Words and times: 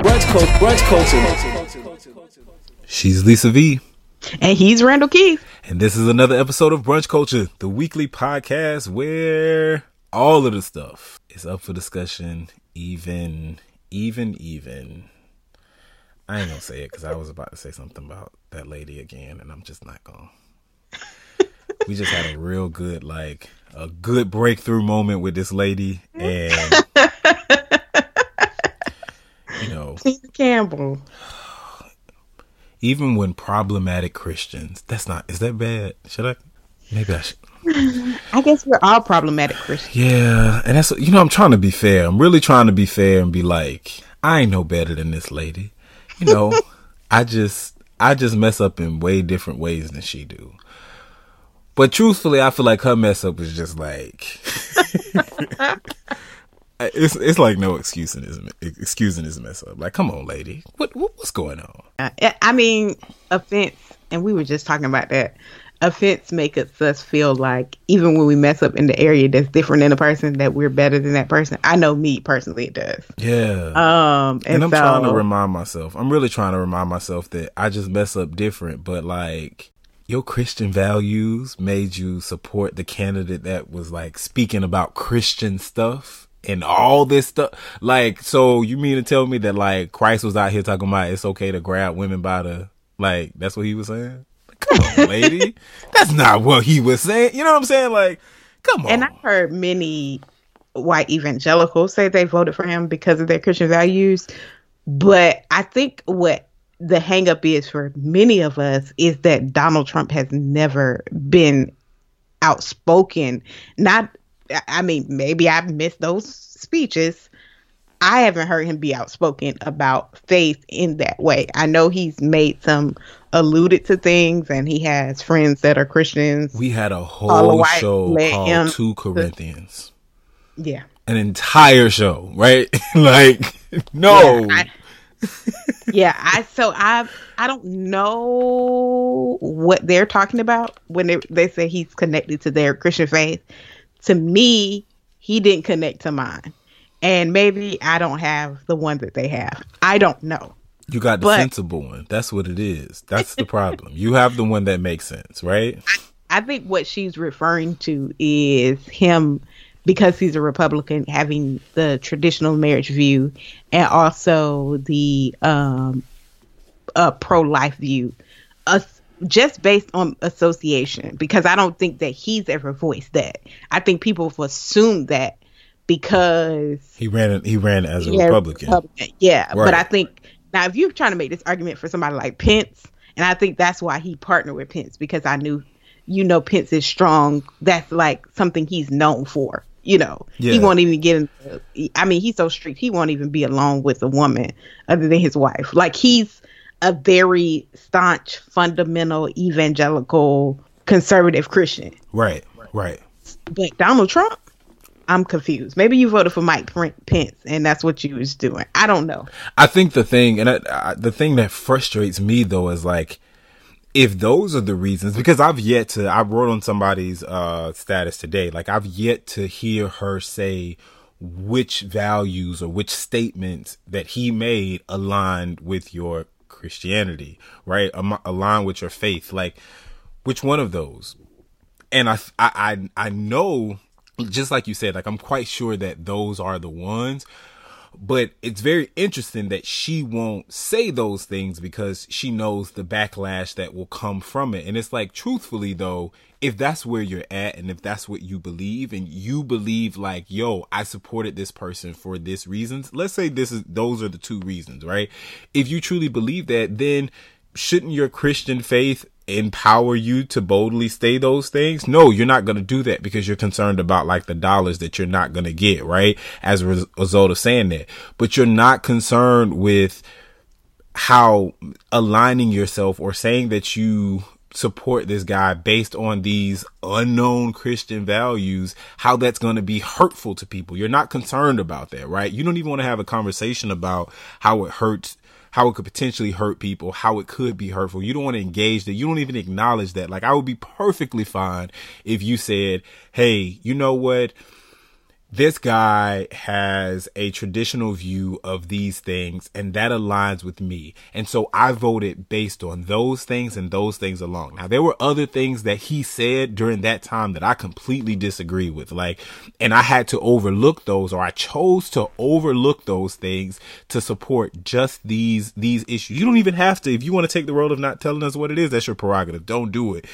Brunch 0.00 0.26
culture. 0.28 0.46
Brunch 0.46 1.82
culture. 1.84 2.14
She's 2.86 3.26
Lisa 3.26 3.50
V. 3.50 3.80
And 4.40 4.56
he's 4.56 4.82
Randall 4.82 5.08
Keith. 5.10 5.44
And 5.64 5.78
this 5.78 5.94
is 5.94 6.08
another 6.08 6.38
episode 6.40 6.72
of 6.72 6.82
Brunch 6.82 7.06
Culture, 7.06 7.48
the 7.58 7.68
weekly 7.68 8.08
podcast 8.08 8.88
where 8.88 9.84
all 10.10 10.46
of 10.46 10.54
the 10.54 10.62
stuff 10.62 11.20
is 11.28 11.44
up 11.44 11.60
for 11.60 11.74
discussion, 11.74 12.48
even, 12.74 13.58
even, 13.90 14.40
even. 14.40 15.04
I 16.26 16.40
ain't 16.40 16.48
gonna 16.48 16.62
say 16.62 16.80
it 16.82 16.90
because 16.90 17.04
I 17.04 17.14
was 17.14 17.28
about 17.28 17.50
to 17.50 17.58
say 17.58 17.70
something 17.70 18.06
about 18.06 18.32
that 18.50 18.66
lady 18.66 19.00
again, 19.00 19.38
and 19.38 19.52
I'm 19.52 19.62
just 19.62 19.84
not 19.84 20.02
gonna. 20.04 20.30
we 21.86 21.94
just 21.94 22.10
had 22.10 22.34
a 22.34 22.38
real 22.38 22.70
good, 22.70 23.04
like, 23.04 23.50
a 23.74 23.88
good 23.88 24.30
breakthrough 24.30 24.82
moment 24.82 25.20
with 25.20 25.34
this 25.34 25.52
lady, 25.52 26.00
and 26.14 26.74
Tina 29.96 30.28
Campbell 30.32 30.98
even 32.80 33.14
when 33.14 33.34
problematic 33.34 34.14
Christians, 34.14 34.82
that's 34.82 35.06
not, 35.06 35.24
is 35.28 35.38
that 35.40 35.58
bad? 35.58 35.94
Should 36.06 36.26
I, 36.26 36.36
maybe 36.90 37.14
I 37.14 37.20
should. 37.20 37.36
I 38.32 38.40
guess 38.42 38.66
we're 38.66 38.78
all 38.82 39.02
problematic 39.02 39.56
Christians. 39.56 39.94
Yeah. 39.96 40.62
And 40.64 40.76
that's, 40.76 40.90
you 40.92 41.12
know, 41.12 41.20
I'm 41.20 41.28
trying 41.28 41.50
to 41.50 41.58
be 41.58 41.70
fair. 41.70 42.06
I'm 42.06 42.20
really 42.20 42.40
trying 42.40 42.66
to 42.66 42.72
be 42.72 42.86
fair 42.86 43.20
and 43.20 43.32
be 43.32 43.42
like, 43.42 44.00
I 44.22 44.40
ain't 44.40 44.50
no 44.50 44.64
better 44.64 44.94
than 44.94 45.10
this 45.10 45.30
lady. 45.30 45.72
You 46.18 46.26
know, 46.32 46.52
I 47.10 47.24
just, 47.24 47.76
I 47.98 48.14
just 48.14 48.34
mess 48.34 48.60
up 48.60 48.80
in 48.80 49.00
way 49.00 49.20
different 49.20 49.58
ways 49.58 49.90
than 49.90 50.00
she 50.00 50.24
do. 50.24 50.54
But 51.74 51.92
truthfully, 51.92 52.40
I 52.40 52.50
feel 52.50 52.66
like 52.66 52.82
her 52.82 52.96
mess 52.96 53.24
up 53.24 53.40
is 53.40 53.54
just 53.54 53.78
like, 53.78 54.40
it's 56.80 57.16
it's 57.16 57.38
like 57.38 57.58
no 57.58 57.76
excusing 57.76 58.22
his 58.22 58.38
excusing 58.60 59.24
his 59.24 59.38
mess 59.40 59.62
up. 59.62 59.78
Like, 59.78 59.92
come 59.92 60.10
on, 60.10 60.26
lady, 60.26 60.62
what, 60.76 60.94
what 60.96 61.16
what's 61.16 61.30
going 61.30 61.60
on? 61.60 61.82
Uh, 61.98 62.32
I 62.42 62.52
mean, 62.52 62.96
offense, 63.30 63.76
and 64.10 64.22
we 64.22 64.32
were 64.32 64.44
just 64.44 64.66
talking 64.66 64.86
about 64.86 65.10
that. 65.10 65.36
Offense 65.82 66.30
makes 66.30 66.58
us 66.82 67.02
feel 67.02 67.34
like 67.34 67.78
even 67.88 68.18
when 68.18 68.26
we 68.26 68.36
mess 68.36 68.62
up 68.62 68.76
in 68.76 68.86
the 68.86 68.98
area 69.00 69.30
that's 69.30 69.48
different 69.48 69.80
than 69.80 69.92
a 69.92 69.96
person, 69.96 70.34
that 70.34 70.52
we're 70.52 70.68
better 70.68 70.98
than 70.98 71.14
that 71.14 71.30
person. 71.30 71.56
I 71.64 71.76
know 71.76 71.94
me 71.94 72.20
personally, 72.20 72.66
it 72.66 72.74
does. 72.74 73.02
Yeah. 73.16 73.72
Um, 73.74 74.40
and, 74.44 74.56
and 74.56 74.64
I'm 74.64 74.70
so, 74.70 74.76
trying 74.76 75.04
to 75.04 75.12
remind 75.12 75.52
myself. 75.52 75.96
I'm 75.96 76.12
really 76.12 76.28
trying 76.28 76.52
to 76.52 76.58
remind 76.58 76.90
myself 76.90 77.30
that 77.30 77.52
I 77.56 77.70
just 77.70 77.88
mess 77.88 78.14
up 78.14 78.36
different, 78.36 78.84
but 78.84 79.04
like 79.04 79.72
your 80.06 80.22
Christian 80.22 80.70
values 80.70 81.58
made 81.58 81.96
you 81.96 82.20
support 82.20 82.76
the 82.76 82.84
candidate 82.84 83.44
that 83.44 83.70
was 83.70 83.90
like 83.90 84.18
speaking 84.18 84.62
about 84.62 84.94
Christian 84.94 85.58
stuff 85.58 86.28
and 86.44 86.64
all 86.64 87.04
this 87.04 87.26
stuff. 87.28 87.50
Like, 87.80 88.20
so 88.20 88.62
you 88.62 88.76
mean 88.76 88.96
to 88.96 89.02
tell 89.02 89.26
me 89.26 89.38
that 89.38 89.54
like 89.54 89.92
Christ 89.92 90.24
was 90.24 90.36
out 90.36 90.52
here 90.52 90.62
talking 90.62 90.88
about 90.88 91.10
it's 91.10 91.24
okay 91.24 91.50
to 91.50 91.60
grab 91.60 91.96
women 91.96 92.20
by 92.20 92.42
the 92.42 92.70
like? 92.98 93.32
That's 93.34 93.56
what 93.56 93.66
he 93.66 93.74
was 93.74 93.88
saying. 93.88 94.24
Come 94.60 94.78
on, 94.78 95.08
lady. 95.08 95.54
that's 95.92 96.12
not 96.12 96.42
what 96.42 96.64
he 96.64 96.80
was 96.80 97.00
saying. 97.00 97.34
You 97.34 97.44
know 97.44 97.52
what 97.52 97.58
I'm 97.58 97.64
saying? 97.64 97.92
Like, 97.92 98.20
come 98.62 98.86
on. 98.86 98.92
And 98.92 99.04
I've 99.04 99.16
heard 99.16 99.52
many 99.52 100.20
white 100.74 101.10
evangelicals 101.10 101.94
say 101.94 102.08
they 102.08 102.24
voted 102.24 102.54
for 102.54 102.66
him 102.66 102.86
because 102.86 103.20
of 103.20 103.28
their 103.28 103.40
Christian 103.40 103.68
values. 103.68 104.26
But 104.86 105.44
I 105.50 105.62
think 105.62 106.02
what 106.06 106.48
the 106.78 106.98
hangup 106.98 107.44
is 107.44 107.68
for 107.68 107.92
many 107.96 108.40
of 108.40 108.58
us 108.58 108.92
is 108.96 109.18
that 109.18 109.52
Donald 109.52 109.86
Trump 109.86 110.10
has 110.12 110.30
never 110.32 111.04
been 111.28 111.70
outspoken, 112.42 113.42
not 113.76 114.10
I 114.68 114.82
mean, 114.82 115.06
maybe 115.08 115.48
I've 115.48 115.70
missed 115.70 116.00
those 116.00 116.32
speeches. 116.34 117.28
I 118.00 118.22
haven't 118.22 118.48
heard 118.48 118.66
him 118.66 118.78
be 118.78 118.94
outspoken 118.94 119.54
about 119.60 120.18
faith 120.26 120.64
in 120.68 120.96
that 120.98 121.20
way. 121.20 121.46
I 121.54 121.66
know 121.66 121.90
he's 121.90 122.20
made 122.20 122.62
some 122.62 122.96
alluded 123.32 123.84
to 123.86 123.96
things 123.96 124.50
and 124.50 124.66
he 124.66 124.80
has 124.80 125.20
friends 125.20 125.60
that 125.60 125.76
are 125.76 125.84
Christians. 125.84 126.54
We 126.54 126.70
had 126.70 126.92
a 126.92 127.04
whole 127.04 127.62
show 127.64 128.16
called 128.16 128.70
Two 128.70 128.94
Corinthians. 128.94 129.92
To, 130.56 130.70
yeah. 130.70 130.82
An 131.06 131.16
entire 131.16 131.90
show, 131.90 132.30
right? 132.34 132.68
like 132.94 133.54
no. 133.92 134.46
Yeah, 134.46 134.46
I, 134.50 134.70
yeah, 135.92 136.16
I 136.18 136.42
so 136.44 136.72
I 136.74 137.06
I 137.36 137.46
don't 137.46 137.64
know 137.64 139.36
what 139.40 139.86
they're 139.86 140.06
talking 140.06 140.40
about 140.40 140.78
when 140.86 141.06
they 141.06 141.18
they 141.28 141.48
say 141.48 141.68
he's 141.68 141.94
connected 141.94 142.40
to 142.42 142.50
their 142.50 142.74
Christian 142.74 143.06
faith 143.06 143.42
to 144.02 144.14
me, 144.14 144.86
he 145.18 145.40
didn't 145.40 145.64
connect 145.64 146.00
to 146.02 146.12
mine. 146.12 146.52
And 147.02 147.32
maybe 147.32 147.80
I 147.80 147.98
don't 147.98 148.18
have 148.18 148.64
the 148.66 148.76
one 148.76 148.98
that 148.98 149.14
they 149.14 149.28
have. 149.28 149.62
I 149.80 149.98
don't 149.98 150.22
know. 150.22 150.54
You 150.90 151.00
got 151.00 151.20
the 151.20 151.26
but, 151.26 151.36
sensible 151.38 151.82
one. 151.82 152.06
That's 152.08 152.32
what 152.32 152.46
it 152.46 152.58
is. 152.58 153.02
That's 153.06 153.34
the 153.36 153.46
problem. 153.46 153.92
you 153.94 154.14
have 154.14 154.36
the 154.36 154.44
one 154.44 154.64
that 154.64 154.80
makes 154.80 155.06
sense, 155.06 155.42
right? 155.42 155.78
I, 155.86 156.38
I 156.38 156.40
think 156.40 156.66
what 156.66 156.86
she's 156.86 157.16
referring 157.16 157.76
to 157.76 158.12
is 158.18 158.84
him 158.86 159.40
because 159.86 160.18
he's 160.18 160.36
a 160.36 160.40
Republican 160.40 161.04
having 161.06 161.60
the 161.74 161.98
traditional 162.02 162.56
marriage 162.56 162.88
view 162.88 163.32
and 163.72 163.86
also 163.86 164.76
the 164.78 165.34
um, 165.42 166.02
uh, 166.94 167.12
pro 167.12 167.40
life 167.40 167.76
view. 167.76 168.14
Us 168.66 168.99
just 169.26 169.62
based 169.62 169.90
on 169.94 170.16
association 170.22 171.16
because 171.16 171.46
I 171.46 171.56
don't 171.56 171.78
think 171.78 171.98
that 171.98 172.10
he's 172.10 172.48
ever 172.48 172.72
voiced 172.72 173.12
that. 173.12 173.40
I 173.70 173.80
think 173.80 174.00
people 174.00 174.28
have 174.28 174.38
assumed 174.38 175.08
that 175.08 175.38
because 175.86 176.78
he 176.96 177.08
ran 177.08 177.42
he 177.44 177.56
ran 177.56 177.84
as 177.84 178.06
a 178.06 178.12
Republican. 178.12 178.68
Republican. 178.68 179.08
Yeah, 179.18 179.46
right. 179.48 179.64
but 179.64 179.74
I 179.74 179.82
think 179.82 180.22
now 180.52 180.66
if 180.66 180.76
you're 180.76 180.92
trying 180.92 181.10
to 181.10 181.16
make 181.16 181.30
this 181.30 181.42
argument 181.46 181.78
for 181.78 181.88
somebody 181.88 182.14
like 182.14 182.38
Pence, 182.38 182.86
and 183.16 183.24
I 183.26 183.34
think 183.34 183.58
that's 183.58 183.82
why 183.82 183.98
he 183.98 184.16
partnered 184.16 184.54
with 184.54 184.68
Pence 184.68 184.96
because 184.96 185.26
I 185.26 185.36
knew 185.36 185.62
you 186.06 186.24
know 186.24 186.40
Pence 186.40 186.72
is 186.72 186.86
strong. 186.86 187.42
That's 187.60 187.90
like 187.90 188.26
something 188.34 188.66
he's 188.66 188.90
known 188.90 189.24
for. 189.24 189.64
You 189.82 189.96
know, 189.96 190.26
yeah. 190.38 190.52
he 190.52 190.58
won't 190.58 190.78
even 190.78 191.00
get 191.00 191.16
in. 191.16 191.90
I 191.94 192.04
mean, 192.04 192.20
he's 192.20 192.36
so 192.36 192.48
strict. 192.48 192.78
He 192.78 192.90
won't 192.90 193.10
even 193.10 193.30
be 193.30 193.44
alone 193.44 193.82
with 193.82 194.02
a 194.02 194.08
woman 194.08 194.50
other 194.88 195.08
than 195.08 195.18
his 195.18 195.36
wife. 195.36 195.72
Like 195.72 195.96
he's 195.96 196.40
a 196.82 196.92
very 196.92 197.66
staunch, 197.74 198.38
fundamental, 198.38 199.28
evangelical, 199.36 200.58
conservative 200.86 201.48
Christian. 201.48 201.94
Right, 202.12 202.44
right. 202.72 203.00
But 203.46 203.76
Donald 203.78 204.08
Trump, 204.08 204.38
I'm 205.08 205.24
confused. 205.24 205.76
Maybe 205.76 205.96
you 205.96 206.08
voted 206.08 206.32
for 206.32 206.42
Mike 206.42 206.72
Pence, 207.06 207.36
and 207.44 207.66
that's 207.66 207.82
what 207.82 208.04
you 208.04 208.16
was 208.16 208.34
doing. 208.34 208.64
I 208.74 208.86
don't 208.86 209.06
know. 209.06 209.26
I 209.58 209.66
think 209.66 209.92
the 209.92 210.04
thing, 210.04 210.40
and 210.40 210.48
I, 210.48 210.60
I, 210.70 210.94
the 210.94 211.12
thing 211.12 211.36
that 211.36 211.50
frustrates 211.50 212.20
me 212.20 212.44
though 212.44 212.68
is 212.70 212.84
like, 212.84 213.18
if 213.92 214.18
those 214.18 214.54
are 214.54 214.60
the 214.60 214.76
reasons, 214.76 215.16
because 215.16 215.40
I've 215.40 215.58
yet 215.58 215.88
to, 215.90 216.06
I 216.06 216.22
wrote 216.22 216.48
on 216.48 216.62
somebody's 216.62 217.24
uh, 217.24 217.72
status 217.72 218.18
today, 218.18 218.50
like 218.50 218.68
I've 218.68 218.86
yet 218.86 219.26
to 219.28 219.48
hear 219.48 219.88
her 219.88 220.20
say 220.20 220.76
which 221.20 221.80
values 221.80 222.62
or 222.62 222.68
which 222.68 222.90
statements 222.90 223.78
that 223.86 224.08
he 224.08 224.30
made 224.30 224.82
aligned 224.88 225.60
with 225.60 225.92
your 225.92 226.26
Christianity, 226.60 227.38
right? 227.66 227.90
Am- 227.94 228.18
align 228.24 228.64
with 228.64 228.80
your 228.80 228.90
faith. 228.90 229.32
Like, 229.32 229.56
which 230.24 230.44
one 230.44 230.60
of 230.60 230.70
those? 230.70 231.16
And 231.90 232.08
I, 232.08 232.18
I, 232.38 232.88
I 232.96 233.10
know, 233.10 233.80
just 234.28 234.50
like 234.50 234.68
you 234.68 234.74
said, 234.74 234.94
like 234.94 235.06
I'm 235.06 235.18
quite 235.18 235.48
sure 235.48 235.76
that 235.76 236.04
those 236.04 236.38
are 236.38 236.58
the 236.58 236.68
ones. 236.68 237.26
But 237.98 238.32
it's 238.40 238.60
very 238.60 238.90
interesting 238.96 239.48
that 239.48 239.66
she 239.66 240.02
won't 240.02 240.52
say 240.52 240.90
those 240.90 241.24
things 241.24 241.60
because 241.60 242.06
she 242.08 242.30
knows 242.30 242.72
the 242.72 242.84
backlash 242.84 243.54
that 243.54 243.74
will 243.74 243.86
come 243.86 244.20
from 244.20 244.54
it. 244.54 244.66
And 244.66 244.76
it's 244.76 244.92
like, 244.92 245.12
truthfully 245.12 245.74
though, 245.74 246.12
if 246.40 246.56
that's 246.56 246.86
where 246.86 247.02
you're 247.02 247.24
at 247.30 247.56
and 247.56 247.70
if 247.70 247.82
that's 247.82 248.08
what 248.08 248.22
you 248.22 248.38
believe 248.38 248.92
and 248.92 249.08
you 249.08 249.44
believe 249.44 249.96
like, 249.96 250.24
yo, 250.28 250.66
I 250.72 250.84
supported 250.84 251.36
this 251.36 251.50
person 251.50 251.92
for 251.92 252.16
this 252.16 252.46
reasons. 252.46 252.94
Let's 252.94 253.12
say 253.12 253.28
this 253.28 253.52
is, 253.52 253.62
those 253.66 254.02
are 254.02 254.08
the 254.08 254.18
two 254.18 254.40
reasons, 254.40 254.84
right? 254.84 255.10
If 255.52 255.68
you 255.68 255.80
truly 255.80 256.08
believe 256.08 256.46
that, 256.46 256.78
then 256.78 257.10
shouldn't 257.54 257.92
your 257.92 258.08
Christian 258.08 258.62
faith 258.62 259.04
empower 259.38 259.96
you 259.96 260.24
to 260.24 260.40
boldly 260.40 260.88
say 260.88 261.18
those 261.18 261.48
things? 261.48 261.88
No, 261.88 262.10
you're 262.10 262.26
not 262.26 262.44
going 262.44 262.56
to 262.56 262.62
do 262.62 262.82
that 262.84 263.02
because 263.02 263.26
you're 263.26 263.36
concerned 263.36 263.80
about 263.80 264.06
like 264.06 264.26
the 264.26 264.34
dollars 264.34 264.78
that 264.78 264.98
you're 264.98 265.06
not 265.06 265.32
going 265.32 265.44
to 265.44 265.52
get, 265.52 265.84
right? 265.84 266.18
As 266.42 266.62
a 266.62 266.86
result 266.96 267.30
of 267.30 267.38
saying 267.38 267.70
that, 267.70 267.86
but 268.18 268.36
you're 268.36 268.46
not 268.46 268.82
concerned 268.82 269.54
with 269.54 270.02
how 270.94 271.54
aligning 271.92 272.50
yourself 272.50 272.98
or 273.00 273.12
saying 273.12 273.48
that 273.50 273.76
you 273.76 274.24
support 274.52 275.06
this 275.06 275.22
guy 275.24 275.54
based 275.54 275.94
on 275.94 276.22
these 276.22 276.64
unknown 276.82 277.52
Christian 277.52 278.04
values, 278.04 278.74
how 278.98 279.16
that's 279.16 279.38
going 279.38 279.56
to 279.56 279.62
be 279.62 279.78
hurtful 279.78 280.34
to 280.34 280.46
people. 280.46 280.76
You're 280.76 280.88
not 280.88 281.10
concerned 281.10 281.60
about 281.60 281.90
that, 281.90 282.08
right? 282.08 282.30
You 282.30 282.42
don't 282.42 282.56
even 282.56 282.70
want 282.70 282.80
to 282.80 282.86
have 282.86 282.98
a 282.98 283.04
conversation 283.04 283.70
about 283.70 284.12
how 284.40 284.64
it 284.64 284.72
hurts, 284.72 285.16
how 285.52 285.68
it 285.68 285.74
could 285.74 285.84
potentially 285.84 286.30
hurt 286.30 286.58
people, 286.58 286.92
how 286.92 287.18
it 287.18 287.26
could 287.26 287.56
be 287.56 287.70
hurtful. 287.70 288.02
You 288.02 288.14
don't 288.14 288.24
want 288.24 288.36
to 288.36 288.40
engage 288.40 288.84
that. 288.84 288.92
You 288.92 289.06
don't 289.06 289.18
even 289.18 289.36
acknowledge 289.36 289.94
that. 289.94 290.10
Like 290.10 290.22
I 290.22 290.32
would 290.32 290.44
be 290.44 290.54
perfectly 290.54 291.24
fine 291.24 291.70
if 292.04 292.22
you 292.22 292.36
said, 292.36 292.82
Hey, 293.12 293.58
you 293.62 293.74
know 293.74 293.94
what? 293.94 294.32
This 295.32 295.58
guy 295.58 296.26
has 296.32 297.08
a 297.14 297.30
traditional 297.30 297.92
view 297.92 298.40
of 298.42 298.68
these 298.68 298.98
things 298.98 299.48
and 299.54 299.74
that 299.74 299.92
aligns 299.92 300.42
with 300.42 300.60
me. 300.60 300.94
And 301.14 301.28
so 301.28 301.48
I 301.54 301.72
voted 301.72 302.28
based 302.28 302.64
on 302.64 302.82
those 302.82 303.24
things 303.24 303.56
and 303.56 303.70
those 303.70 303.96
things 303.96 304.20
alone. 304.20 304.56
Now 304.56 304.66
there 304.66 304.82
were 304.82 304.96
other 304.98 305.26
things 305.26 305.62
that 305.62 305.76
he 305.76 306.02
said 306.02 306.56
during 306.56 306.80
that 306.80 307.02
time 307.02 307.32
that 307.34 307.44
I 307.44 307.54
completely 307.54 308.16
disagree 308.16 308.70
with. 308.70 308.90
Like, 308.90 309.20
and 309.60 309.72
I 309.72 309.82
had 309.82 310.08
to 310.08 310.20
overlook 310.20 310.84
those 310.84 311.12
or 311.12 311.20
I 311.20 311.30
chose 311.30 311.90
to 311.90 312.10
overlook 312.18 312.86
those 312.86 313.14
things 313.14 313.60
to 313.88 314.00
support 314.00 314.64
just 314.64 315.06
these, 315.06 315.52
these 315.52 315.84
issues. 315.86 316.18
You 316.18 316.24
don't 316.24 316.38
even 316.38 316.54
have 316.54 316.80
to, 316.82 316.92
if 316.92 317.04
you 317.04 317.12
want 317.12 317.30
to 317.30 317.32
take 317.32 317.46
the 317.46 317.54
role 317.54 317.70
of 317.70 317.78
not 317.78 318.00
telling 318.00 318.24
us 318.24 318.34
what 318.34 318.50
it 318.50 318.58
is, 318.58 318.70
that's 318.70 318.88
your 318.88 318.96
prerogative. 318.96 319.46
Don't 319.46 319.70
do 319.70 319.94
it. 319.94 320.06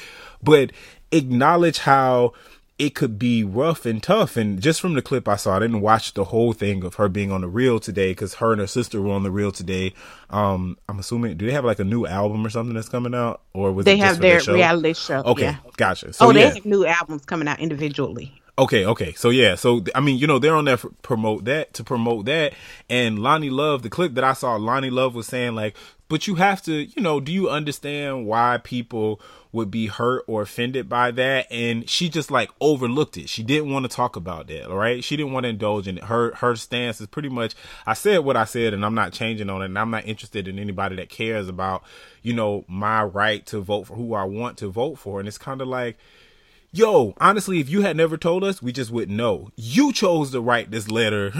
But 0.43 0.71
acknowledge 1.11 1.79
how 1.79 2.33
it 2.79 2.93
could 2.93 3.17
be 3.17 3.43
rough 3.43 3.85
and 3.85 4.01
tough. 4.03 4.37
And 4.37 4.61
just 4.61 4.79
from 4.79 4.93
the 4.93 5.01
clip 5.01 5.27
I 5.27 5.35
saw, 5.35 5.55
I 5.55 5.59
didn't 5.59 5.81
watch 5.81 6.13
the 6.13 6.25
whole 6.25 6.53
thing 6.53 6.83
of 6.83 6.95
her 6.95 7.09
being 7.09 7.31
on 7.31 7.41
the 7.41 7.47
Real 7.47 7.79
today 7.79 8.11
because 8.11 8.35
her 8.35 8.51
and 8.51 8.61
her 8.61 8.67
sister 8.67 9.01
were 9.01 9.13
on 9.13 9.23
the 9.23 9.31
Real 9.31 9.51
today. 9.51 9.93
Um, 10.29 10.77
I'm 10.87 10.99
assuming, 10.99 11.37
do 11.37 11.47
they 11.47 11.53
have 11.53 11.65
like 11.65 11.79
a 11.79 11.83
new 11.83 12.05
album 12.05 12.45
or 12.45 12.49
something 12.49 12.75
that's 12.75 12.89
coming 12.89 13.15
out, 13.15 13.41
or 13.53 13.71
was 13.71 13.87
it 13.87 13.97
just 13.97 13.99
a 13.99 13.99
new 13.99 14.03
album? 14.03 14.21
they 14.21 14.29
have 14.29 14.43
their, 14.43 14.45
their 14.45 14.55
reality 14.55 14.93
show? 14.93 15.23
Okay, 15.23 15.43
yeah. 15.43 15.57
gotcha. 15.75 16.13
So 16.13 16.27
oh, 16.27 16.33
they 16.33 16.41
yeah. 16.41 16.53
have 16.53 16.65
new 16.65 16.85
albums 16.85 17.25
coming 17.25 17.47
out 17.47 17.59
individually. 17.59 18.41
Okay, 18.59 18.85
okay. 18.85 19.13
So 19.13 19.29
yeah, 19.29 19.55
so 19.55 19.83
I 19.93 19.99
mean, 19.99 20.17
you 20.17 20.25
know, 20.25 20.39
they're 20.39 20.55
on 20.55 20.65
there 20.65 20.77
for 20.77 20.89
promote 21.01 21.45
that 21.45 21.73
to 21.75 21.83
promote 21.83 22.25
that. 22.25 22.53
And 22.89 23.19
Loni 23.19 23.51
Love, 23.51 23.83
the 23.83 23.89
clip 23.89 24.15
that 24.15 24.23
I 24.23 24.33
saw, 24.33 24.57
Loni 24.57 24.91
Love 24.91 25.13
was 25.13 25.27
saying 25.27 25.53
like, 25.53 25.75
but 26.09 26.25
you 26.25 26.35
have 26.35 26.63
to, 26.63 26.73
you 26.73 27.01
know, 27.01 27.19
do 27.19 27.31
you 27.31 27.49
understand 27.49 28.25
why 28.25 28.59
people 28.63 29.21
would 29.57 29.69
be 29.69 29.87
hurt 29.87 30.23
or 30.27 30.43
offended 30.43 30.87
by 30.87 31.11
that? 31.11 31.51
And 31.51 31.89
she 31.89 32.07
just 32.07 32.31
like 32.31 32.49
overlooked 32.61 33.17
it. 33.17 33.27
She 33.27 33.43
didn't 33.43 33.71
want 33.71 33.83
to 33.83 33.93
talk 33.93 34.15
about 34.15 34.47
that, 34.47 34.69
all 34.69 34.77
right? 34.77 35.03
She 35.03 35.17
didn't 35.17 35.33
want 35.33 35.43
to 35.43 35.49
indulge 35.49 35.87
in 35.87 35.97
it. 35.97 36.05
Her 36.05 36.33
her 36.35 36.55
stance 36.55 37.01
is 37.01 37.07
pretty 37.07 37.29
much 37.29 37.55
I 37.85 37.93
said 37.93 38.19
what 38.19 38.37
I 38.37 38.45
said 38.45 38.73
and 38.73 38.85
I'm 38.85 38.95
not 38.95 39.11
changing 39.11 39.49
on 39.49 39.61
it 39.61 39.65
and 39.65 39.77
I'm 39.77 39.91
not 39.91 40.05
interested 40.05 40.47
in 40.47 40.59
anybody 40.59 40.95
that 40.95 41.09
cares 41.09 41.49
about, 41.49 41.83
you 42.21 42.33
know, 42.33 42.63
my 42.67 43.03
right 43.03 43.45
to 43.47 43.59
vote 43.59 43.87
for 43.87 43.95
who 43.95 44.13
I 44.13 44.23
want 44.23 44.57
to 44.59 44.69
vote 44.69 44.97
for. 44.97 45.19
And 45.19 45.27
it's 45.27 45.37
kind 45.37 45.61
of 45.61 45.67
like 45.67 45.97
Yo, 46.73 47.13
honestly, 47.21 47.61
if 47.61 47.69
you 47.69 47.81
had 47.81 47.95
never 47.95 48.17
told 48.17 48.43
us, 48.43 48.61
we 48.61 48.73
just 48.73 48.91
wouldn't 48.91 49.17
know. 49.17 49.49
You 49.55 49.93
chose 49.93 50.31
to 50.31 50.41
write 50.41 50.69
this 50.69 50.89
letter 50.91 51.31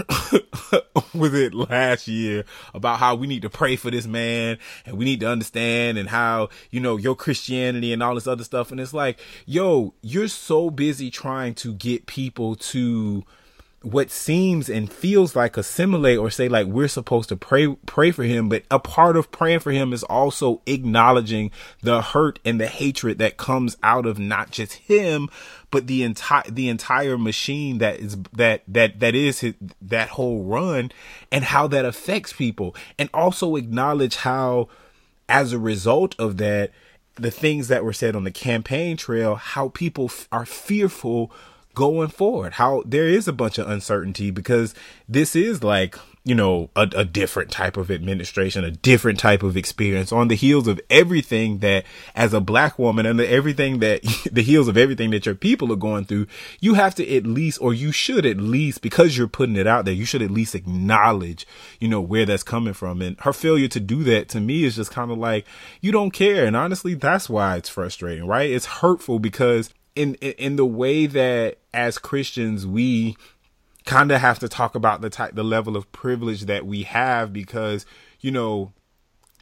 with 1.14 1.34
it 1.34 1.52
last 1.52 2.08
year 2.08 2.46
about 2.72 2.98
how 2.98 3.14
we 3.14 3.26
need 3.26 3.42
to 3.42 3.50
pray 3.50 3.76
for 3.76 3.90
this 3.90 4.06
man 4.06 4.58
and 4.86 4.96
we 4.96 5.04
need 5.04 5.20
to 5.20 5.28
understand 5.28 5.98
and 5.98 6.08
how, 6.08 6.48
you 6.70 6.80
know, 6.80 6.96
your 6.96 7.14
Christianity 7.14 7.92
and 7.92 8.02
all 8.02 8.14
this 8.14 8.26
other 8.26 8.42
stuff. 8.42 8.70
And 8.70 8.80
it's 8.80 8.94
like, 8.94 9.20
yo, 9.44 9.92
you're 10.00 10.28
so 10.28 10.70
busy 10.70 11.10
trying 11.10 11.54
to 11.56 11.74
get 11.74 12.06
people 12.06 12.56
to 12.56 13.22
what 13.82 14.10
seems 14.10 14.68
and 14.68 14.92
feels 14.92 15.36
like 15.36 15.56
assimilate 15.56 16.18
or 16.18 16.30
say 16.30 16.48
like 16.48 16.66
we're 16.66 16.88
supposed 16.88 17.28
to 17.28 17.36
pray 17.36 17.68
pray 17.86 18.10
for 18.10 18.24
him 18.24 18.48
but 18.48 18.64
a 18.72 18.78
part 18.80 19.16
of 19.16 19.30
praying 19.30 19.60
for 19.60 19.70
him 19.70 19.92
is 19.92 20.02
also 20.02 20.60
acknowledging 20.66 21.48
the 21.82 22.02
hurt 22.02 22.40
and 22.44 22.60
the 22.60 22.66
hatred 22.66 23.18
that 23.18 23.36
comes 23.36 23.76
out 23.84 24.04
of 24.04 24.18
not 24.18 24.50
just 24.50 24.72
him 24.72 25.28
but 25.70 25.86
the 25.86 26.02
entire 26.02 26.48
the 26.50 26.68
entire 26.68 27.18
machine 27.18 27.78
that 27.78 27.98
is 28.00 28.16
that 28.32 28.62
that 28.66 29.00
that 29.00 29.14
is 29.14 29.40
his, 29.40 29.54
that 29.82 30.10
whole 30.10 30.42
run 30.44 30.90
and 31.30 31.44
how 31.44 31.66
that 31.68 31.84
affects 31.84 32.32
people. 32.32 32.74
And 32.98 33.10
also 33.12 33.56
acknowledge 33.56 34.16
how 34.16 34.68
as 35.28 35.52
a 35.52 35.58
result 35.58 36.14
of 36.18 36.38
that 36.38 36.70
the 37.16 37.30
things 37.30 37.68
that 37.68 37.84
were 37.84 37.92
said 37.92 38.14
on 38.14 38.24
the 38.24 38.30
campaign 38.30 38.96
trail 38.96 39.34
how 39.34 39.68
people 39.70 40.06
f- 40.06 40.28
are 40.30 40.46
fearful 40.46 41.32
going 41.78 42.08
forward. 42.08 42.54
How 42.54 42.82
there 42.84 43.06
is 43.06 43.28
a 43.28 43.32
bunch 43.32 43.56
of 43.56 43.70
uncertainty 43.70 44.32
because 44.32 44.74
this 45.08 45.36
is 45.36 45.62
like, 45.62 45.96
you 46.24 46.34
know, 46.34 46.70
a, 46.74 46.90
a, 46.96 47.04
different 47.04 47.52
type 47.52 47.76
of 47.76 47.88
administration, 47.88 48.64
a 48.64 48.72
different 48.72 49.20
type 49.20 49.44
of 49.44 49.56
experience 49.56 50.10
on 50.10 50.26
the 50.26 50.34
heels 50.34 50.66
of 50.66 50.80
everything 50.90 51.58
that 51.58 51.84
as 52.16 52.34
a 52.34 52.40
black 52.40 52.80
woman 52.80 53.06
and 53.06 53.20
everything 53.20 53.78
that 53.78 54.02
the 54.32 54.42
heels 54.42 54.66
of 54.66 54.76
everything 54.76 55.10
that 55.10 55.24
your 55.24 55.36
people 55.36 55.72
are 55.72 55.76
going 55.76 56.04
through, 56.04 56.26
you 56.58 56.74
have 56.74 56.96
to 56.96 57.16
at 57.16 57.24
least, 57.24 57.62
or 57.62 57.72
you 57.72 57.92
should 57.92 58.26
at 58.26 58.38
least, 58.38 58.82
because 58.82 59.16
you're 59.16 59.28
putting 59.28 59.54
it 59.54 59.68
out 59.68 59.84
there, 59.84 59.94
you 59.94 60.04
should 60.04 60.20
at 60.20 60.32
least 60.32 60.56
acknowledge, 60.56 61.46
you 61.78 61.86
know, 61.86 62.00
where 62.00 62.26
that's 62.26 62.42
coming 62.42 62.74
from. 62.74 63.00
And 63.00 63.16
her 63.20 63.32
failure 63.32 63.68
to 63.68 63.78
do 63.78 64.02
that 64.02 64.28
to 64.30 64.40
me 64.40 64.64
is 64.64 64.74
just 64.74 64.90
kind 64.90 65.12
of 65.12 65.18
like, 65.18 65.46
you 65.80 65.92
don't 65.92 66.10
care. 66.10 66.44
And 66.44 66.56
honestly, 66.56 66.94
that's 66.94 67.30
why 67.30 67.54
it's 67.54 67.68
frustrating, 67.68 68.26
right? 68.26 68.50
It's 68.50 68.66
hurtful 68.66 69.20
because 69.20 69.72
in, 69.98 70.14
in, 70.14 70.56
the 70.56 70.64
way 70.64 71.06
that 71.06 71.58
as 71.74 71.98
Christians 71.98 72.66
we 72.66 73.16
kind 73.84 74.12
of 74.12 74.20
have 74.20 74.38
to 74.38 74.48
talk 74.48 74.74
about 74.74 75.00
the 75.00 75.10
type 75.10 75.34
the 75.34 75.42
level 75.42 75.76
of 75.76 75.90
privilege 75.92 76.42
that 76.42 76.64
we 76.64 76.84
have 76.84 77.32
because 77.32 77.84
you 78.20 78.30
know 78.30 78.72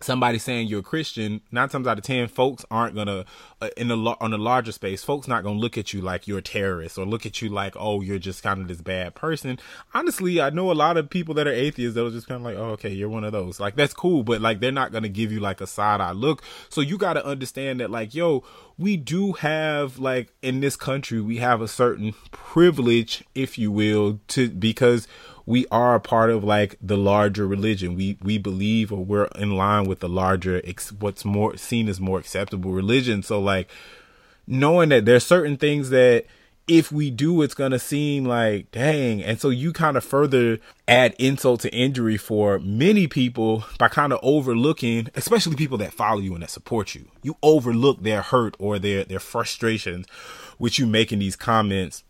somebody 0.01 0.39
saying 0.39 0.69
you're 0.69 0.81
a 0.81 0.83
Christian, 0.83 1.41
nine 1.51 1.69
times 1.69 1.87
out 1.87 1.99
of 1.99 2.05
ten, 2.05 2.29
folks 2.29 2.65
aren't 2.71 2.95
gonna 2.95 3.25
uh, 3.61 3.69
in 3.77 3.89
the 3.89 3.97
on 3.97 4.33
a 4.33 4.39
larger 4.39 4.73
space. 4.73 5.03
Folks 5.03 5.27
not 5.27 5.43
gonna 5.43 5.59
look 5.59 5.79
at 5.79 5.93
you 5.93 6.01
like 6.01 6.29
you're 6.29 6.39
a 6.39 6.43
terrorist 6.43 6.99
or 6.99 7.07
look 7.07 7.25
at 7.27 7.41
you 7.41 7.49
like 7.49 7.75
oh 7.77 8.01
you're 8.01 8.19
just 8.19 8.43
kind 8.43 8.61
of 8.61 8.69
this 8.69 8.81
bad 8.81 9.15
person. 9.15 9.59
Honestly, 9.95 10.41
I 10.41 10.51
know 10.51 10.71
a 10.71 10.75
lot 10.75 10.97
of 10.97 11.09
people 11.09 11.35
that 11.35 11.47
are 11.47 11.53
atheists 11.53 11.95
that 11.95 12.05
are 12.05 12.11
just 12.11 12.29
kind 12.29 12.41
of 12.41 12.45
like 12.45 12.57
oh 12.57 12.73
okay 12.73 12.91
you're 12.91 13.09
one 13.09 13.25
of 13.25 13.33
those. 13.33 13.59
Like 13.59 13.77
that's 13.77 13.95
cool, 13.95 14.23
but 14.23 14.41
like 14.41 14.61
they're 14.61 14.73
not 14.73 14.93
gonna 14.93 15.09
give 15.09 15.33
you 15.33 15.41
like 15.41 15.61
a 15.61 15.67
side 15.67 16.01
eye 16.01 16.13
look. 16.13 16.43
So 16.69 16.81
you 16.81 16.99
got 16.99 17.15
to 17.15 17.25
understand 17.25 17.81
that 17.81 17.91
like 17.91 18.15
yo 18.15 18.45
we 18.79 18.97
do 18.97 19.33
have 19.33 19.99
like 19.99 20.33
in 20.43 20.61
this 20.61 20.77
country 20.77 21.21
we 21.21 21.39
have 21.39 21.61
a 21.61 21.69
certain 21.69 22.15
privilege 22.31 23.25
if 23.35 23.57
you 23.59 23.71
will 23.71 24.21
to 24.29 24.51
because 24.51 25.09
we 25.47 25.65
are 25.71 25.95
a 25.95 26.01
part 26.01 26.31
of 26.31 26.43
like 26.43 26.77
the 26.83 26.97
larger 26.97 27.47
religion. 27.47 27.95
We 27.95 28.19
we 28.21 28.37
believe 28.37 28.93
or 28.93 29.05
we're 29.05 29.29
in 29.37 29.57
line 29.57 29.85
with 29.85 30.01
the 30.01 30.09
larger 30.09 30.61
ex- 30.65 30.93
what's 30.93 31.25
more 31.25 31.57
seen 31.57 31.89
as 31.89 32.01
more 32.01 32.19
acceptable 32.19 32.73
religion. 32.73 33.23
So 33.23 33.41
like 33.41 33.71
knowing 34.47 34.89
that 34.89 35.05
there's 35.05 35.25
certain 35.25 35.57
things 35.57 35.91
that 35.91 36.27
if 36.69 36.91
we 36.91 37.13
do, 37.13 37.43
it's 37.43 37.55
gonna 37.55 37.79
seem 37.79 38.25
like 38.25 38.73
dang, 38.73 39.23
and 39.23 39.41
so 39.41 39.51
you 39.51 39.73
kind 39.73 39.97
of 39.97 40.03
further 40.03 40.59
add 40.89 41.15
insult 41.17 41.61
to 41.61 41.73
injury 41.73 42.17
for 42.17 42.59
many 42.59 43.07
people 43.07 43.65
by 43.79 43.87
kind 43.87 44.13
of 44.13 44.19
overlooking, 44.25 45.09
especially 45.15 45.55
people 45.55 45.79
that 45.79 45.93
follow 45.93 46.19
you 46.19 46.35
and 46.35 46.43
that 46.43 46.51
support 46.51 46.97
you. 46.97 47.09
You 47.23 47.37
overlook 47.41 48.03
their 48.03 48.21
hurt 48.21 48.57
or 48.59 48.81
their 48.81 49.05
their 49.05 49.21
frustrations, 49.21 50.07
with 50.59 50.77
you 50.81 50.89
making 50.89 51.21
these 51.21 51.37
comments 51.37 52.03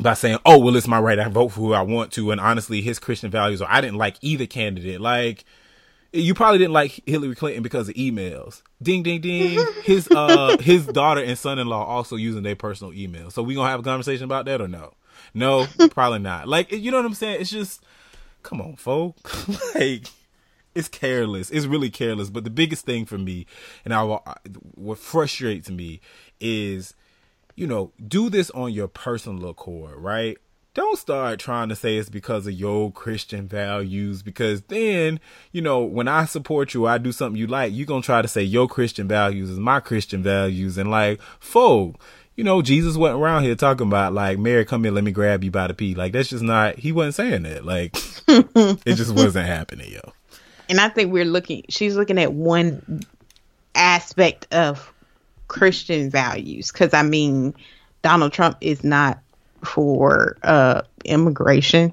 by 0.00 0.14
saying, 0.14 0.38
"Oh, 0.44 0.58
well, 0.58 0.76
it's 0.76 0.86
my 0.86 1.00
right. 1.00 1.18
I 1.18 1.28
vote 1.28 1.48
for 1.48 1.60
who 1.60 1.72
I 1.72 1.82
want 1.82 2.12
to." 2.12 2.30
And 2.30 2.40
honestly, 2.40 2.80
his 2.80 2.98
Christian 2.98 3.30
values, 3.30 3.62
or 3.62 3.70
I 3.70 3.80
didn't 3.80 3.98
like 3.98 4.16
either 4.20 4.46
candidate. 4.46 5.00
Like, 5.00 5.44
you 6.12 6.34
probably 6.34 6.58
didn't 6.58 6.72
like 6.72 7.00
Hillary 7.06 7.34
Clinton 7.34 7.62
because 7.62 7.88
of 7.88 7.94
emails. 7.94 8.62
Ding, 8.82 9.02
ding, 9.02 9.20
ding. 9.20 9.64
His 9.84 10.08
uh, 10.10 10.56
his 10.58 10.86
daughter 10.86 11.22
and 11.22 11.36
son-in-law 11.36 11.84
also 11.84 12.16
using 12.16 12.42
their 12.42 12.56
personal 12.56 12.92
email. 12.94 13.30
So 13.30 13.42
we 13.42 13.54
gonna 13.54 13.68
have 13.68 13.80
a 13.80 13.82
conversation 13.84 14.24
about 14.24 14.46
that 14.46 14.60
or 14.60 14.68
no? 14.68 14.94
No, 15.34 15.66
probably 15.90 16.20
not. 16.20 16.48
Like, 16.48 16.72
you 16.72 16.90
know 16.90 16.98
what 16.98 17.06
I'm 17.06 17.14
saying? 17.14 17.40
It's 17.40 17.50
just, 17.50 17.82
come 18.42 18.60
on, 18.60 18.76
folks. 18.76 19.74
like, 19.74 20.06
it's 20.74 20.88
careless. 20.88 21.50
It's 21.50 21.66
really 21.66 21.90
careless. 21.90 22.30
But 22.30 22.44
the 22.44 22.50
biggest 22.50 22.84
thing 22.84 23.04
for 23.04 23.18
me, 23.18 23.46
and 23.84 23.92
I, 23.92 24.02
what 24.74 24.98
frustrates 24.98 25.70
me, 25.70 26.00
is 26.40 26.94
you 27.58 27.66
know, 27.66 27.90
do 28.06 28.30
this 28.30 28.50
on 28.52 28.72
your 28.72 28.86
personal 28.86 29.50
accord, 29.50 29.96
right? 29.96 30.38
Don't 30.74 30.96
start 30.96 31.40
trying 31.40 31.68
to 31.70 31.74
say 31.74 31.96
it's 31.96 32.08
because 32.08 32.46
of 32.46 32.52
your 32.52 32.92
Christian 32.92 33.48
values, 33.48 34.22
because 34.22 34.62
then, 34.62 35.18
you 35.50 35.60
know, 35.60 35.82
when 35.82 36.06
I 36.06 36.24
support 36.24 36.72
you, 36.72 36.86
I 36.86 36.98
do 36.98 37.10
something 37.10 37.36
you 37.36 37.48
like, 37.48 37.72
you're 37.74 37.84
going 37.84 38.02
to 38.02 38.06
try 38.06 38.22
to 38.22 38.28
say 38.28 38.44
your 38.44 38.68
Christian 38.68 39.08
values 39.08 39.50
is 39.50 39.58
my 39.58 39.80
Christian 39.80 40.22
values. 40.22 40.78
And 40.78 40.88
like, 40.88 41.20
folk, 41.40 42.00
you 42.36 42.44
know, 42.44 42.62
Jesus 42.62 42.96
went 42.96 43.16
around 43.16 43.42
here 43.42 43.56
talking 43.56 43.88
about 43.88 44.12
like, 44.12 44.38
Mary, 44.38 44.64
come 44.64 44.84
here, 44.84 44.92
let 44.92 45.02
me 45.02 45.10
grab 45.10 45.42
you 45.42 45.50
by 45.50 45.66
the 45.66 45.74
pee. 45.74 45.96
Like, 45.96 46.12
that's 46.12 46.28
just 46.28 46.44
not, 46.44 46.78
he 46.78 46.92
wasn't 46.92 47.16
saying 47.16 47.42
that. 47.42 47.64
Like, 47.64 47.96
it 48.86 48.94
just 48.94 49.12
wasn't 49.12 49.48
happening, 49.48 49.90
yo. 49.90 50.12
And 50.68 50.80
I 50.80 50.90
think 50.90 51.12
we're 51.12 51.24
looking, 51.24 51.64
she's 51.68 51.96
looking 51.96 52.20
at 52.20 52.32
one 52.32 53.00
aspect 53.74 54.46
of 54.54 54.92
Christian 55.48 56.10
values. 56.10 56.70
Because 56.70 56.94
I 56.94 57.02
mean, 57.02 57.54
Donald 58.02 58.32
Trump 58.32 58.56
is 58.60 58.84
not 58.84 59.18
for 59.64 60.36
uh, 60.44 60.82
immigration, 61.04 61.92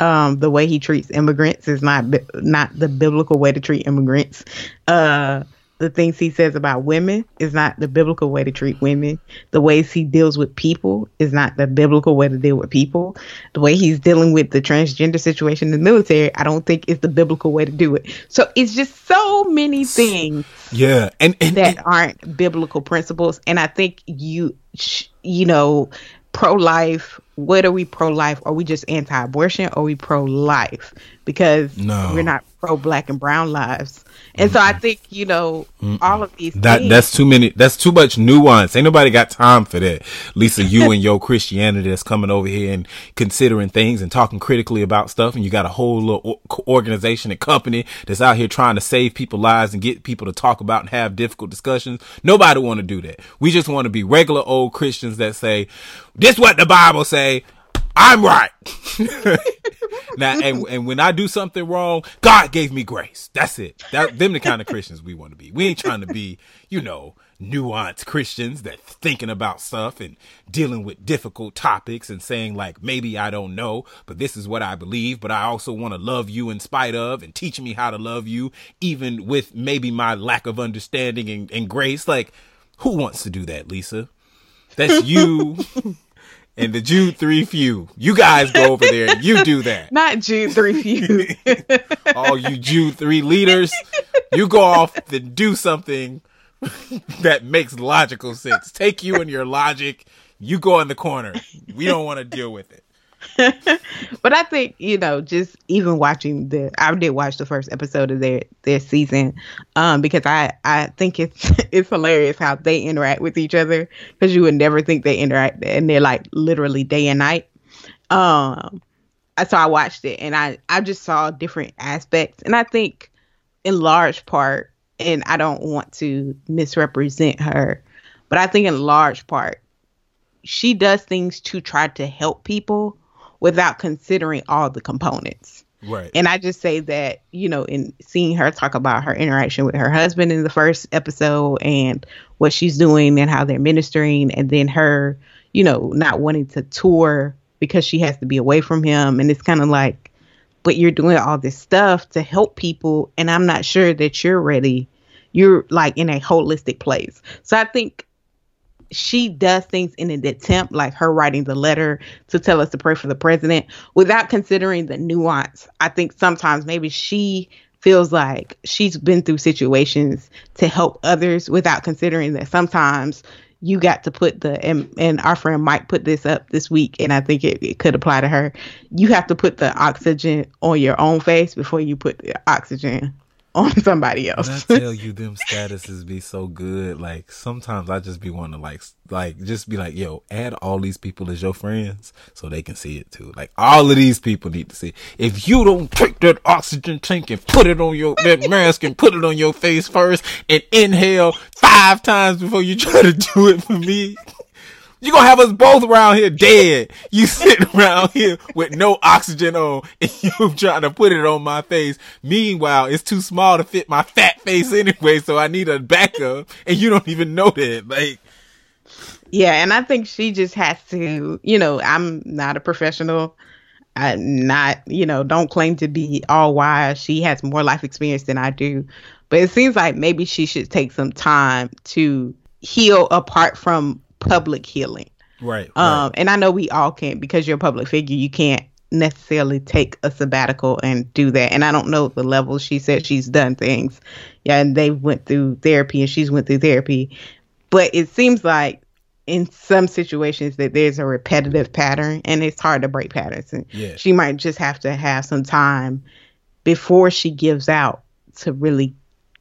Um, 0.00 0.40
the 0.40 0.50
way 0.50 0.66
he 0.66 0.80
treats 0.80 1.10
immigrants 1.10 1.68
is 1.68 1.80
not 1.80 2.04
not 2.34 2.76
the 2.76 2.88
biblical 2.88 3.38
way 3.38 3.52
to 3.52 3.60
treat 3.60 3.86
immigrants. 3.86 4.44
Uh, 4.88 5.44
the 5.84 5.90
things 5.90 6.18
he 6.18 6.30
says 6.30 6.54
about 6.54 6.84
women 6.84 7.24
is 7.38 7.52
not 7.52 7.78
the 7.78 7.86
biblical 7.88 8.30
way 8.30 8.42
to 8.42 8.50
treat 8.50 8.80
women. 8.80 9.18
The 9.50 9.60
ways 9.60 9.92
he 9.92 10.02
deals 10.04 10.36
with 10.38 10.54
people 10.56 11.08
is 11.18 11.32
not 11.32 11.56
the 11.56 11.66
biblical 11.66 12.16
way 12.16 12.28
to 12.28 12.38
deal 12.38 12.56
with 12.56 12.70
people. 12.70 13.16
The 13.52 13.60
way 13.60 13.76
he's 13.76 14.00
dealing 14.00 14.32
with 14.32 14.50
the 14.50 14.62
transgender 14.62 15.20
situation 15.20 15.68
in 15.68 15.72
the 15.72 15.78
military, 15.78 16.34
I 16.36 16.42
don't 16.44 16.64
think 16.66 16.88
is 16.88 17.00
the 17.00 17.08
biblical 17.08 17.52
way 17.52 17.64
to 17.64 17.72
do 17.72 17.94
it. 17.94 18.06
So 18.28 18.50
it's 18.56 18.74
just 18.74 19.06
so 19.06 19.44
many 19.44 19.84
things 19.84 20.46
Yeah, 20.72 21.10
and 21.20 21.36
and, 21.40 21.56
that 21.56 21.76
and- 21.76 21.86
aren't 21.86 22.36
biblical 22.36 22.80
principles. 22.80 23.40
And 23.46 23.60
I 23.60 23.66
think 23.66 24.02
you, 24.06 24.56
sh- 24.74 25.04
you 25.22 25.44
know, 25.46 25.90
pro 26.32 26.54
life. 26.54 27.20
What 27.36 27.64
are 27.64 27.72
we 27.72 27.84
pro 27.84 28.08
life? 28.10 28.40
Are 28.46 28.52
we 28.52 28.64
just 28.64 28.84
anti 28.88 29.22
abortion? 29.22 29.66
Or 29.72 29.78
are 29.80 29.82
we 29.82 29.94
pro 29.96 30.24
life? 30.24 30.94
Because 31.24 31.76
No. 31.76 32.12
we're 32.14 32.22
not 32.22 32.44
pro 32.64 32.76
black 32.76 33.10
and 33.10 33.20
brown 33.20 33.52
lives. 33.52 34.04
And 34.36 34.50
so 34.50 34.58
I 34.58 34.72
think 34.72 35.00
you 35.10 35.26
know 35.26 35.66
all 36.00 36.22
of 36.22 36.34
these 36.36 36.54
that 36.54 36.78
things. 36.78 36.90
that's 36.90 37.12
too 37.12 37.24
many. 37.26 37.50
That's 37.50 37.76
too 37.76 37.92
much 37.92 38.18
nuance. 38.18 38.74
Ain't 38.74 38.84
nobody 38.84 39.10
got 39.10 39.30
time 39.30 39.64
for 39.64 39.78
that. 39.80 40.02
Lisa, 40.34 40.64
you 40.64 40.90
and 40.92 41.02
your 41.02 41.20
Christianity 41.20 41.88
that's 41.88 42.02
coming 42.02 42.30
over 42.30 42.48
here 42.48 42.72
and 42.72 42.88
considering 43.16 43.68
things 43.68 44.02
and 44.02 44.10
talking 44.10 44.38
critically 44.40 44.82
about 44.82 45.10
stuff, 45.10 45.34
and 45.34 45.44
you 45.44 45.50
got 45.50 45.66
a 45.66 45.70
whole 45.70 46.00
little 46.00 46.40
organization 46.66 47.30
and 47.30 47.38
company 47.38 47.86
that's 48.06 48.20
out 48.20 48.36
here 48.36 48.48
trying 48.48 48.74
to 48.74 48.80
save 48.80 49.14
people 49.14 49.38
lives 49.38 49.72
and 49.72 49.82
get 49.82 50.02
people 50.02 50.26
to 50.26 50.32
talk 50.32 50.60
about 50.60 50.80
and 50.80 50.90
have 50.90 51.14
difficult 51.16 51.50
discussions. 51.50 52.00
Nobody 52.22 52.60
want 52.60 52.78
to 52.78 52.82
do 52.82 53.00
that. 53.02 53.20
We 53.38 53.50
just 53.50 53.68
want 53.68 53.84
to 53.84 53.90
be 53.90 54.02
regular 54.02 54.42
old 54.44 54.72
Christians 54.72 55.18
that 55.18 55.36
say, 55.36 55.68
"This 56.16 56.38
what 56.38 56.56
the 56.56 56.66
Bible 56.66 57.04
say." 57.04 57.44
I'm 57.96 58.24
right. 58.24 58.50
now, 60.16 60.38
and, 60.40 60.66
and 60.68 60.86
when 60.86 61.00
I 61.00 61.12
do 61.12 61.28
something 61.28 61.66
wrong, 61.66 62.02
God 62.20 62.50
gave 62.52 62.72
me 62.72 62.84
grace. 62.84 63.30
That's 63.32 63.58
it. 63.58 63.82
That 63.92 64.18
them 64.18 64.32
the 64.32 64.40
kind 64.40 64.60
of 64.60 64.66
Christians 64.66 65.02
we 65.02 65.14
want 65.14 65.32
to 65.32 65.36
be. 65.36 65.50
We 65.52 65.66
ain't 65.66 65.78
trying 65.78 66.00
to 66.00 66.06
be, 66.06 66.38
you 66.68 66.80
know, 66.80 67.14
nuanced 67.40 68.06
Christians 68.06 68.62
that 68.62 68.80
thinking 68.80 69.30
about 69.30 69.60
stuff 69.60 70.00
and 70.00 70.16
dealing 70.50 70.84
with 70.84 71.04
difficult 71.04 71.54
topics 71.54 72.08
and 72.10 72.22
saying 72.22 72.54
like 72.54 72.82
maybe 72.82 73.18
I 73.18 73.30
don't 73.30 73.54
know, 73.54 73.84
but 74.06 74.18
this 74.18 74.36
is 74.36 74.48
what 74.48 74.62
I 74.62 74.74
believe. 74.74 75.20
But 75.20 75.30
I 75.30 75.44
also 75.44 75.72
want 75.72 75.94
to 75.94 75.98
love 75.98 76.30
you 76.30 76.50
in 76.50 76.60
spite 76.60 76.94
of 76.94 77.22
and 77.22 77.34
teach 77.34 77.60
me 77.60 77.74
how 77.74 77.90
to 77.90 77.98
love 77.98 78.26
you, 78.26 78.50
even 78.80 79.26
with 79.26 79.54
maybe 79.54 79.90
my 79.90 80.14
lack 80.14 80.46
of 80.46 80.58
understanding 80.58 81.28
and, 81.30 81.50
and 81.52 81.68
grace. 81.68 82.08
Like, 82.08 82.32
who 82.78 82.96
wants 82.96 83.22
to 83.22 83.30
do 83.30 83.44
that, 83.46 83.68
Lisa? 83.68 84.08
That's 84.76 85.04
you. 85.04 85.56
And 86.56 86.72
the 86.72 86.80
Jude 86.80 87.16
three 87.16 87.44
few, 87.44 87.88
you 87.96 88.14
guys 88.14 88.52
go 88.52 88.72
over 88.72 88.86
there 88.86 89.10
and 89.10 89.24
you 89.24 89.42
do 89.42 89.62
that. 89.62 89.90
not 89.90 90.20
Jude 90.20 90.52
three 90.52 90.82
few. 90.82 91.26
all 92.14 92.36
you 92.36 92.56
Jude 92.56 92.96
three 92.96 93.22
leaders, 93.22 93.72
you 94.32 94.46
go 94.46 94.60
off 94.60 94.96
and 95.12 95.34
do 95.34 95.56
something 95.56 96.20
that 97.22 97.44
makes 97.44 97.78
logical 97.78 98.34
sense. 98.36 98.70
Take 98.70 99.02
you 99.02 99.16
and 99.16 99.28
your 99.28 99.44
logic. 99.44 100.06
You 100.38 100.58
go 100.60 100.80
in 100.80 100.88
the 100.88 100.94
corner. 100.94 101.34
We 101.74 101.86
don't 101.86 102.04
want 102.04 102.18
to 102.18 102.24
deal 102.24 102.52
with 102.52 102.70
it. 102.72 102.83
but 104.22 104.32
I 104.32 104.42
think 104.44 104.74
you 104.78 104.98
know, 104.98 105.20
just 105.20 105.56
even 105.68 105.98
watching 105.98 106.48
the, 106.48 106.70
I 106.78 106.94
did 106.94 107.10
watch 107.10 107.36
the 107.36 107.46
first 107.46 107.70
episode 107.72 108.10
of 108.10 108.20
their 108.20 108.42
their 108.62 108.80
season, 108.80 109.34
um, 109.76 110.00
because 110.00 110.22
I 110.24 110.52
I 110.64 110.86
think 110.96 111.18
it's 111.18 111.50
it's 111.72 111.88
hilarious 111.88 112.38
how 112.38 112.56
they 112.56 112.80
interact 112.80 113.20
with 113.20 113.36
each 113.36 113.54
other 113.54 113.88
because 114.12 114.34
you 114.34 114.42
would 114.42 114.54
never 114.54 114.80
think 114.80 115.04
they 115.04 115.16
interact 115.16 115.64
and 115.64 115.88
they're 115.88 116.00
like 116.00 116.28
literally 116.32 116.84
day 116.84 117.08
and 117.08 117.18
night. 117.18 117.48
Um, 118.10 118.82
so 119.48 119.56
I 119.56 119.66
watched 119.66 120.04
it 120.04 120.20
and 120.20 120.36
I 120.36 120.58
I 120.68 120.80
just 120.80 121.02
saw 121.02 121.30
different 121.30 121.72
aspects 121.78 122.42
and 122.42 122.54
I 122.54 122.64
think 122.64 123.10
in 123.64 123.80
large 123.80 124.26
part, 124.26 124.70
and 125.00 125.22
I 125.26 125.36
don't 125.36 125.62
want 125.62 125.92
to 125.94 126.36
misrepresent 126.48 127.40
her, 127.40 127.82
but 128.28 128.38
I 128.38 128.46
think 128.46 128.66
in 128.66 128.78
large 128.78 129.26
part 129.26 129.60
she 130.44 130.74
does 130.74 131.02
things 131.02 131.40
to 131.40 131.60
try 131.60 131.88
to 131.88 132.06
help 132.06 132.44
people 132.44 132.98
without 133.44 133.78
considering 133.78 134.42
all 134.48 134.70
the 134.70 134.80
components. 134.80 135.66
Right. 135.82 136.10
And 136.14 136.26
I 136.26 136.38
just 136.38 136.62
say 136.62 136.80
that, 136.80 137.20
you 137.30 137.46
know, 137.50 137.64
in 137.64 137.92
seeing 138.00 138.34
her 138.38 138.50
talk 138.50 138.74
about 138.74 139.04
her 139.04 139.14
interaction 139.14 139.66
with 139.66 139.74
her 139.74 139.90
husband 139.90 140.32
in 140.32 140.44
the 140.44 140.48
first 140.48 140.86
episode 140.92 141.58
and 141.60 142.06
what 142.38 142.54
she's 142.54 142.78
doing 142.78 143.20
and 143.20 143.30
how 143.30 143.44
they're 143.44 143.58
ministering, 143.58 144.32
and 144.32 144.48
then 144.48 144.66
her, 144.68 145.18
you 145.52 145.62
know, 145.62 145.92
not 145.94 146.20
wanting 146.20 146.46
to 146.46 146.62
tour 146.62 147.36
because 147.60 147.84
she 147.84 147.98
has 147.98 148.16
to 148.16 148.24
be 148.24 148.38
away 148.38 148.62
from 148.62 148.82
him. 148.82 149.20
And 149.20 149.30
it's 149.30 149.42
kind 149.42 149.60
of 149.60 149.68
like, 149.68 150.10
but 150.62 150.78
you're 150.78 150.90
doing 150.90 151.18
all 151.18 151.36
this 151.36 151.58
stuff 151.58 152.08
to 152.10 152.22
help 152.22 152.56
people, 152.56 153.12
and 153.18 153.30
I'm 153.30 153.44
not 153.44 153.66
sure 153.66 153.92
that 153.92 154.24
you're 154.24 154.40
ready. 154.40 154.88
You're 155.32 155.66
like 155.68 155.98
in 155.98 156.08
a 156.08 156.18
holistic 156.18 156.78
place. 156.78 157.20
So 157.42 157.58
I 157.58 157.64
think 157.64 158.06
she 158.90 159.28
does 159.28 159.64
things 159.66 159.94
in 159.94 160.10
an 160.10 160.26
attempt, 160.26 160.72
like 160.72 160.94
her 160.94 161.12
writing 161.12 161.44
the 161.44 161.54
letter 161.54 162.00
to 162.28 162.38
tell 162.38 162.60
us 162.60 162.70
to 162.70 162.78
pray 162.78 162.94
for 162.94 163.06
the 163.06 163.14
president, 163.14 163.66
without 163.94 164.28
considering 164.28 164.86
the 164.86 164.96
nuance. 164.96 165.68
I 165.80 165.88
think 165.88 166.12
sometimes 166.12 166.66
maybe 166.66 166.88
she 166.88 167.48
feels 167.80 168.12
like 168.12 168.56
she's 168.64 168.96
been 168.96 169.22
through 169.22 169.38
situations 169.38 170.30
to 170.54 170.68
help 170.68 170.98
others 171.02 171.50
without 171.50 171.82
considering 171.82 172.32
that 172.32 172.48
sometimes 172.48 173.22
you 173.60 173.78
got 173.78 174.04
to 174.04 174.10
put 174.10 174.40
the 174.40 174.62
and, 174.64 174.92
and 174.98 175.20
our 175.20 175.36
friend 175.36 175.62
Mike 175.62 175.88
put 175.88 176.04
this 176.04 176.26
up 176.26 176.48
this 176.50 176.70
week 176.70 176.96
and 176.98 177.12
I 177.12 177.20
think 177.20 177.44
it, 177.44 177.62
it 177.62 177.78
could 177.78 177.94
apply 177.94 178.20
to 178.22 178.28
her. 178.28 178.52
You 178.90 179.08
have 179.08 179.26
to 179.26 179.34
put 179.34 179.58
the 179.58 179.74
oxygen 179.74 180.46
on 180.62 180.80
your 180.80 181.00
own 181.00 181.20
face 181.20 181.54
before 181.54 181.80
you 181.80 181.96
put 181.96 182.18
the 182.18 182.34
oxygen 182.46 183.14
on 183.64 183.70
somebody 183.82 184.26
When 184.26 184.48
I 184.48 184.54
else. 184.58 184.64
tell 184.64 184.92
you 184.94 185.12
them 185.12 185.36
statuses 185.36 186.04
be 186.06 186.20
so 186.20 186.46
good, 186.46 187.00
like 187.00 187.30
sometimes 187.30 187.88
I 187.90 188.00
just 188.00 188.20
be 188.20 188.30
wanting 188.30 188.58
to 188.58 188.62
like 188.62 188.82
like 189.10 189.38
just 189.44 189.68
be 189.68 189.76
like, 189.76 189.94
yo, 189.94 190.22
add 190.30 190.54
all 190.54 190.78
these 190.78 190.96
people 190.96 191.30
as 191.30 191.42
your 191.42 191.54
friends 191.54 192.12
so 192.32 192.48
they 192.48 192.62
can 192.62 192.74
see 192.74 192.98
it 192.98 193.10
too. 193.10 193.32
Like 193.36 193.50
all 193.56 193.88
of 193.90 193.96
these 193.96 194.18
people 194.18 194.50
need 194.50 194.70
to 194.70 194.76
see. 194.76 194.94
If 195.18 195.46
you 195.46 195.64
don't 195.64 195.90
take 195.90 196.20
that 196.20 196.38
oxygen 196.44 196.98
tank 197.00 197.30
and 197.30 197.46
put 197.46 197.66
it 197.66 197.80
on 197.80 197.96
your 197.96 198.14
that 198.24 198.48
mask 198.50 198.82
and 198.84 198.96
put 198.96 199.14
it 199.14 199.24
on 199.24 199.36
your 199.38 199.52
face 199.52 199.88
first 199.88 200.24
and 200.48 200.62
inhale 200.72 201.32
five 201.56 202.02
times 202.02 202.40
before 202.40 202.62
you 202.62 202.76
try 202.76 203.02
to 203.02 203.12
do 203.12 203.48
it 203.48 203.62
for 203.62 203.78
me. 203.78 204.16
You 205.04 205.12
gonna 205.12 205.28
have 205.28 205.38
us 205.38 205.52
both 205.52 205.84
around 205.84 206.16
here 206.16 206.30
dead. 206.30 206.90
You 207.10 207.26
sitting 207.28 207.66
around 207.74 208.12
here 208.12 208.38
with 208.54 208.74
no 208.74 208.98
oxygen 209.02 209.54
on, 209.54 209.82
and 210.00 210.10
you 210.22 210.54
trying 210.54 210.80
to 210.80 210.90
put 210.90 211.12
it 211.12 211.26
on 211.26 211.42
my 211.42 211.60
face. 211.60 211.98
Meanwhile, 212.22 212.86
it's 212.86 213.02
too 213.02 213.20
small 213.20 213.58
to 213.58 213.64
fit 213.64 213.86
my 213.86 214.02
fat 214.02 214.40
face 214.40 214.72
anyway, 214.72 215.18
so 215.18 215.36
I 215.36 215.48
need 215.48 215.68
a 215.68 215.78
backup, 215.78 216.48
and 216.66 216.78
you 216.78 216.88
don't 216.88 217.06
even 217.06 217.34
know 217.34 217.50
that. 217.50 217.86
Like, 217.86 218.18
Yeah, 219.30 219.52
and 219.52 219.74
I 219.74 219.82
think 219.82 220.06
she 220.06 220.32
just 220.32 220.54
has 220.54 220.82
to, 220.88 221.38
you 221.42 221.58
know, 221.58 221.82
I'm 221.82 222.22
not 222.24 222.56
a 222.56 222.60
professional. 222.60 223.36
I'm 223.96 224.46
not, 224.46 224.78
you 224.86 225.04
know, 225.04 225.22
don't 225.22 225.50
claim 225.50 225.76
to 225.76 225.86
be 225.88 226.24
all 226.30 226.54
wise. 226.54 226.96
She 226.98 227.20
has 227.20 227.42
more 227.42 227.62
life 227.62 227.84
experience 227.84 228.22
than 228.22 228.38
I 228.38 228.48
do. 228.48 228.86
But 229.28 229.40
it 229.40 229.50
seems 229.50 229.76
like 229.76 229.96
maybe 229.96 230.24
she 230.24 230.46
should 230.46 230.70
take 230.70 230.92
some 230.92 231.12
time 231.12 231.68
to 231.84 232.34
heal 232.60 233.06
apart 233.10 233.58
from 233.58 234.00
public 234.28 234.66
healing. 234.66 235.10
right, 235.40 235.70
Um, 235.76 236.12
and 236.14 236.30
I 236.30 236.36
know 236.36 236.50
we 236.50 236.68
all 236.70 236.92
can't 236.92 237.20
because 237.20 237.46
you're 237.46 237.56
a 237.56 237.58
public 237.58 237.88
figure. 237.88 238.16
You 238.16 238.30
can't 238.30 238.62
necessarily 238.90 239.58
take 239.60 239.98
a 240.02 240.10
sabbatical 240.10 240.78
and 240.82 241.12
do 241.14 241.30
that. 241.32 241.52
And 241.52 241.64
I 241.64 241.72
don't 241.72 241.88
know 241.90 242.08
the 242.08 242.22
level. 242.22 242.58
She 242.58 242.78
said 242.78 243.04
she's 243.04 243.28
done 243.28 243.54
things, 243.56 244.00
yeah, 244.44 244.60
and 244.60 244.76
they 244.76 244.90
went 244.90 245.26
through 245.26 245.56
therapy 245.56 246.00
and 246.00 246.08
she's 246.08 246.30
went 246.30 246.46
through 246.46 246.58
therapy. 246.58 247.16
But 247.70 247.90
it 247.92 248.08
seems 248.08 248.44
like 248.44 248.82
in 249.26 249.50
some 249.50 249.88
situations 249.88 250.56
that 250.56 250.74
there's 250.74 250.98
a 250.98 251.06
repetitive 251.06 251.72
pattern, 251.72 252.20
and 252.24 252.44
it's 252.44 252.60
hard 252.60 252.82
to 252.82 252.88
break 252.88 253.12
patterns. 253.12 253.52
And 253.52 253.64
Yeah. 253.72 253.96
she 253.96 254.12
might 254.12 254.36
just 254.36 254.58
have 254.58 254.78
to 254.80 254.94
have 254.94 255.24
some 255.24 255.42
time 255.42 256.02
before 256.62 257.10
she 257.10 257.30
gives 257.30 257.68
out 257.68 258.02
to 258.36 258.52
really, 258.52 258.94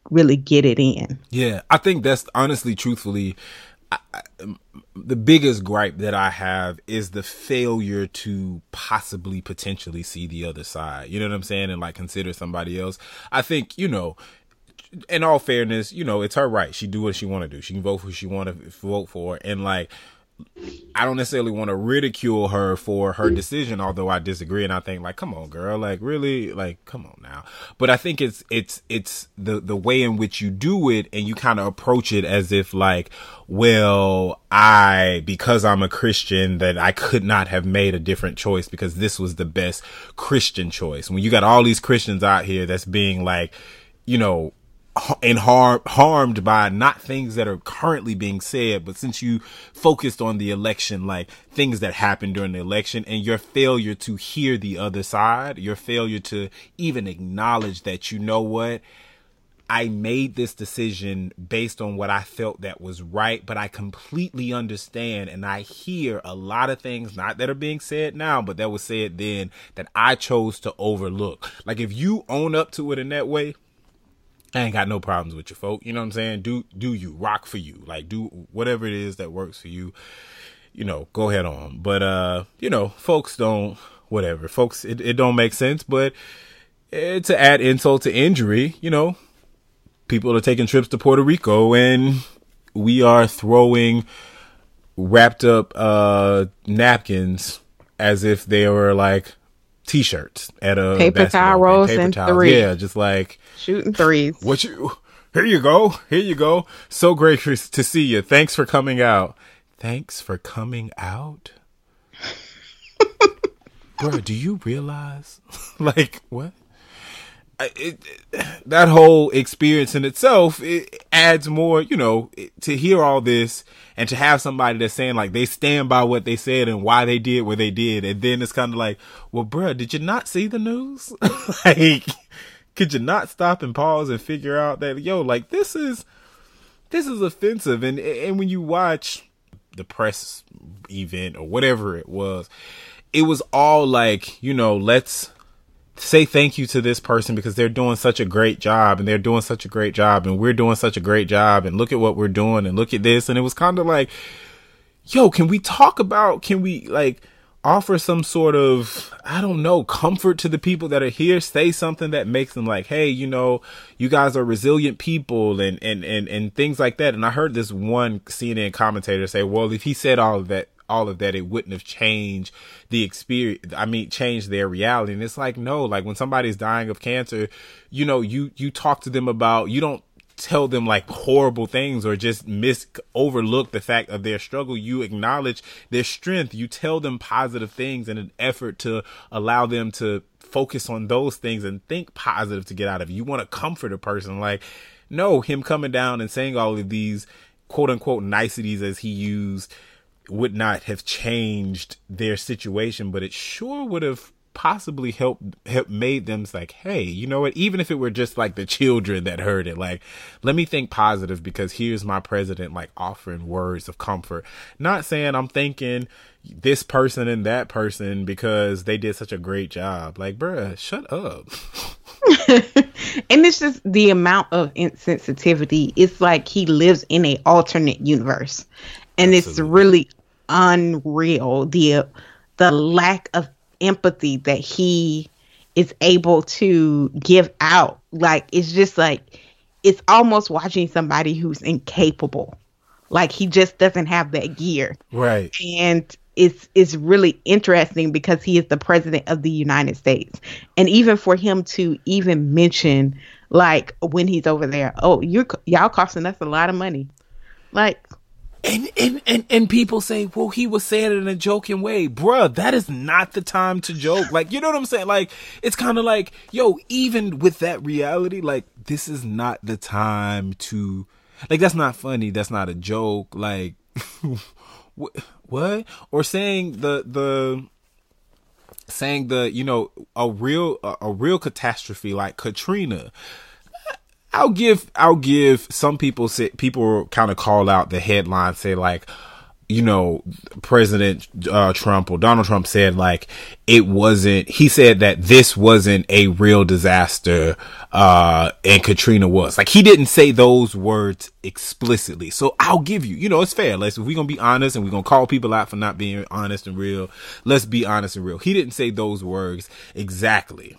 really 0.10 0.38
get 0.38 0.66
it 0.66 0.80
in. 0.80 1.20
Yeah, 1.30 1.62
I 1.70 1.78
think 1.78 2.04
that's 2.04 2.26
honestly, 2.34 2.76
truthfully, 2.76 3.36
I, 3.92 3.98
the 4.96 5.16
biggest 5.16 5.64
gripe 5.64 5.98
that 5.98 6.14
I 6.14 6.30
have 6.30 6.80
is 6.88 7.12
the 7.12 7.24
failure 7.24 8.06
to 8.08 8.62
possibly 8.72 9.42
potentially 9.42 10.04
see 10.04 10.28
the 10.28 10.46
other 10.46 10.64
side. 10.64 11.10
You 11.10 11.20
know 11.20 11.28
what 11.28 11.36
I'm 11.36 11.44
saying? 11.44 11.72
And 11.72 11.82
like 11.82 11.96
consider 11.96 12.34
somebody 12.34 12.80
else. 12.80 12.98
I 13.32 13.42
think, 13.42 13.78
you 13.78 13.88
know, 13.88 14.16
in 15.10 15.24
all 15.24 15.40
fairness, 15.40 15.92
you 15.92 16.04
know, 16.04 16.22
it's 16.22 16.36
her 16.36 16.48
right. 16.48 16.76
She 16.76 16.88
do 16.88 17.02
what 17.02 17.16
she 17.16 17.26
want 17.26 17.42
to 17.44 17.48
do. 17.48 17.62
She 17.62 17.74
can 17.74 17.82
vote 17.82 17.98
for 17.98 18.08
who 18.08 18.12
she 18.12 18.28
want 18.28 18.48
to 18.48 18.70
vote 18.70 19.10
for. 19.10 19.40
And 19.44 19.64
like, 19.64 19.92
I 20.96 21.06
don't 21.06 21.18
necessarily 21.18 21.52
want 21.52 21.70
to 21.70 21.76
ridicule 21.76 22.50
her 22.50 22.76
for 22.76 23.14
her 23.14 23.30
decision, 23.30 23.82
although 23.82 24.10
I 24.10 24.20
disagree 24.20 24.64
and 24.64 24.72
I 24.72 24.80
think 24.80 25.02
like, 25.02 25.16
come 25.16 25.34
on, 25.34 25.50
girl, 25.50 25.78
like 25.80 26.00
really, 26.02 26.54
like, 26.54 26.84
come 26.86 27.06
on 27.06 27.20
now. 27.22 27.44
But 27.78 27.90
I 27.90 27.98
think 27.98 28.22
it's 28.22 28.44
it's 28.50 28.82
it's 28.90 29.28
the 29.38 29.60
the 29.60 29.76
way 29.76 30.02
in 30.02 30.18
which 30.18 30.42
you 30.42 30.50
do 30.52 30.90
it 30.90 31.08
and 31.12 31.28
you 31.28 31.36
kind 31.36 31.60
of 31.60 31.66
approach 31.68 32.12
it 32.12 32.26
as 32.26 32.52
if 32.52 32.74
like, 32.74 33.10
well, 33.48 34.42
I 34.52 35.24
because 35.26 35.66
I'm 35.66 35.82
a 35.82 35.90
Christian 35.90 36.60
that 36.60 36.78
I 36.78 36.92
could 36.92 37.24
not 37.24 37.48
have 37.48 37.66
made 37.66 37.96
a 37.96 38.00
different 38.00 38.38
choice 38.38 38.68
because 38.68 38.96
this 38.96 39.20
was 39.20 39.36
the 39.36 39.46
best 39.46 39.84
Christian 40.16 40.70
choice. 40.70 41.10
When 41.10 41.24
you 41.24 41.32
got 41.32 41.44
all 41.44 41.64
these 41.64 41.80
Christians 41.80 42.24
out 42.24 42.46
here 42.46 42.66
that's 42.66 42.86
being 42.86 43.24
like, 43.24 43.54
you 44.06 44.18
know, 44.18 44.54
and 45.22 45.40
harm, 45.40 45.82
harmed 45.88 46.44
by 46.44 46.70
not 46.70 47.02
things 47.02 47.36
that 47.36 47.48
are 47.48 47.58
currently 47.58 48.14
being 48.14 48.40
said, 48.40 48.86
but 48.86 48.96
since 48.96 49.22
you 49.22 49.40
focused 49.74 50.22
on 50.22 50.38
the 50.38 50.52
election, 50.52 51.08
like 51.08 51.30
things 51.52 51.80
that 51.80 51.96
happened 51.96 52.36
during 52.36 52.52
the 52.52 52.60
election 52.60 53.04
and 53.08 53.26
your 53.26 53.38
failure 53.38 53.96
to 53.96 54.16
hear 54.16 54.58
the 54.58 54.78
other 54.78 55.04
side, 55.04 55.58
your 55.58 55.76
failure 55.76 56.20
to 56.20 56.50
even 56.78 57.08
acknowledge 57.08 57.84
that, 57.84 58.12
you 58.12 58.20
know 58.20 58.42
what? 58.42 58.82
I 59.70 59.88
made 59.88 60.36
this 60.36 60.54
decision 60.54 61.32
based 61.50 61.82
on 61.82 61.96
what 61.96 62.12
I 62.12 62.22
felt 62.22 62.62
that 62.62 62.80
was 62.80 63.02
right, 63.02 63.44
but 63.44 63.58
I 63.58 63.70
completely 63.70 64.54
understand 64.54 65.30
and 65.30 65.44
I 65.46 65.62
hear 65.62 66.22
a 66.24 66.36
lot 66.36 66.70
of 66.70 66.80
things, 66.80 67.16
not 67.16 67.38
that 67.38 67.50
are 67.50 67.56
being 67.56 67.80
said 67.80 68.16
now, 68.16 68.42
but 68.42 68.58
that 68.58 68.70
was 68.70 68.84
said 68.84 69.18
then 69.18 69.50
that 69.74 69.88
I 69.96 70.14
chose 70.16 70.60
to 70.60 70.76
overlook. 70.78 71.50
Like 71.66 71.80
if 71.80 71.92
you 71.92 72.26
own 72.30 72.54
up 72.54 72.70
to 72.72 72.92
it 72.92 73.00
in 73.00 73.10
that 73.10 73.28
way, 73.28 73.56
I 74.54 74.62
ain't 74.62 74.74
got 74.74 74.88
no 74.88 75.00
problems 75.00 75.34
with 75.34 75.50
you, 75.50 75.56
folk. 75.56 75.86
You 75.86 75.94
know 75.94 76.02
what 76.02 76.06
I'm 76.06 76.12
saying? 76.12 76.42
Do 76.42 76.66
do 76.78 76.94
you 76.94 77.14
rock 77.14 77.46
for 77.46 77.58
you? 77.58 77.84
Like 77.86 78.08
do 78.08 78.26
whatever 78.52 78.86
it 78.86 78.94
is 78.94 79.16
that 79.16 79.32
works 79.32 79.60
for 79.60 79.68
you. 79.68 79.94
You 80.74 80.86
know, 80.86 81.08
go 81.14 81.30
ahead 81.30 81.46
on. 81.46 81.80
But 81.80 82.04
uh, 82.04 82.44
you 82.60 82.70
know, 82.70 82.90
folks 82.90 83.36
don't 83.36 83.78
whatever. 84.10 84.48
Folks, 84.48 84.86
it, 84.86 85.02
it 85.02 85.14
don't 85.14 85.36
make 85.36 85.54
sense. 85.54 85.84
But 85.84 86.14
to 86.92 87.36
add 87.38 87.62
insult 87.62 88.04
to 88.04 88.14
injury, 88.14 88.76
you 88.80 88.92
know, 88.92 89.16
people 90.08 90.36
are 90.36 90.42
taking 90.42 90.68
trips 90.68 90.88
to 90.90 90.98
Puerto 90.98 91.24
Rico 91.24 91.74
and 91.74 92.24
we 92.74 93.02
are 93.02 93.28
throwing 93.28 94.06
wrapped 94.96 95.44
up 95.44 95.72
uh 95.76 96.46
napkins 96.68 97.60
as 97.98 98.24
if 98.24 98.46
they 98.46 98.68
were 98.68 98.94
like 98.94 99.34
t-shirts 99.86 100.52
at 100.62 100.78
a 100.78 100.96
Paper 100.98 101.28
towel 101.28 101.60
rolls 101.60 101.90
Paper 101.90 102.02
and 102.02 102.14
towels. 102.14 102.32
three. 102.32 102.58
Yeah, 102.60 102.76
just 102.76 102.96
like 102.96 103.40
Shooting 103.58 103.94
threes. 103.94 104.36
what 104.42 104.64
you 104.64 104.92
here 105.34 105.46
you 105.46 105.60
go. 105.60 105.96
Here 106.10 106.20
you 106.20 106.36
go. 106.36 106.68
So 106.90 107.16
great 107.16 107.40
to 107.40 107.84
see 107.84 108.04
you. 108.04 108.22
Thanks 108.22 108.54
for 108.56 108.66
coming 108.68 109.02
out. 109.02 109.36
Thanks 109.78 110.22
for 110.22 110.38
coming 110.38 110.92
out. 110.98 111.52
Bro, 114.00 114.20
do 114.20 114.34
you 114.34 114.60
realize 114.64 115.42
like 115.80 116.22
what? 116.30 116.54
It, 117.76 118.04
that 118.66 118.88
whole 118.88 119.30
experience 119.32 119.96
in 119.96 120.06
itself 120.06 120.62
it 120.62 121.06
adds 121.12 121.48
more, 121.48 121.82
you 121.82 121.98
know, 121.98 122.32
to 122.62 122.76
hear 122.76 123.04
all 123.04 123.22
this 123.22 123.64
and 123.98 124.10
to 124.10 124.16
have 124.16 124.42
somebody 124.42 124.80
that's 124.80 124.94
saying 124.94 125.16
like 125.16 125.32
they 125.32 125.46
stand 125.46 125.90
by 125.90 126.04
what 126.04 126.26
they 126.26 126.36
said 126.36 126.68
and 126.68 126.82
why 126.82 127.06
they 127.06 127.20
did 127.20 127.42
what 127.42 127.58
they 127.58 127.72
did, 127.72 128.04
and 128.06 128.22
then 128.22 128.42
it's 128.42 128.52
kind 128.52 128.74
of 128.74 128.78
like, 128.78 128.98
well, 129.32 129.46
bruh, 129.46 129.76
did 129.76 129.94
you 129.94 130.00
not 130.00 130.28
see 130.28 130.48
the 130.48 130.60
news? 130.60 131.14
like, 131.66 132.06
could 132.76 132.94
you 132.94 133.00
not 133.00 133.30
stop 133.30 133.62
and 133.62 133.76
pause 133.76 134.10
and 134.10 134.22
figure 134.22 134.58
out 134.58 134.80
that 134.80 135.02
yo, 135.02 135.22
like 135.22 135.50
this 135.50 135.76
is 135.76 136.06
this 136.90 137.08
is 137.08 137.22
offensive, 137.22 137.84
and 137.84 138.00
and 138.00 138.40
when 138.40 138.50
you 138.50 138.62
watch 138.62 139.30
the 139.76 139.84
press 139.84 140.44
event 140.90 141.36
or 141.36 141.48
whatever 141.48 141.98
it 141.98 142.08
was, 142.08 142.50
it 143.12 143.24
was 143.24 143.42
all 143.52 143.86
like, 143.86 144.42
you 144.42 144.54
know, 144.54 144.76
let's 144.78 145.32
say 145.96 146.26
thank 146.26 146.58
you 146.58 146.66
to 146.68 146.82
this 146.82 147.00
person 147.00 147.36
because 147.36 147.56
they're 147.56 147.70
doing 147.70 147.96
such 147.96 148.20
a 148.20 148.26
great 148.26 148.60
job 148.60 149.00
and 149.00 149.08
they're 149.08 149.18
doing 149.18 149.42
such 149.42 149.64
a 149.64 149.68
great 149.68 149.94
job 149.94 150.26
and 150.26 150.40
we're 150.40 150.54
doing 150.54 150.76
such 150.76 150.98
a 150.98 151.02
great 151.02 151.28
job 151.28 151.66
and 151.66 151.78
look 151.78 151.92
at 151.92 152.00
what 152.00 152.16
we're 152.16 152.28
doing 152.28 152.66
and 152.66 152.76
look 152.76 152.94
at 152.94 153.04
this. 153.04 153.30
And 153.30 153.38
it 153.38 153.42
was 153.42 153.54
kind 153.54 153.78
of 153.78 153.86
like 153.86 154.10
yo 155.06 155.30
can 155.30 155.48
we 155.48 155.60
talk 155.60 156.00
about 156.00 156.42
can 156.42 156.62
we 156.62 156.88
like 156.88 157.22
offer 157.66 157.98
some 157.98 158.24
sort 158.24 158.56
of 158.56 159.14
i 159.24 159.40
don't 159.40 159.62
know 159.62 159.84
comfort 159.84 160.38
to 160.38 160.50
the 160.50 160.58
people 160.58 160.88
that 160.88 161.04
are 161.04 161.10
here? 161.10 161.40
Say 161.40 161.72
something 161.72 162.12
that 162.12 162.28
makes 162.28 162.54
them 162.54 162.66
like 162.66 162.88
hey 162.88 163.08
you 163.08 163.28
know 163.28 163.62
you 163.98 164.10
guys 164.10 164.36
are 164.36 164.44
resilient 164.46 164.98
people 164.98 165.62
and 165.62 165.78
and 165.84 166.04
and, 166.04 166.28
and 166.28 166.54
things 166.56 166.80
like 166.80 166.98
that. 166.98 167.14
And 167.14 167.26
i 167.26 167.30
heard 167.30 167.54
this 167.54 167.72
one 167.72 168.20
cnn 168.22 168.74
commentator 168.74 169.28
say 169.28 169.44
well 169.44 169.72
if 169.72 169.84
he 169.84 169.94
said 169.94 170.20
all 170.20 170.40
of 170.40 170.48
that 170.48 170.70
all 170.90 171.10
of 171.10 171.18
that 171.18 171.36
it 171.36 171.48
wouldn't 171.48 171.72
have 171.72 171.84
changed 171.84 172.54
the 172.90 173.04
experience 173.04 173.74
i 173.76 173.86
mean 173.86 174.10
changed 174.10 174.50
their 174.50 174.68
reality. 174.68 175.14
And 175.14 175.24
it's 175.24 175.38
like 175.38 175.58
no 175.58 175.86
like 175.86 176.06
when 176.06 176.16
somebody's 176.16 176.56
dying 176.56 176.90
of 176.90 177.00
cancer 177.00 177.50
you 177.90 178.06
know 178.06 178.22
you 178.22 178.52
you 178.56 178.72
talk 178.72 179.02
to 179.02 179.10
them 179.10 179.28
about 179.28 179.70
you 179.70 179.82
don't 179.82 180.04
tell 180.36 180.68
them 180.68 180.86
like 180.86 181.08
horrible 181.10 181.68
things 181.68 182.06
or 182.06 182.16
just 182.16 182.48
miss 182.48 182.88
overlook 183.14 183.72
the 183.72 183.80
fact 183.80 184.10
of 184.10 184.24
their 184.24 184.40
struggle. 184.40 184.78
You 184.78 185.02
acknowledge 185.02 185.62
their 185.90 186.04
strength. 186.04 186.54
You 186.54 186.68
tell 186.68 187.00
them 187.00 187.20
positive 187.20 187.72
things 187.72 188.10
in 188.10 188.18
an 188.18 188.32
effort 188.40 188.80
to 188.80 189.04
allow 189.32 189.66
them 189.66 189.92
to 189.94 190.24
focus 190.40 190.90
on 190.90 191.08
those 191.08 191.38
things 191.38 191.64
and 191.64 191.86
think 191.88 192.14
positive 192.14 192.66
to 192.66 192.74
get 192.74 192.88
out 192.88 193.02
of 193.02 193.10
it. 193.10 193.14
You 193.14 193.24
want 193.24 193.42
to 193.42 193.48
comfort 193.48 193.94
a 193.94 193.98
person. 193.98 194.40
Like 194.40 194.62
no 195.10 195.42
him 195.42 195.64
coming 195.64 195.92
down 195.92 196.22
and 196.22 196.30
saying 196.30 196.58
all 196.58 196.78
of 196.78 196.90
these 196.90 197.28
quote 197.68 197.90
unquote 197.90 198.24
niceties 198.24 198.82
as 198.82 199.00
he 199.00 199.10
used 199.10 199.74
would 200.30 200.56
not 200.56 200.84
have 200.84 201.06
changed 201.06 201.98
their 202.10 202.38
situation, 202.38 203.12
but 203.12 203.24
it 203.24 203.34
sure 203.34 203.86
would 203.86 204.04
have 204.04 204.32
possibly 204.54 205.12
helped 205.12 205.56
help 205.66 205.90
made 205.90 206.26
them 206.26 206.46
like, 206.54 206.74
hey, 206.74 207.02
you 207.02 207.28
know 207.28 207.42
what? 207.42 207.56
Even 207.58 207.80
if 207.80 207.90
it 207.92 207.96
were 207.96 208.10
just 208.10 208.38
like 208.38 208.56
the 208.56 208.66
children 208.66 209.24
that 209.24 209.40
heard 209.40 209.68
it, 209.68 209.78
like, 209.78 210.02
let 210.42 210.56
me 210.56 210.66
think 210.66 210.90
positive 210.90 211.44
because 211.44 211.74
here's 211.74 212.04
my 212.06 212.20
president 212.20 212.74
like 212.74 212.92
offering 212.96 213.48
words 213.48 213.90
of 213.90 213.98
comfort. 213.98 214.46
Not 214.80 215.06
saying 215.06 215.36
I'm 215.36 215.48
thinking 215.48 216.08
this 216.44 216.84
person 216.84 217.28
and 217.28 217.46
that 217.46 217.70
person 217.70 218.26
because 218.26 218.84
they 218.84 218.98
did 218.98 219.16
such 219.16 219.32
a 219.32 219.38
great 219.38 219.70
job. 219.70 220.18
Like, 220.18 220.38
bruh, 220.38 220.78
shut 220.78 221.12
up. 221.12 221.48
and 223.30 223.46
it's 223.46 223.60
just 223.60 223.82
the 223.86 224.10
amount 224.10 224.48
of 224.52 224.74
insensitivity. 224.74 225.94
It's 225.96 226.22
like 226.22 226.48
he 226.48 226.66
lives 226.66 227.06
in 227.10 227.26
a 227.26 227.38
alternate 227.46 228.06
universe, 228.06 228.66
and 229.18 229.34
it's 229.34 229.60
really 229.60 230.10
unreal. 230.50 231.66
the 231.66 232.08
The 232.58 232.72
lack 232.72 233.30
of 233.34 233.48
empathy 233.82 234.38
that 234.38 234.60
he 234.60 235.30
is 235.76 235.94
able 236.02 236.44
to 236.44 237.10
give 237.10 237.50
out, 237.62 238.00
like 238.12 238.48
it's 238.52 238.72
just 238.72 238.98
like 238.98 239.40
it's 239.84 240.02
almost 240.08 240.50
watching 240.50 240.88
somebody 240.88 241.34
who's 241.34 241.62
incapable. 241.62 242.56
Like 243.10 243.32
he 243.32 243.46
just 243.48 243.78
doesn't 243.78 244.08
have 244.08 244.32
that 244.32 244.56
gear 244.58 244.96
Right. 245.12 245.56
and 245.78 246.16
it's 246.36 246.68
it's 246.74 246.96
really 246.96 247.40
interesting 247.46 248.12
because 248.12 248.42
he 248.42 248.58
is 248.58 248.66
the 248.66 248.78
president 248.78 249.24
of 249.30 249.44
the 249.44 249.52
United 249.52 249.96
States, 249.98 250.42
and 250.78 250.90
even 250.90 251.16
for 251.18 251.36
him 251.36 251.64
to 251.64 251.98
even 252.06 252.54
mention 252.54 253.20
like 253.50 253.96
when 254.02 254.28
he's 254.28 254.48
over 254.48 254.66
there, 254.66 254.94
oh, 255.04 255.22
you're 255.22 255.46
y'all 255.66 255.90
costing 255.90 256.26
us 256.26 256.36
a 256.42 256.46
lot 256.46 256.70
of 256.70 256.76
money, 256.76 257.08
like 257.72 258.08
And, 258.66 258.90
and 258.96 259.22
and 259.28 259.46
and 259.50 259.70
people 259.70 260.00
say, 260.00 260.28
well, 260.34 260.48
he 260.48 260.68
was 260.68 260.86
saying 260.86 261.12
it 261.12 261.16
in 261.16 261.28
a 261.28 261.36
joking 261.36 261.82
way, 261.82 262.08
bruh. 262.08 262.54
That 262.56 262.74
is 262.74 262.88
not 262.88 263.34
the 263.34 263.42
time 263.42 263.82
to 263.82 263.94
joke. 263.94 264.32
Like, 264.32 264.54
you 264.54 264.62
know 264.62 264.70
what 264.70 264.78
I'm 264.78 264.86
saying? 264.86 265.08
like, 265.08 265.32
it's 265.62 265.76
kind 265.76 265.98
of 265.98 266.06
like, 266.06 266.32
yo, 266.52 266.78
even 266.88 267.40
with 267.40 267.60
that 267.60 267.84
reality, 267.86 268.40
like, 268.40 268.64
this 268.86 269.10
is 269.10 269.26
not 269.26 269.60
the 269.64 269.76
time 269.76 270.54
to, 270.54 271.06
like, 271.50 271.60
that's 271.60 271.76
not 271.76 271.98
funny. 271.98 272.30
That's 272.30 272.52
not 272.52 272.70
a 272.70 272.74
joke. 272.74 273.36
Like, 273.36 273.76
what? 274.96 275.86
Or 276.12 276.24
saying 276.24 276.74
the 276.74 277.04
the 277.06 277.68
saying 278.88 279.28
the 279.28 279.52
you 279.52 279.64
know 279.64 279.92
a 280.16 280.30
real 280.30 280.78
a, 280.84 280.96
a 281.02 281.12
real 281.12 281.40
catastrophe 281.40 282.14
like 282.14 282.38
Katrina. 282.38 283.12
I'll 284.34 284.50
give 284.50 284.90
I'll 284.96 285.16
give 285.16 285.68
some 285.70 285.98
people 285.98 286.28
say 286.28 286.50
people 286.50 287.08
kind 287.08 287.30
of 287.32 287.38
call 287.38 287.70
out 287.70 287.90
the 287.90 288.00
headline 288.00 288.56
say 288.56 288.76
like 288.76 289.08
you 289.70 289.82
know 289.82 290.24
President 290.62 291.28
uh, 291.50 291.72
Trump 291.74 292.12
or 292.12 292.18
Donald 292.18 292.48
Trump 292.48 292.68
said 292.68 292.96
like 292.96 293.28
it 293.68 293.86
wasn't 293.86 294.50
he 294.50 294.68
said 294.68 295.00
that 295.00 295.22
this 295.22 295.56
wasn't 295.56 296.06
a 296.10 296.28
real 296.28 296.66
disaster 296.66 297.56
uh 297.92 298.52
and 298.66 298.84
Katrina 298.84 299.28
was. 299.28 299.58
Like 299.58 299.70
he 299.70 299.82
didn't 299.84 300.08
say 300.08 300.32
those 300.32 300.76
words 300.76 301.32
explicitly. 301.44 302.30
So 302.30 302.56
I'll 302.60 302.80
give 302.80 303.06
you 303.06 303.16
you 303.16 303.30
know 303.30 303.42
it's 303.42 303.54
fair. 303.54 303.78
Let's 303.78 303.98
if 303.98 304.06
we're 304.06 304.16
gonna 304.16 304.28
be 304.28 304.40
honest 304.40 304.76
and 304.76 304.84
we're 304.84 304.92
gonna 304.92 305.04
call 305.04 305.28
people 305.28 305.54
out 305.54 305.70
for 305.70 305.76
not 305.76 305.98
being 305.98 306.26
honest 306.32 306.68
and 306.68 306.78
real 306.78 307.10
let's 307.46 307.66
be 307.66 307.86
honest 307.86 308.16
and 308.16 308.26
real. 308.26 308.40
He 308.40 308.54
didn't 308.54 308.74
say 308.74 308.90
those 308.90 309.24
words 309.24 309.70
exactly 309.96 310.78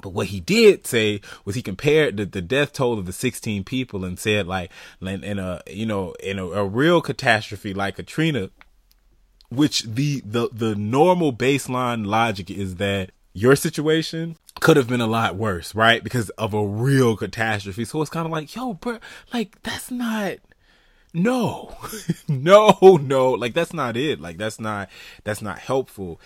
But 0.00 0.10
what 0.10 0.28
he 0.28 0.40
did 0.40 0.86
say 0.86 1.20
was 1.44 1.54
he 1.54 1.62
compared 1.62 2.16
the, 2.16 2.26
the 2.26 2.42
death 2.42 2.72
toll 2.72 2.98
of 2.98 3.06
the 3.06 3.12
16 3.12 3.64
people 3.64 4.04
and 4.04 4.18
said 4.18 4.46
like 4.46 4.70
in, 5.00 5.38
a 5.38 5.62
you 5.66 5.86
know 5.86 6.12
in 6.22 6.38
a, 6.38 6.46
a 6.46 6.64
real 6.64 7.00
catastrophe 7.00 7.72
like 7.72 7.96
Katrina, 7.96 8.50
which 9.48 9.82
the 9.82 10.22
the 10.24 10.48
the 10.52 10.74
normal 10.74 11.32
baseline 11.32 12.06
logic 12.06 12.50
is 12.50 12.76
that 12.76 13.10
your 13.32 13.56
situation 13.56 14.36
could 14.60 14.76
have 14.76 14.88
been 14.88 15.00
a 15.00 15.06
lot 15.06 15.36
worse, 15.36 15.74
right? 15.74 16.02
Because 16.02 16.30
of 16.30 16.54
a 16.54 16.66
real 16.66 17.16
catastrophe. 17.16 17.84
So 17.84 18.00
it's 18.00 18.10
kind 18.10 18.24
of 18.24 18.32
like, 18.32 18.54
yo, 18.54 18.74
bro, 18.74 18.98
like 19.32 19.62
that's 19.62 19.90
not 19.90 20.38
no 21.12 21.74
no 22.28 22.98
no 23.00 23.30
like 23.30 23.54
that's 23.54 23.72
not 23.72 23.96
it 23.96 24.20
like 24.20 24.36
that's 24.36 24.60
not 24.60 24.90
that's 25.24 25.40
not 25.40 25.58
helpful 25.58 26.20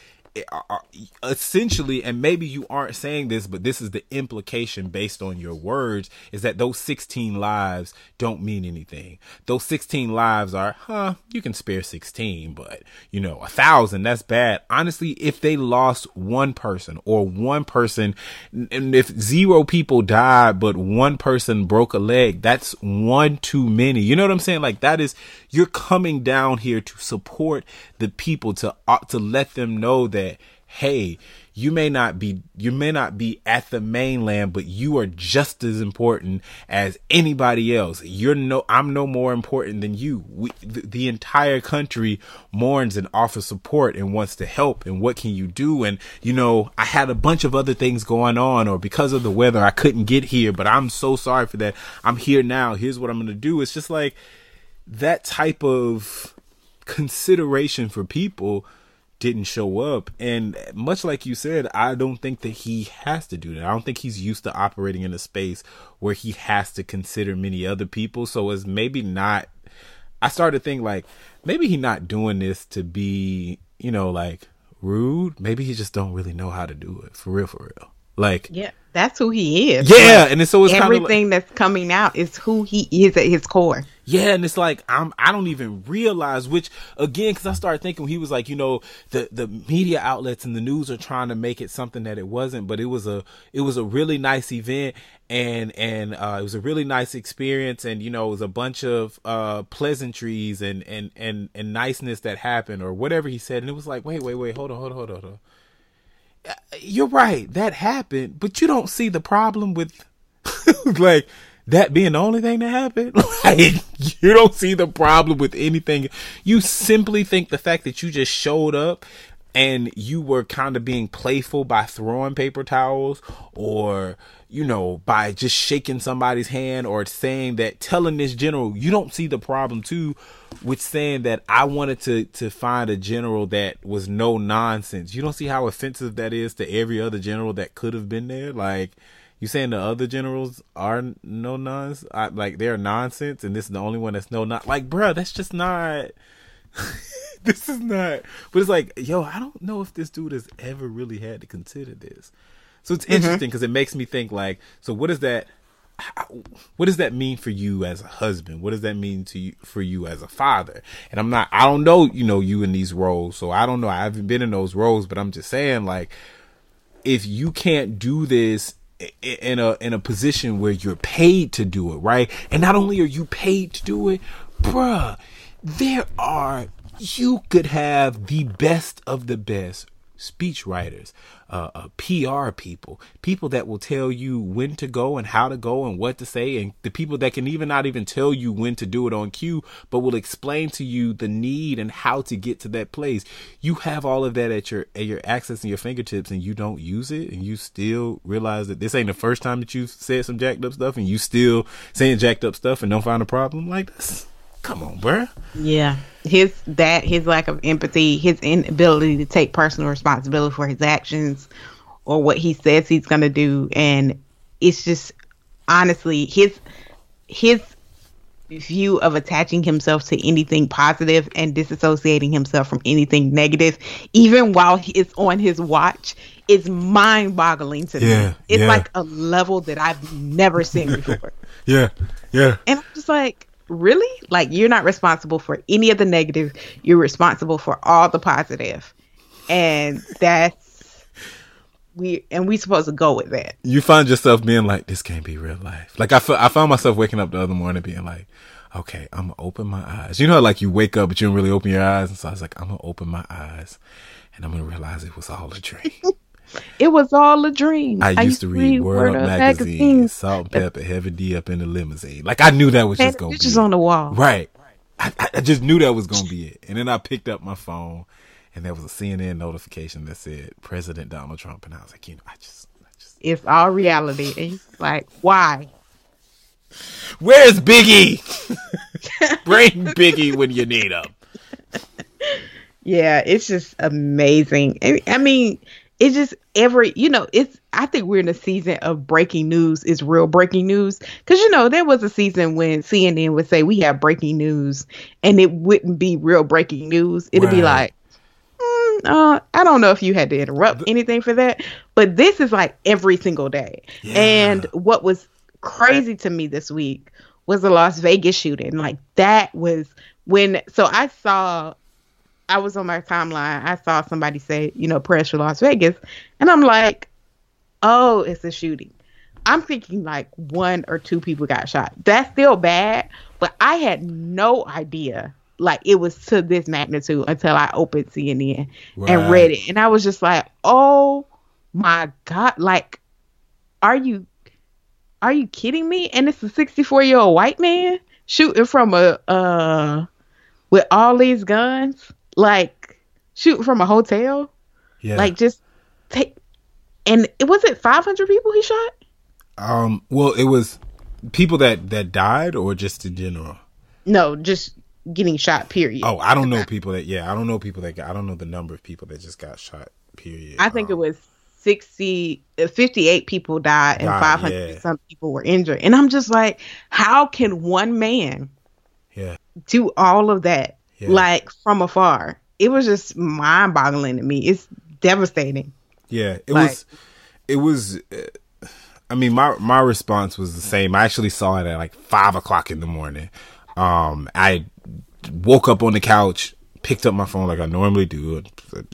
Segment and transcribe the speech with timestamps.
[0.52, 0.78] Uh, uh,
[1.24, 5.54] essentially, and maybe you aren't saying this, but this is the implication based on your
[5.54, 9.18] words, is that those 16 lives don't mean anything.
[9.46, 14.22] Those 16 lives are, huh, you can spare 16, but you know, a thousand, that's
[14.22, 14.62] bad.
[14.70, 18.14] Honestly, if they lost one person or one person,
[18.52, 24.00] and if zero people died, but one person broke a leg, that's one too many.
[24.00, 24.60] You know what I'm saying?
[24.60, 25.16] Like that is,
[25.50, 27.64] you're coming down here to support
[27.98, 31.18] the people to, uh, to let them know that hey
[31.52, 35.64] you may not be you may not be at the mainland but you are just
[35.64, 38.02] as important as anybody else.
[38.04, 40.24] You're no i'm no more important than you.
[40.28, 42.20] We, the, the entire country
[42.52, 45.82] mourns and offers support and wants to help and what can you do?
[45.82, 49.24] And you know i had a bunch of other things going on or because of
[49.24, 51.74] the weather i couldn't get here but i'm so sorry for that.
[52.04, 52.74] I'm here now.
[52.74, 53.60] Here's what i'm to do.
[53.60, 54.14] It's just like
[54.90, 56.34] that type of
[56.84, 58.66] consideration for people
[59.20, 60.10] didn't show up.
[60.18, 63.64] And much like you said, I don't think that he has to do that.
[63.64, 65.62] I don't think he's used to operating in a space
[66.00, 68.26] where he has to consider many other people.
[68.26, 69.48] So it's maybe not.
[70.20, 71.06] I started to think like
[71.44, 74.48] maybe he not doing this to be, you know, like
[74.82, 75.38] rude.
[75.38, 77.92] Maybe he just don't really know how to do it for real, for real.
[78.20, 79.88] Like yeah, that's who he is.
[79.88, 83.16] Yeah, like, and it's, so it's everything like, that's coming out is who he is
[83.16, 83.84] at his core.
[84.04, 88.08] Yeah, and it's like I'm I don't even realize which again because I started thinking
[88.08, 91.34] he was like you know the the media outlets and the news are trying to
[91.34, 94.52] make it something that it wasn't, but it was a it was a really nice
[94.52, 94.96] event
[95.30, 98.48] and and uh, it was a really nice experience and you know it was a
[98.48, 103.62] bunch of uh, pleasantries and and and and niceness that happened or whatever he said
[103.62, 105.20] and it was like wait wait wait hold on hold on hold on.
[105.22, 105.38] Hold on.
[106.80, 109.92] You're right that happened, but you don't see the problem with
[110.98, 111.28] like
[111.66, 113.74] that being the only thing that happened, like
[114.22, 116.08] you don't see the problem with anything.
[116.42, 119.04] You simply think the fact that you just showed up
[119.54, 123.20] and you were kind of being playful by throwing paper towels
[123.54, 124.16] or
[124.48, 129.14] you know by just shaking somebody's hand or saying that telling this general you don't
[129.14, 130.14] see the problem too
[130.62, 135.14] with saying that I wanted to to find a general that was no nonsense.
[135.14, 138.28] You don't see how offensive that is to every other general that could have been
[138.28, 138.92] there like
[139.40, 142.10] you saying the other generals are no nonsense?
[142.34, 144.66] like they're nonsense, and this is the only one that's no not.
[144.66, 146.10] Like, bruh, that's just not.
[147.42, 148.22] this is not.
[148.52, 151.46] But it's like, yo, I don't know if this dude has ever really had to
[151.46, 152.32] consider this.
[152.82, 153.14] So it's mm-hmm.
[153.14, 155.46] interesting because it makes me think like, so what does that?
[156.76, 158.62] what does that mean for you as a husband?
[158.62, 160.82] What does that mean to you for you as a father?
[161.10, 163.80] And I'm not, I don't know, you know, you in these roles, so I don't
[163.80, 163.88] know.
[163.88, 166.10] I haven't been in those roles, but I'm just saying, like,
[167.04, 168.74] if you can't do this
[169.22, 172.30] in a in a position where you're paid to do it, right?
[172.50, 174.20] And not only are you paid to do it,
[174.60, 175.18] bruh,
[175.62, 176.68] there are
[176.98, 179.86] you could have the best of the best
[180.20, 181.14] speech writers,
[181.48, 185.56] uh, uh, PR people, people that will tell you when to go and how to
[185.56, 188.52] go and what to say, and the people that can even not even tell you
[188.52, 192.20] when to do it on cue, but will explain to you the need and how
[192.20, 193.24] to get to that place.
[193.62, 196.52] You have all of that at your at your access and your fingertips, and you
[196.52, 199.90] don't use it, and you still realize that this ain't the first time that you've
[199.90, 203.22] said some jacked up stuff, and you still saying jacked up stuff and don't find
[203.22, 204.26] a problem like this.
[204.62, 205.28] Come on, bruh.
[205.54, 205.96] Yeah.
[206.24, 211.48] His that his lack of empathy, his inability to take personal responsibility for his actions
[212.04, 214.22] or what he says he's gonna do, and
[214.60, 215.12] it's just
[215.66, 216.58] honestly his
[217.26, 217.62] his
[218.50, 223.78] view of attaching himself to anything positive and disassociating himself from anything negative,
[224.12, 226.14] even while it's on his watch,
[226.48, 228.34] is mind boggling to yeah, me.
[228.48, 228.66] It's yeah.
[228.66, 231.32] like a level that I've never seen before.
[231.64, 231.88] yeah,
[232.32, 232.56] yeah.
[232.66, 234.22] And I'm just like, really?
[234.28, 236.52] Like you're not responsible for any of the negative.
[236.82, 238.92] You're responsible for all the positive.
[239.48, 241.06] And that's
[241.94, 243.56] we and we supposed to go with that.
[243.62, 245.98] You find yourself being like, this can't be real life.
[245.98, 248.26] Like I, f- I found myself waking up the other morning being like,
[248.74, 250.20] okay, I'm gonna open my eyes.
[250.20, 252.28] You know, like you wake up but you don't really open your eyes, and so
[252.28, 253.78] I was like, I'm gonna open my eyes,
[254.36, 255.92] and I'm gonna realize it was all a dream.
[256.78, 258.02] It was all a dream.
[258.02, 261.66] I, I used, to read, World, World magazine, magazine, Salt-N-Pepa, Heavy D up in the
[261.66, 262.24] limousine.
[262.24, 264.12] Like I knew that was just gonna be on the wall.
[264.14, 264.50] Right.
[264.98, 266.64] I, I just knew that was gonna be it.
[266.68, 268.04] And then I picked up my phone,
[268.54, 272.06] and there was a CNN notification that said President Donald Trump, and I was like,
[272.08, 274.28] you know, I just, I just, It's all reality.
[274.28, 275.68] And he's like, why?
[277.18, 278.20] Where's Biggie?
[279.44, 281.04] Bring Biggie when you need him.
[282.82, 284.78] Yeah, it's just amazing.
[285.06, 285.58] I mean,
[286.00, 289.84] it's just every you know, it's I think we're in a season of breaking news
[289.84, 293.62] is real breaking news because you know there was a season when CNN would say
[293.62, 294.86] we have breaking news
[295.22, 297.28] and it wouldn't be real breaking news.
[297.32, 297.94] It'd be like,
[298.58, 301.62] mm, uh, I don't know if you had to interrupt anything for that,
[301.94, 303.82] but this is like every single day.
[304.14, 305.28] And what was
[305.60, 307.10] crazy to me this week
[307.44, 308.76] was the Las Vegas shooting.
[308.76, 310.62] Like that was when.
[310.68, 311.74] So I saw
[312.50, 313.64] I was on my timeline.
[313.64, 315.96] I saw somebody say, you know, prayers for Las Vegas.
[316.40, 317.08] And I'm like,
[317.82, 318.92] oh, it's a shooting.
[319.46, 321.94] I'm thinking like one or two people got shot.
[322.04, 323.08] That's still bad,
[323.38, 328.68] but I had no idea like it was to this magnitude until I opened CNN
[328.96, 329.14] Right.
[329.14, 329.68] and read it.
[329.68, 331.26] And I was just like, oh
[331.72, 333.00] my God, like,
[333.82, 334.26] are you
[335.22, 336.08] are you kidding me?
[336.10, 340.06] And it's a 64 year old white man shooting from a uh
[340.70, 343.00] with all these guns, like
[343.34, 344.52] shooting from a hotel,
[345.00, 345.16] Yeah.
[345.16, 345.62] like just
[346.08, 346.36] take.
[347.06, 348.92] And it was it 500 people he shot.
[349.58, 350.02] um.
[350.10, 350.78] Well, it was
[351.32, 353.56] people that that died, or just in general.
[354.06, 354.74] No, just
[355.12, 355.68] getting shot.
[355.70, 356.02] Period.
[356.04, 357.04] Oh, I don't know people that.
[357.06, 357.96] Yeah, I don't know people that.
[357.96, 359.88] Got, I don't know the number of people that just got shot.
[360.16, 360.56] Period.
[360.58, 361.16] I think it Um, was
[361.58, 364.78] 60, uh, 58 people died and Died, 500 yeah.
[364.80, 365.78] some people were injured.
[365.82, 368.48] And I'm just like, how can one man
[369.14, 369.36] Yeah.
[369.66, 371.08] do all of that Yeah.
[371.10, 372.38] like from afar?
[372.58, 374.40] It was just mind boggling to me.
[374.46, 374.68] It's
[375.00, 375.72] devastating.
[376.08, 376.84] Yeah, it Like- was.
[377.48, 377.96] It was.
[378.12, 378.68] uh,
[379.08, 380.94] I mean, my my response was the same.
[380.94, 383.28] I actually saw it at like five o'clock in the morning.
[383.76, 384.66] Um, I
[385.32, 388.42] woke up on the couch, picked up my phone like I normally do.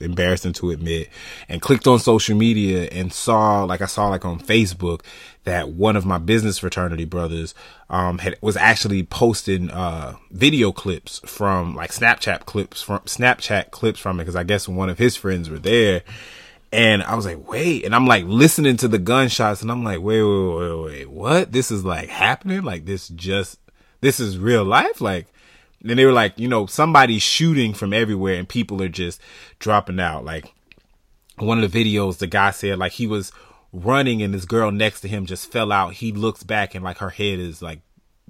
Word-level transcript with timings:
Embarrassing 0.01 0.55
to 0.55 0.71
admit, 0.71 1.11
and 1.49 1.61
clicked 1.61 1.87
on 1.87 1.99
social 1.99 2.37
media 2.37 2.89
and 2.91 3.13
saw 3.13 3.65
like 3.65 3.83
I 3.83 3.87
saw 3.87 4.09
like 4.09 4.25
on 4.25 4.41
Facebook 4.41 5.03
that 5.45 5.69
one 5.69 5.97
of 5.97 6.07
my 6.07 6.19
business 6.19 6.59
fraternity 6.59 7.05
brothers 7.05 7.55
um 7.91 8.19
had 8.19 8.37
was 8.41 8.57
actually 8.57 9.03
posting 9.03 9.71
uh 9.71 10.17
video 10.31 10.73
clips 10.73 11.21
from 11.27 11.77
like 11.77 11.91
Snapchat 11.91 12.47
clips 12.47 12.81
from 12.81 13.01
Snapchat 13.01 13.71
clips 13.71 14.01
from 14.01 14.19
it 14.19 14.23
because 14.23 14.37
I 14.37 14.45
guess 14.45 14.67
one 14.67 14.89
of 14.89 14.99
his 14.99 15.15
friends 15.15 15.51
were 15.51 15.59
there. 15.59 16.03
And 16.73 17.03
I 17.03 17.15
was 17.15 17.25
like, 17.25 17.49
wait, 17.49 17.85
and 17.85 17.95
I'm 17.95 18.07
like 18.07 18.25
listening 18.27 18.77
to 18.79 18.89
the 18.89 18.99
gunshots 18.99 19.63
and 19.63 19.71
I'm 19.71 19.85
like, 19.85 20.01
wait, 20.01 20.23
wait, 20.23 20.49
wait, 20.49 20.57
wait, 20.59 20.85
wait, 20.85 21.11
what? 21.11 21.53
This 21.53 21.71
is 21.71 21.85
like 21.85 22.09
happening? 22.09 22.63
Like 22.63 22.85
this 22.87 23.09
just, 23.09 23.59
this 24.01 24.21
is 24.21 24.37
real 24.37 24.65
life? 24.65 25.01
Like, 25.01 25.29
and 25.89 25.99
they 25.99 26.05
were 26.05 26.13
like, 26.13 26.39
you 26.39 26.49
know, 26.49 26.67
somebody's 26.67 27.23
shooting 27.23 27.75
from 27.75 27.93
everywhere 27.93 28.35
and 28.35 28.49
people 28.49 28.83
are 28.83 28.89
just 28.89 29.21
dropping 29.59 30.01
out. 30.01 30.25
Like 30.25 30.53
one 31.37 31.63
of 31.63 31.71
the 31.71 31.85
videos, 31.85 32.19
the 32.19 32.27
guy 32.27 32.51
said 32.51 32.79
like 32.79 32.93
he 32.93 33.07
was 33.07 33.33
running 33.73 34.23
and 34.23 34.33
this 34.33 34.45
girl 34.45 34.71
next 34.71 35.01
to 35.03 35.09
him 35.09 35.27
just 35.27 35.51
fell 35.53 35.71
out. 35.73 35.95
He 35.95 36.13
looks 36.13 36.43
back 36.43 36.75
and 36.75 36.85
like 36.85 36.99
her 36.99 37.11
head 37.11 37.39
is 37.39 37.61
like 37.63 37.81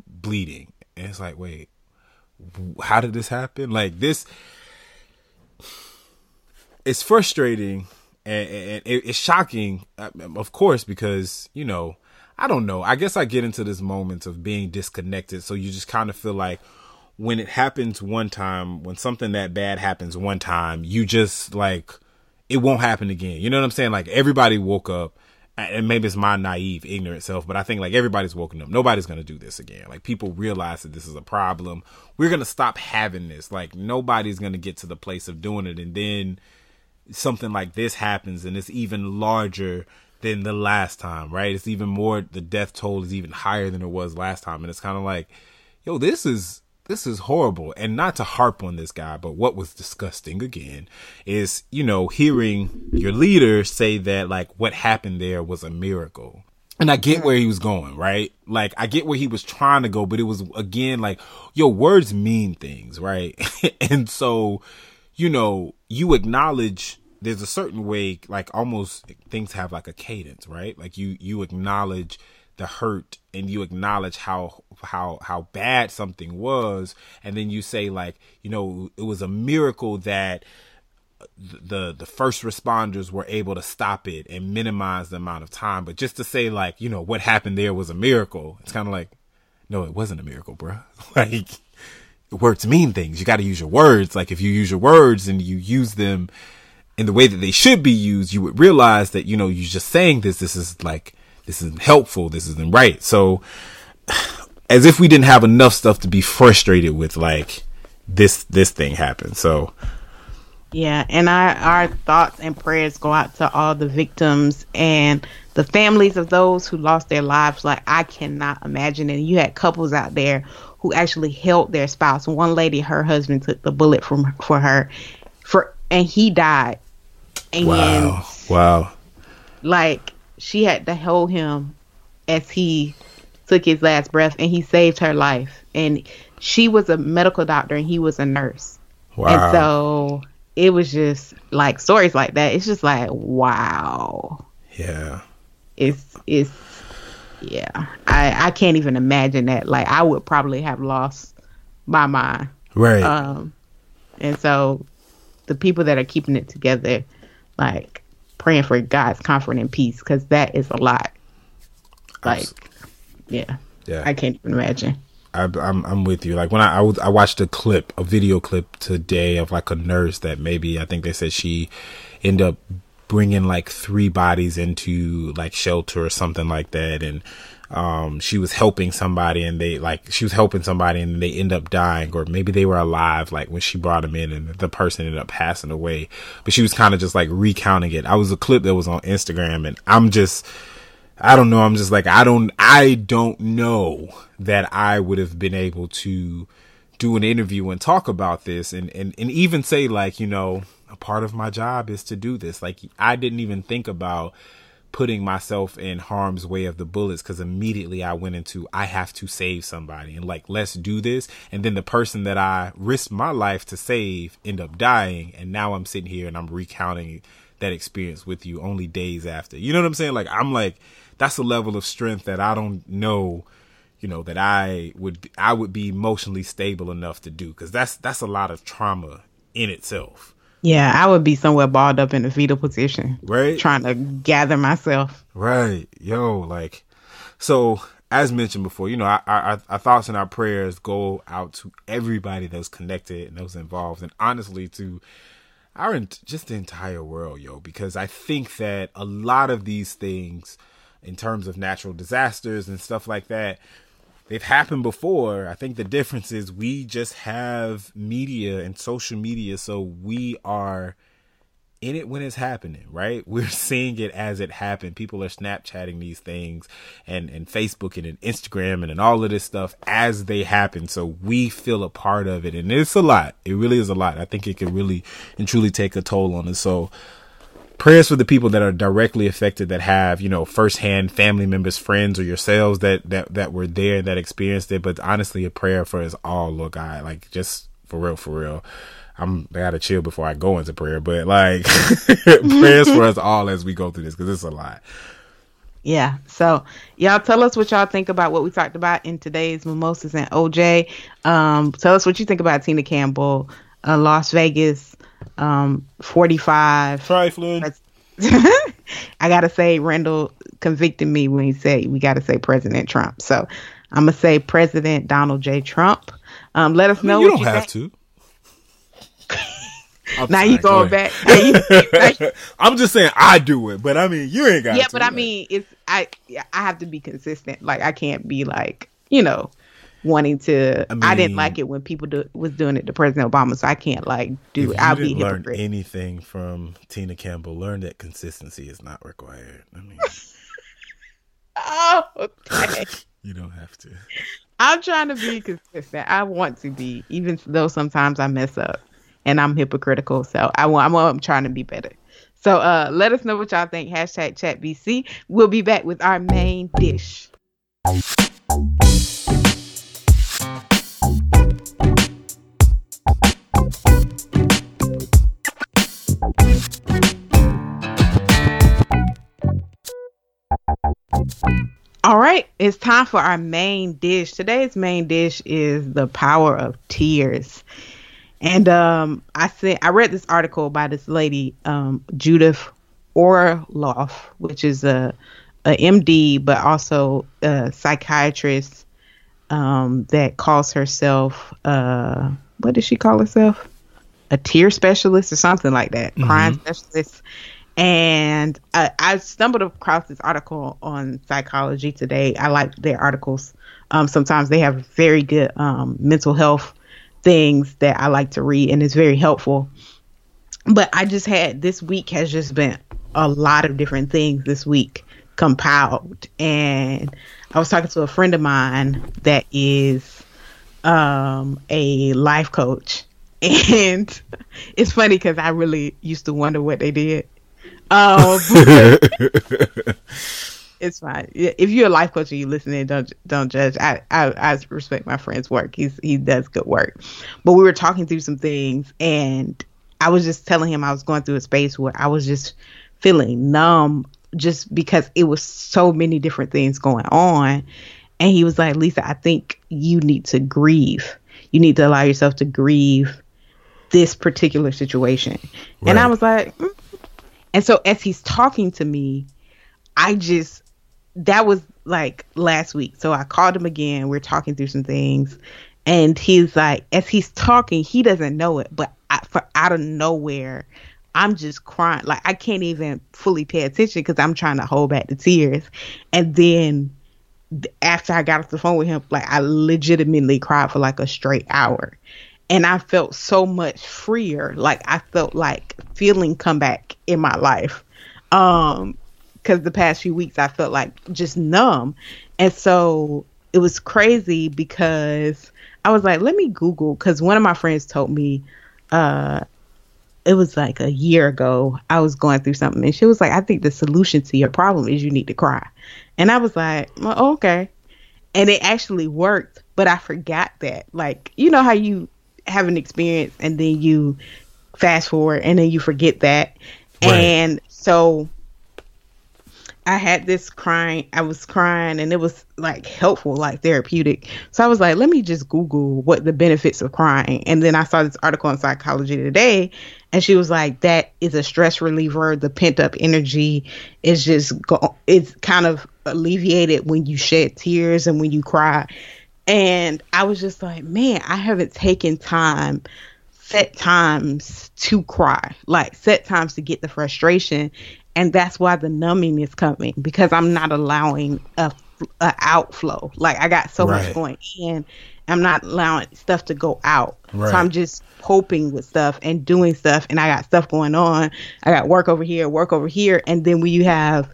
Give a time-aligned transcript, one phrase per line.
[0.06, 0.72] bleeding.
[0.96, 1.68] And it's like, wait,
[2.82, 3.70] how did this happen?
[3.70, 4.24] Like this,
[6.84, 7.86] it's frustrating
[8.24, 11.96] and, and it- it's shocking, uh, of course, because you know,
[12.38, 12.82] I don't know.
[12.82, 16.16] I guess I get into this moment of being disconnected, so you just kind of
[16.16, 16.60] feel like
[17.16, 21.92] when it happens one time, when something that bad happens one time, you just like
[22.48, 23.40] it won't happen again.
[23.40, 23.90] You know what I'm saying?
[23.92, 25.18] Like everybody woke up,
[25.56, 28.68] and maybe it's my naive, ignorant self, but I think like everybody's woken up.
[28.68, 29.86] Nobody's gonna do this again.
[29.88, 31.82] Like people realize that this is a problem.
[32.16, 33.50] We're gonna stop having this.
[33.50, 36.38] Like nobody's gonna get to the place of doing it, and then
[37.10, 39.86] something like this happens and it's even larger
[40.20, 41.54] than the last time, right?
[41.54, 44.70] It's even more the death toll is even higher than it was last time and
[44.70, 45.28] it's kind of like,
[45.84, 47.74] yo, this is this is horrible.
[47.76, 50.88] And not to harp on this guy, but what was disgusting again
[51.24, 56.42] is, you know, hearing your leader say that like what happened there was a miracle.
[56.78, 58.32] And I get where he was going, right?
[58.46, 61.20] Like I get where he was trying to go, but it was again like,
[61.54, 63.34] your words mean things, right?
[63.80, 64.60] and so,
[65.14, 70.46] you know, you acknowledge there's a certain way, like almost things have like a cadence,
[70.46, 70.78] right?
[70.78, 72.18] Like you you acknowledge
[72.56, 77.90] the hurt and you acknowledge how how how bad something was, and then you say
[77.90, 80.44] like, you know, it was a miracle that
[81.38, 85.84] the the first responders were able to stop it and minimize the amount of time.
[85.84, 88.58] But just to say like, you know, what happened there was a miracle.
[88.62, 89.10] It's kind of like,
[89.68, 90.78] no, it wasn't a miracle, bro
[91.16, 91.48] like
[92.30, 93.20] words mean things.
[93.20, 94.16] You got to use your words.
[94.16, 96.28] Like if you use your words and you use them
[96.98, 99.68] in the way that they should be used, you would realize that, you know, you're
[99.68, 100.38] just saying this.
[100.38, 101.14] This is like,
[101.46, 102.28] this isn't helpful.
[102.28, 103.02] This isn't right.
[103.02, 103.40] So
[104.70, 107.62] as if we didn't have enough stuff to be frustrated with, like
[108.08, 109.36] this, this thing happened.
[109.36, 109.72] So
[110.72, 115.64] Yeah, and our our thoughts and prayers go out to all the victims and the
[115.64, 117.64] families of those who lost their lives.
[117.64, 119.08] Like I cannot imagine.
[119.08, 120.40] And you had couples out there
[120.80, 122.28] who actually held their spouse.
[122.28, 124.90] One lady, her husband took the bullet from for her,
[125.44, 126.80] for and he died.
[127.52, 128.26] And wow.
[128.50, 128.92] Wow.
[129.62, 131.74] like she had to hold him
[132.28, 132.94] as he
[133.46, 135.64] took his last breath, and he saved her life.
[135.74, 136.08] And
[136.40, 138.78] she was a medical doctor, and he was a nurse.
[139.16, 139.28] Wow.
[139.28, 140.22] And so
[140.56, 142.54] it was just like stories like that.
[142.54, 144.44] It's just like, wow.
[144.76, 145.20] yeah.
[145.76, 146.50] it's it's
[147.40, 147.86] yeah.
[148.06, 149.68] I I can't even imagine that.
[149.68, 151.34] Like I would probably have lost
[151.86, 152.48] my mind.
[152.74, 153.02] Right.
[153.02, 153.52] Um,
[154.20, 154.84] and so
[155.46, 157.04] the people that are keeping it together,
[157.58, 158.02] like
[158.46, 161.10] praying for God's comfort and peace, because that is a lot.
[162.24, 162.46] Like,
[163.26, 163.56] yeah,
[163.86, 164.04] yeah.
[164.06, 164.96] I can't even imagine.
[165.34, 166.36] I, I'm I'm with you.
[166.36, 169.68] Like when I I, was, I watched a clip, a video clip today of like
[169.72, 171.68] a nurse that maybe I think they said she
[172.22, 172.56] ended up
[173.08, 177.24] bringing like three bodies into like shelter or something like that, and
[177.70, 181.52] um she was helping somebody and they like she was helping somebody and they end
[181.52, 184.68] up dying or maybe they were alive like when she brought them in and the
[184.68, 186.08] person ended up passing away
[186.44, 188.86] but she was kind of just like recounting it i was a clip that was
[188.86, 190.46] on instagram and i'm just
[191.18, 191.60] I don't know.
[191.60, 196.46] I'm just like, I don't, I don't know that I would have been able to
[196.98, 200.62] do an interview and talk about this and, and, and even say like, you know,
[200.90, 202.62] a part of my job is to do this.
[202.62, 204.34] Like I didn't even think about
[204.96, 209.12] putting myself in harm's way of the bullets because immediately I went into I have
[209.12, 213.10] to save somebody and like let's do this and then the person that I risked
[213.10, 217.20] my life to save end up dying and now I'm sitting here and I'm recounting
[217.58, 219.58] that experience with you only days after.
[219.58, 220.14] You know what I'm saying?
[220.14, 220.76] Like I'm like
[221.18, 223.44] that's a level of strength that I don't know,
[224.00, 227.98] you know, that I would I would be emotionally stable enough to do because that's
[227.98, 230.34] that's a lot of trauma in itself.
[230.66, 233.56] Yeah, I would be somewhere balled up in a fetal position, right?
[233.56, 235.86] Trying to gather myself, right?
[236.00, 236.82] Yo, like,
[237.38, 241.52] so as mentioned before, you know, our, our, our thoughts and our prayers go out
[241.52, 245.00] to everybody that's connected and those involved, and honestly to
[245.76, 250.58] our just the entire world, yo, because I think that a lot of these things
[251.00, 253.60] in terms of natural disasters and stuff like that.
[254.28, 255.46] They've happened before.
[255.46, 260.96] I think the difference is we just have media and social media, so we are
[261.80, 263.22] in it when it's happening, right?
[263.28, 264.96] We're seeing it as it happened.
[264.96, 266.66] People are Snapchatting these things
[267.06, 270.88] and, and Facebook and, and Instagram and, and all of this stuff as they happen.
[270.88, 272.54] So we feel a part of it.
[272.54, 273.36] And it's a lot.
[273.44, 274.18] It really is a lot.
[274.18, 275.04] I think it can really
[275.38, 276.58] and truly take a toll on us.
[276.58, 276.90] So
[277.78, 281.78] prayers for the people that are directly affected that have you know firsthand family members
[281.78, 285.84] friends or yourselves that that that were there that experienced it but honestly a prayer
[285.84, 288.64] for us all lord god like just for real for real
[289.18, 291.64] i'm i gotta chill before i go into prayer but like
[292.24, 294.82] prayers for us all as we go through this because it's a lot
[295.86, 296.18] yeah.
[296.26, 296.64] So
[296.96, 300.28] y'all tell us what y'all think about what we talked about in today's mimosas and
[300.30, 300.90] OJ.
[301.24, 303.48] Um, tell us what you think about Tina Campbell,
[303.86, 304.95] uh, Las Vegas,
[305.38, 307.06] um, 45.
[307.06, 307.64] Trifling.
[309.20, 313.20] I gotta say, Randall convicted me when he said we gotta say President Trump.
[313.20, 313.46] So
[313.92, 315.60] I'm gonna say President Donald J.
[315.60, 316.10] Trump.
[316.54, 317.20] Um, let us I mean, know.
[317.20, 317.92] you don't you have think.
[319.28, 319.36] to.
[320.18, 321.12] now sorry, you go going back.
[321.26, 324.76] You- I'm just saying I do it, but I mean you ain't got.
[324.76, 326.08] yeah, but I mean, it's I
[326.52, 327.62] I have to be consistent.
[327.62, 329.50] Like I can't be like you know
[330.06, 330.86] wanting to.
[330.90, 333.66] I, I didn't like it when people do, was doing it to President Obama, so
[333.66, 334.80] I can't like do if it.
[334.80, 339.64] I'll be learn anything from Tina Campbell, learn that consistency is not required.
[339.74, 339.98] I mean,
[341.56, 342.04] oh,
[342.52, 342.84] okay.
[343.22, 343.90] you don't have to.
[344.58, 346.08] I'm trying to be consistent.
[346.08, 348.80] I want to be, even though sometimes I mess up
[349.26, 350.24] and I'm hypocritical.
[350.24, 351.90] So I want, I'm, I'm trying to be better.
[352.34, 353.90] So uh, let us know what y'all think.
[353.90, 355.08] Hashtag chat BC.
[355.28, 357.28] We'll be back with our main dish.
[372.06, 374.30] All right, it's time for our main dish.
[374.34, 377.64] Today's main dish is the power of tears.
[378.40, 382.64] And um I said I read this article by this lady, um, Judith
[383.16, 385.14] Orloff, which is a,
[385.64, 388.86] a MD but also a psychiatrist
[389.50, 393.66] um that calls herself uh what does she call herself?
[394.30, 396.14] A tear specialist or something like that.
[396.14, 397.20] Crying specialist
[397.76, 402.34] and I, stumbled across this article on Psychology Today.
[402.34, 403.52] I like their articles.
[403.90, 406.72] Um, sometimes they have very good um, mental health
[407.22, 409.68] things that I like to read, and it's very helpful.
[410.64, 412.78] But I just had this week has just been
[413.14, 415.04] a lot of different things this week
[415.36, 417.14] compiled, and
[417.52, 420.22] I was talking to a friend of mine that is
[420.82, 423.04] um, a life coach,
[423.42, 424.22] and
[424.76, 427.28] it's funny because I really used to wonder what they did.
[427.90, 428.38] Um,
[430.80, 431.30] it's fine.
[431.34, 433.76] If you're a life coach and you listening, don't don't judge.
[433.78, 435.76] I, I I respect my friend's work.
[435.76, 437.00] He's he does good work.
[437.44, 439.64] But we were talking through some things, and
[440.00, 442.54] I was just telling him I was going through a space where I was just
[443.00, 447.64] feeling numb just because it was so many different things going on.
[448.18, 451.16] And he was like, Lisa, I think you need to grieve.
[451.50, 453.22] You need to allow yourself to grieve
[453.90, 455.38] this particular situation.
[455.80, 455.90] Right.
[455.90, 456.68] And I was like, mm.
[457.52, 459.26] And so as he's talking to me,
[459.96, 460.62] I just,
[461.16, 462.94] that was like last week.
[462.98, 464.08] So I called him again.
[464.08, 465.38] We're talking through some things.
[465.86, 469.80] And he's like, as he's talking, he doesn't know it, but I, for out of
[469.80, 470.66] nowhere,
[471.14, 472.04] I'm just crying.
[472.04, 475.62] Like I can't even fully pay attention because I'm trying to hold back the tears.
[476.12, 476.94] And then
[477.80, 481.06] after I got off the phone with him, like I legitimately cried for like a
[481.06, 481.96] straight hour.
[482.48, 484.54] And I felt so much freer.
[484.56, 487.84] Like I felt like feeling come back in my life.
[488.32, 488.96] Um,
[489.34, 491.94] because the past few weeks I felt like just numb.
[492.38, 495.52] And so it was crazy because
[495.84, 498.42] I was like, let me Google because one of my friends told me,
[498.90, 499.40] uh,
[500.24, 501.78] it was like a year ago.
[501.88, 504.50] I was going through something, and she was like, "I think the solution to your
[504.50, 505.64] problem is you need to cry."
[506.18, 507.70] And I was like, well, "Okay,"
[508.34, 509.62] and it actually worked.
[509.76, 512.08] But I forgot that, like, you know how you
[512.46, 514.18] have an experience and then you
[514.76, 516.56] fast forward and then you forget that,
[517.02, 517.12] right.
[517.12, 518.28] and so
[519.86, 521.06] I had this crying.
[521.12, 524.28] I was crying, and it was like helpful, like therapeutic.
[524.50, 527.44] So I was like, let me just Google what the benefits of crying.
[527.46, 529.70] And then I saw this article in Psychology Today,
[530.12, 532.34] and she was like, that is a stress reliever.
[532.34, 533.70] The pent up energy
[534.02, 534.96] is just go.
[535.06, 538.86] It's kind of alleviated when you shed tears and when you cry.
[539.46, 542.82] And I was just like, man, I haven't taken time
[543.30, 547.70] set times to cry, like set times to get the frustration
[548.16, 551.70] and that's why the numbing is coming because I'm not allowing a,
[552.20, 553.12] a outflow.
[553.16, 554.06] Like I got so right.
[554.06, 554.86] much going in,
[555.28, 557.18] I'm not allowing stuff to go out.
[557.34, 557.50] Right.
[557.50, 561.30] So I'm just coping with stuff and doing stuff, and I got stuff going on.
[561.64, 564.32] I got work over here, work over here, and then when you have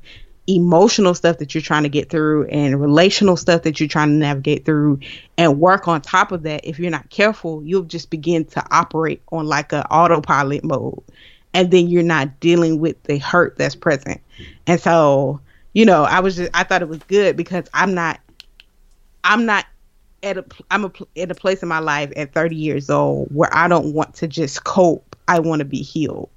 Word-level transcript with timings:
emotional 0.49 1.14
stuff 1.14 1.38
that 1.38 1.55
you're 1.55 1.62
trying 1.62 1.84
to 1.84 1.88
get 1.88 2.11
through 2.11 2.47
and 2.47 2.80
relational 2.80 3.36
stuff 3.36 3.62
that 3.62 3.78
you're 3.78 3.88
trying 3.88 4.09
to 4.09 4.14
navigate 4.14 4.64
through 4.64 4.99
and 5.38 5.61
work 5.61 5.86
on 5.86 6.01
top 6.01 6.32
of 6.32 6.43
that 6.43 6.61
if 6.64 6.80
you're 6.80 6.90
not 6.90 7.09
careful 7.11 7.62
you'll 7.62 7.84
just 7.84 8.11
begin 8.11 8.45
to 8.45 8.64
operate 8.72 9.22
on 9.30 9.47
like 9.47 9.72
a 9.72 9.86
autopilot 9.88 10.64
mode 10.64 11.01
and 11.55 11.70
then 11.70 11.88
you're 11.88 12.03
not 12.03 12.40
dealing 12.40 12.80
with 12.80 13.03
the 13.05 13.18
hurt 13.18 13.57
that's 13.59 13.74
present. 13.74 14.20
And 14.66 14.80
so, 14.80 15.40
you 15.72 15.84
know, 15.84 16.05
I 16.05 16.20
was 16.20 16.36
just 16.36 16.51
I 16.55 16.64
thought 16.64 16.82
it 16.82 16.88
was 16.88 17.03
good 17.05 17.36
because 17.36 17.66
I'm 17.74 17.95
not 17.95 18.20
I'm 19.24 19.45
not 19.45 19.66
at 20.22 20.38
a 20.38 20.45
I'm 20.70 20.86
a, 20.86 20.93
at 21.16 21.30
a 21.30 21.34
place 21.34 21.62
in 21.62 21.68
my 21.68 21.80
life 21.80 22.12
at 22.16 22.32
30 22.32 22.57
years 22.57 22.90
old 22.90 23.28
where 23.34 23.55
I 23.55 23.68
don't 23.68 23.93
want 23.93 24.14
to 24.16 24.28
just 24.28 24.64
cope. 24.64 25.16
I 25.28 25.40
want 25.40 25.61
to 25.61 25.64
be 25.64 25.82
healed. 25.82 26.30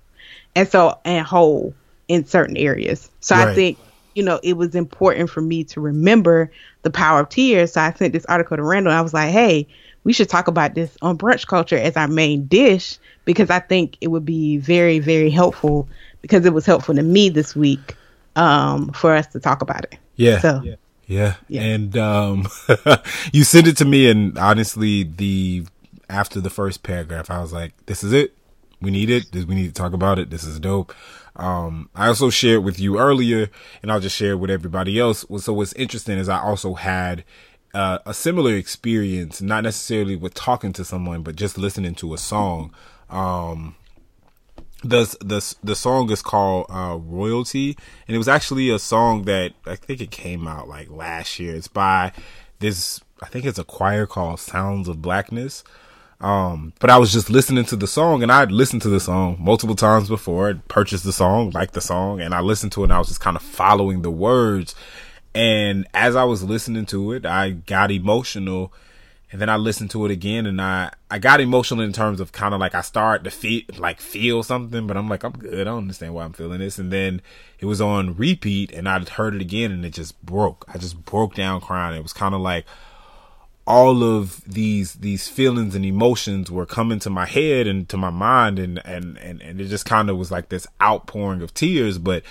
And 0.56 0.68
so 0.68 1.00
and 1.06 1.26
whole 1.26 1.74
in 2.08 2.26
certain 2.26 2.58
areas. 2.58 3.10
So 3.20 3.36
right. 3.36 3.48
I 3.48 3.56
think 3.56 3.78
you 4.16 4.24
know, 4.24 4.40
it 4.42 4.54
was 4.54 4.74
important 4.74 5.30
for 5.30 5.42
me 5.42 5.64
to 5.66 5.82
remember 5.82 6.52
the 6.82 6.90
power 6.90 7.20
of 7.20 7.30
tears. 7.30 7.74
So 7.74 7.82
I 7.82 7.94
sent 7.94 8.14
this 8.14 8.26
article 8.26 8.58
to 8.58 8.64
Randall. 8.64 8.94
I 8.94 9.02
was 9.02 9.14
like, 9.14 9.32
hey, 9.32 9.68
we 10.04 10.14
should 10.14 10.30
talk 10.30 10.48
about 10.48 10.74
this 10.74 10.98
on 11.02 11.18
brunch 11.18 11.46
culture 11.48 11.78
as 11.78 11.98
our 11.98 12.08
main 12.08 12.48
dish 12.48 12.98
because 13.26 13.50
I 13.50 13.60
think 13.60 13.98
it 14.02 14.08
would 14.08 14.26
be 14.26 14.58
very, 14.58 15.00
very 15.00 15.30
helpful 15.30 15.88
because 16.22 16.46
it 16.46 16.54
was 16.54 16.66
helpful 16.66 16.96
to 16.96 17.04
me 17.04 17.30
this 17.30 17.56
week 17.56 17.96
um, 18.36 18.92
for 18.94 19.14
us 19.14 19.28
to 19.28 19.40
talk 19.40 19.62
about 19.62 19.84
it. 19.84 19.98
Yeah. 20.16 20.40
So, 20.40 20.62
yeah. 20.64 20.76
Yeah. 21.08 21.36
yeah. 21.50 21.62
And 21.62 21.98
um, 21.98 22.48
you 23.34 23.44
sent 23.44 23.68
it 23.68 23.78
to 23.78 23.86
me, 23.86 24.10
and 24.10 24.38
honestly, 24.38 25.04
the 25.04 25.66
after 26.10 26.42
the 26.42 26.50
first 26.50 26.84
paragraph, 26.84 27.30
I 27.30 27.42
was 27.42 27.54
like, 27.54 27.74
"This 27.86 28.04
is 28.04 28.12
it. 28.12 28.36
We 28.82 28.90
need 28.90 29.10
it. 29.10 29.26
We 29.34 29.54
need 29.54 29.68
to 29.68 29.74
talk 29.74 29.94
about 29.94 30.18
it. 30.18 30.30
This 30.32 30.44
is 30.44 30.60
dope." 30.60 30.94
Um, 31.36 31.90
I 31.96 32.08
also 32.08 32.30
shared 32.30 32.64
with 32.64 32.80
you 32.80 33.00
earlier, 33.00 33.50
and 33.82 33.92
I'll 33.92 34.00
just 34.00 34.16
share 34.16 34.32
it 34.32 34.38
with 34.38 34.50
everybody 34.50 35.00
else. 35.00 35.26
So 35.38 35.54
what's 35.54 35.74
interesting 35.74 36.18
is 36.18 36.30
I 36.30 36.40
also 36.40 36.76
had 36.76 37.24
uh, 37.74 38.00
a 38.06 38.14
similar 38.14 38.56
experience, 38.56 39.42
not 39.42 39.64
necessarily 39.64 40.16
with 40.16 40.34
talking 40.34 40.72
to 40.74 40.86
someone, 40.86 41.24
but 41.24 41.36
just 41.36 41.58
listening 41.58 41.96
to 41.96 42.14
a 42.14 42.18
song. 42.18 42.74
Um, 43.10 43.76
the 44.84 45.16
the 45.20 45.56
the 45.64 45.76
song 45.76 46.12
is 46.12 46.22
called 46.22 46.68
uh, 46.70 46.98
Royalty, 47.02 47.78
and 48.08 48.16
it 48.16 48.18
was 48.18 48.28
actually 48.28 48.70
a 48.70 48.80
song 48.80 49.24
that 49.24 49.54
I 49.66 49.76
think 49.76 50.00
it 50.00 50.12
came 50.12 50.48
out 50.48 50.68
like 50.68 50.90
last 50.90 51.40
year. 51.40 51.56
It's 51.56 51.68
by 51.68 52.14
this 52.60 53.02
I 53.22 53.28
think 53.28 53.46
it's 53.46 53.60
a 53.60 53.64
choir 53.64 54.06
called 54.06 54.40
Sounds 54.40 54.88
of 54.88 55.02
Blackness. 55.02 55.64
Um, 56.26 56.74
but 56.80 56.90
I 56.90 56.98
was 56.98 57.14
just 57.14 57.30
listening 57.30 57.66
to 57.66 57.76
the 57.76 57.86
song, 57.86 58.24
and 58.24 58.32
I'd 58.32 58.52
listened 58.52 58.82
to 58.82 58.90
the 58.90 59.00
song 59.00 59.38
multiple 59.40 59.76
times 59.76 60.10
before. 60.10 60.50
I'd 60.50 60.68
purchased 60.68 61.04
the 61.04 61.14
song, 61.14 61.52
liked 61.52 61.76
the 61.76 61.82
song, 61.82 62.20
and 62.20 62.34
I 62.34 62.40
listened 62.40 62.72
to 62.72 62.82
it. 62.82 62.86
and 62.86 62.94
I 62.94 62.98
was 62.98 63.10
just 63.10 63.20
kind 63.20 63.38
of 63.38 63.44
following 63.44 64.02
the 64.02 64.10
words, 64.10 64.74
and 65.36 65.86
as 65.94 66.16
I 66.16 66.24
was 66.24 66.44
listening 66.44 66.88
to 66.88 67.12
it, 67.12 67.28
I 67.28 67.52
got 67.52 67.92
emotional. 67.92 68.74
And 69.32 69.42
then 69.42 69.50
I 69.50 69.58
listened 69.58 69.92
to 69.92 70.06
it 70.06 70.12
again 70.12 70.46
and 70.46 70.62
I, 70.62 70.92
I 71.12 71.20
got 71.20 71.42
emotional 71.42 71.84
in 71.84 71.92
terms 71.92 72.22
of 72.22 72.32
kind 72.32 72.54
of 72.54 72.60
like 72.62 72.74
I 72.74 72.80
start 72.82 73.26
to 73.26 73.32
feel 73.32 73.64
like 73.78 74.00
feel 74.00 74.44
something, 74.44 74.88
but 74.88 74.96
I'm 74.96 75.10
like, 75.10 75.24
I'm 75.26 75.34
good. 75.34 75.60
I 75.60 75.64
don't 75.66 75.80
understand 75.80 76.14
why 76.14 76.24
I'm 76.24 76.32
feeling 76.32 76.60
this. 76.60 76.80
And 76.80 76.94
then 76.94 77.22
it 77.60 77.66
was 77.66 77.82
on 77.82 78.16
repeat 78.16 78.72
and 78.72 78.88
I 78.88 78.98
heard 79.04 79.36
it 79.36 79.42
again 79.42 79.72
and 79.72 79.84
it 79.84 79.90
just 79.90 80.24
broke. 80.26 80.64
I 80.74 80.78
just 80.78 81.04
broke 81.04 81.36
down 81.36 81.60
crying. 81.60 81.98
It 81.98 82.04
was 82.04 82.14
kind 82.14 82.34
of 82.34 82.40
like 82.40 82.66
all 83.68 84.04
of 84.04 84.42
these 84.46 84.94
these 84.94 85.28
feelings 85.28 85.76
and 85.76 85.84
emotions 85.84 86.52
were 86.52 86.66
coming 86.66 87.00
to 87.00 87.10
my 87.10 87.26
head 87.26 87.66
and 87.66 87.90
to 87.90 87.98
my 87.98 88.12
mind 88.12 88.60
and 88.60 88.80
and 88.86 89.18
and, 89.18 89.42
and 89.42 89.60
it 89.60 89.66
just 89.66 89.86
kind 89.86 90.10
of 90.10 90.18
was 90.18 90.32
like 90.32 90.50
this 90.50 90.68
outpouring 90.82 91.42
of 91.42 91.54
tears. 91.54 91.98
But 91.98 92.24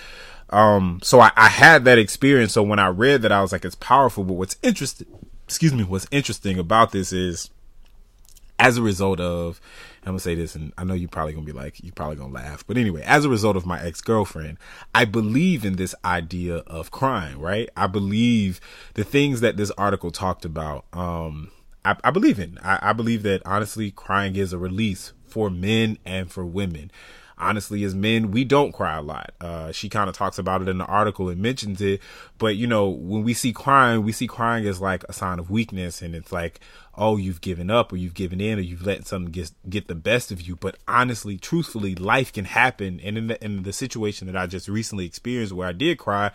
um, 0.51 1.01
so 1.03 1.21
I, 1.21 1.33
I 1.37 1.49
had 1.49 1.85
that 1.87 1.99
experience. 1.99 2.53
So 2.53 2.63
when 2.63 2.79
I 2.79 2.89
read 2.89 3.23
that, 3.23 3.33
I 3.33 3.43
was 3.43 3.51
like, 3.51 3.65
it's 3.65 3.75
powerful. 3.75 4.23
But 4.23 4.35
what's 4.35 4.57
interesting, 4.63 5.09
excuse 5.45 5.73
me, 5.75 5.83
what's 5.83 6.07
interesting 6.13 6.59
about 6.59 6.93
this 6.93 7.13
is 7.13 7.51
as 8.59 8.77
a 8.77 8.83
result 8.83 9.19
of, 9.19 9.61
I'm 10.07 10.13
gonna 10.13 10.21
say 10.21 10.35
this, 10.35 10.55
and 10.55 10.73
I 10.77 10.85
know 10.85 10.95
you're 10.95 11.09
probably 11.09 11.33
gonna 11.33 11.47
be 11.47 11.53
like, 11.53 11.83
you're 11.83 11.95
probably 11.95 12.17
gonna 12.17 12.33
laugh, 12.33 12.67
but 12.67 12.77
anyway, 12.77 13.03
as 13.05 13.25
a 13.25 13.31
result 13.31 13.57
of 13.57 13.65
my 13.65 13.81
ex 13.83 14.01
girlfriend, 14.01 14.59
I 14.95 15.05
believe 15.07 15.65
in 15.65 15.77
this 15.77 15.95
idea 16.05 16.57
of 16.67 16.91
crying, 16.91 17.41
right? 17.41 17.69
I 17.77 17.87
believe 17.87 18.61
the 18.95 19.05
things 19.05 19.41
that 19.41 19.57
this 19.57 19.71
article 19.73 20.11
talked 20.11 20.45
about. 20.45 20.85
Um, 20.93 21.51
I, 21.85 21.97
I 22.05 22.11
believe 22.11 22.39
in. 22.39 22.59
I, 22.63 22.91
I 22.91 22.93
believe 22.93 23.23
that 23.23 23.43
honestly, 23.47 23.91
crying 23.91 24.37
is 24.37 24.53
a 24.53 24.59
release 24.59 25.13
for 25.27 25.51
men 25.51 25.99
and 26.05 26.31
for 26.31 26.45
women 26.45 26.91
honestly, 27.39 27.85
as 27.85 27.95
men, 27.95 28.31
we 28.31 28.45
don't 28.45 28.73
cry 28.73 28.97
a 28.97 29.03
lot. 29.03 29.33
Uh, 29.41 29.73
she 29.73 29.89
kind 29.89 30.09
of 30.09 30.17
talks 30.17 30.39
about 30.39 30.63
it 30.63 30.69
in 30.69 30.79
the 30.79 30.85
article 30.85 31.29
and 31.29 31.41
mentions 31.41 31.81
it. 31.81 32.01
But, 32.39 32.57
you 32.57 32.67
know, 32.67 32.89
when 32.89 33.25
we 33.25 33.35
see 33.35 33.53
crying, 33.53 34.03
we 34.03 34.13
see 34.13 34.27
crying 34.27 34.67
as 34.67 34.81
like 34.81 35.05
a 35.09 35.13
sign 35.13 35.39
of 35.39 35.51
weakness. 35.51 36.03
And 36.03 36.15
it's 36.15 36.33
like, 36.33 36.61
oh, 36.97 37.17
you've 37.17 37.41
given 37.41 37.71
up 37.71 37.93
or 37.93 37.97
you've 37.97 38.15
given 38.15 38.41
in 38.41 38.59
or 38.59 38.63
you've 38.63 38.87
let 38.87 39.07
something 39.07 39.33
get, 39.33 39.51
get 39.69 39.89
the 39.89 39.95
best 39.95 40.31
of 40.31 40.41
you. 40.43 40.57
But 40.57 40.79
honestly, 40.87 41.37
truthfully, 41.37 41.95
life 41.95 42.33
can 42.33 42.45
happen. 42.45 43.01
And 43.03 43.19
in 43.19 43.27
the, 43.29 43.45
in 43.45 43.63
the 43.63 43.73
situation 43.73 44.27
that 44.27 44.37
I 44.37 44.47
just 44.47 44.69
recently 44.69 45.07
experienced 45.07 45.53
where 45.53 45.69
I 45.69 45.73
did 45.73 45.99
cry, 45.99 46.31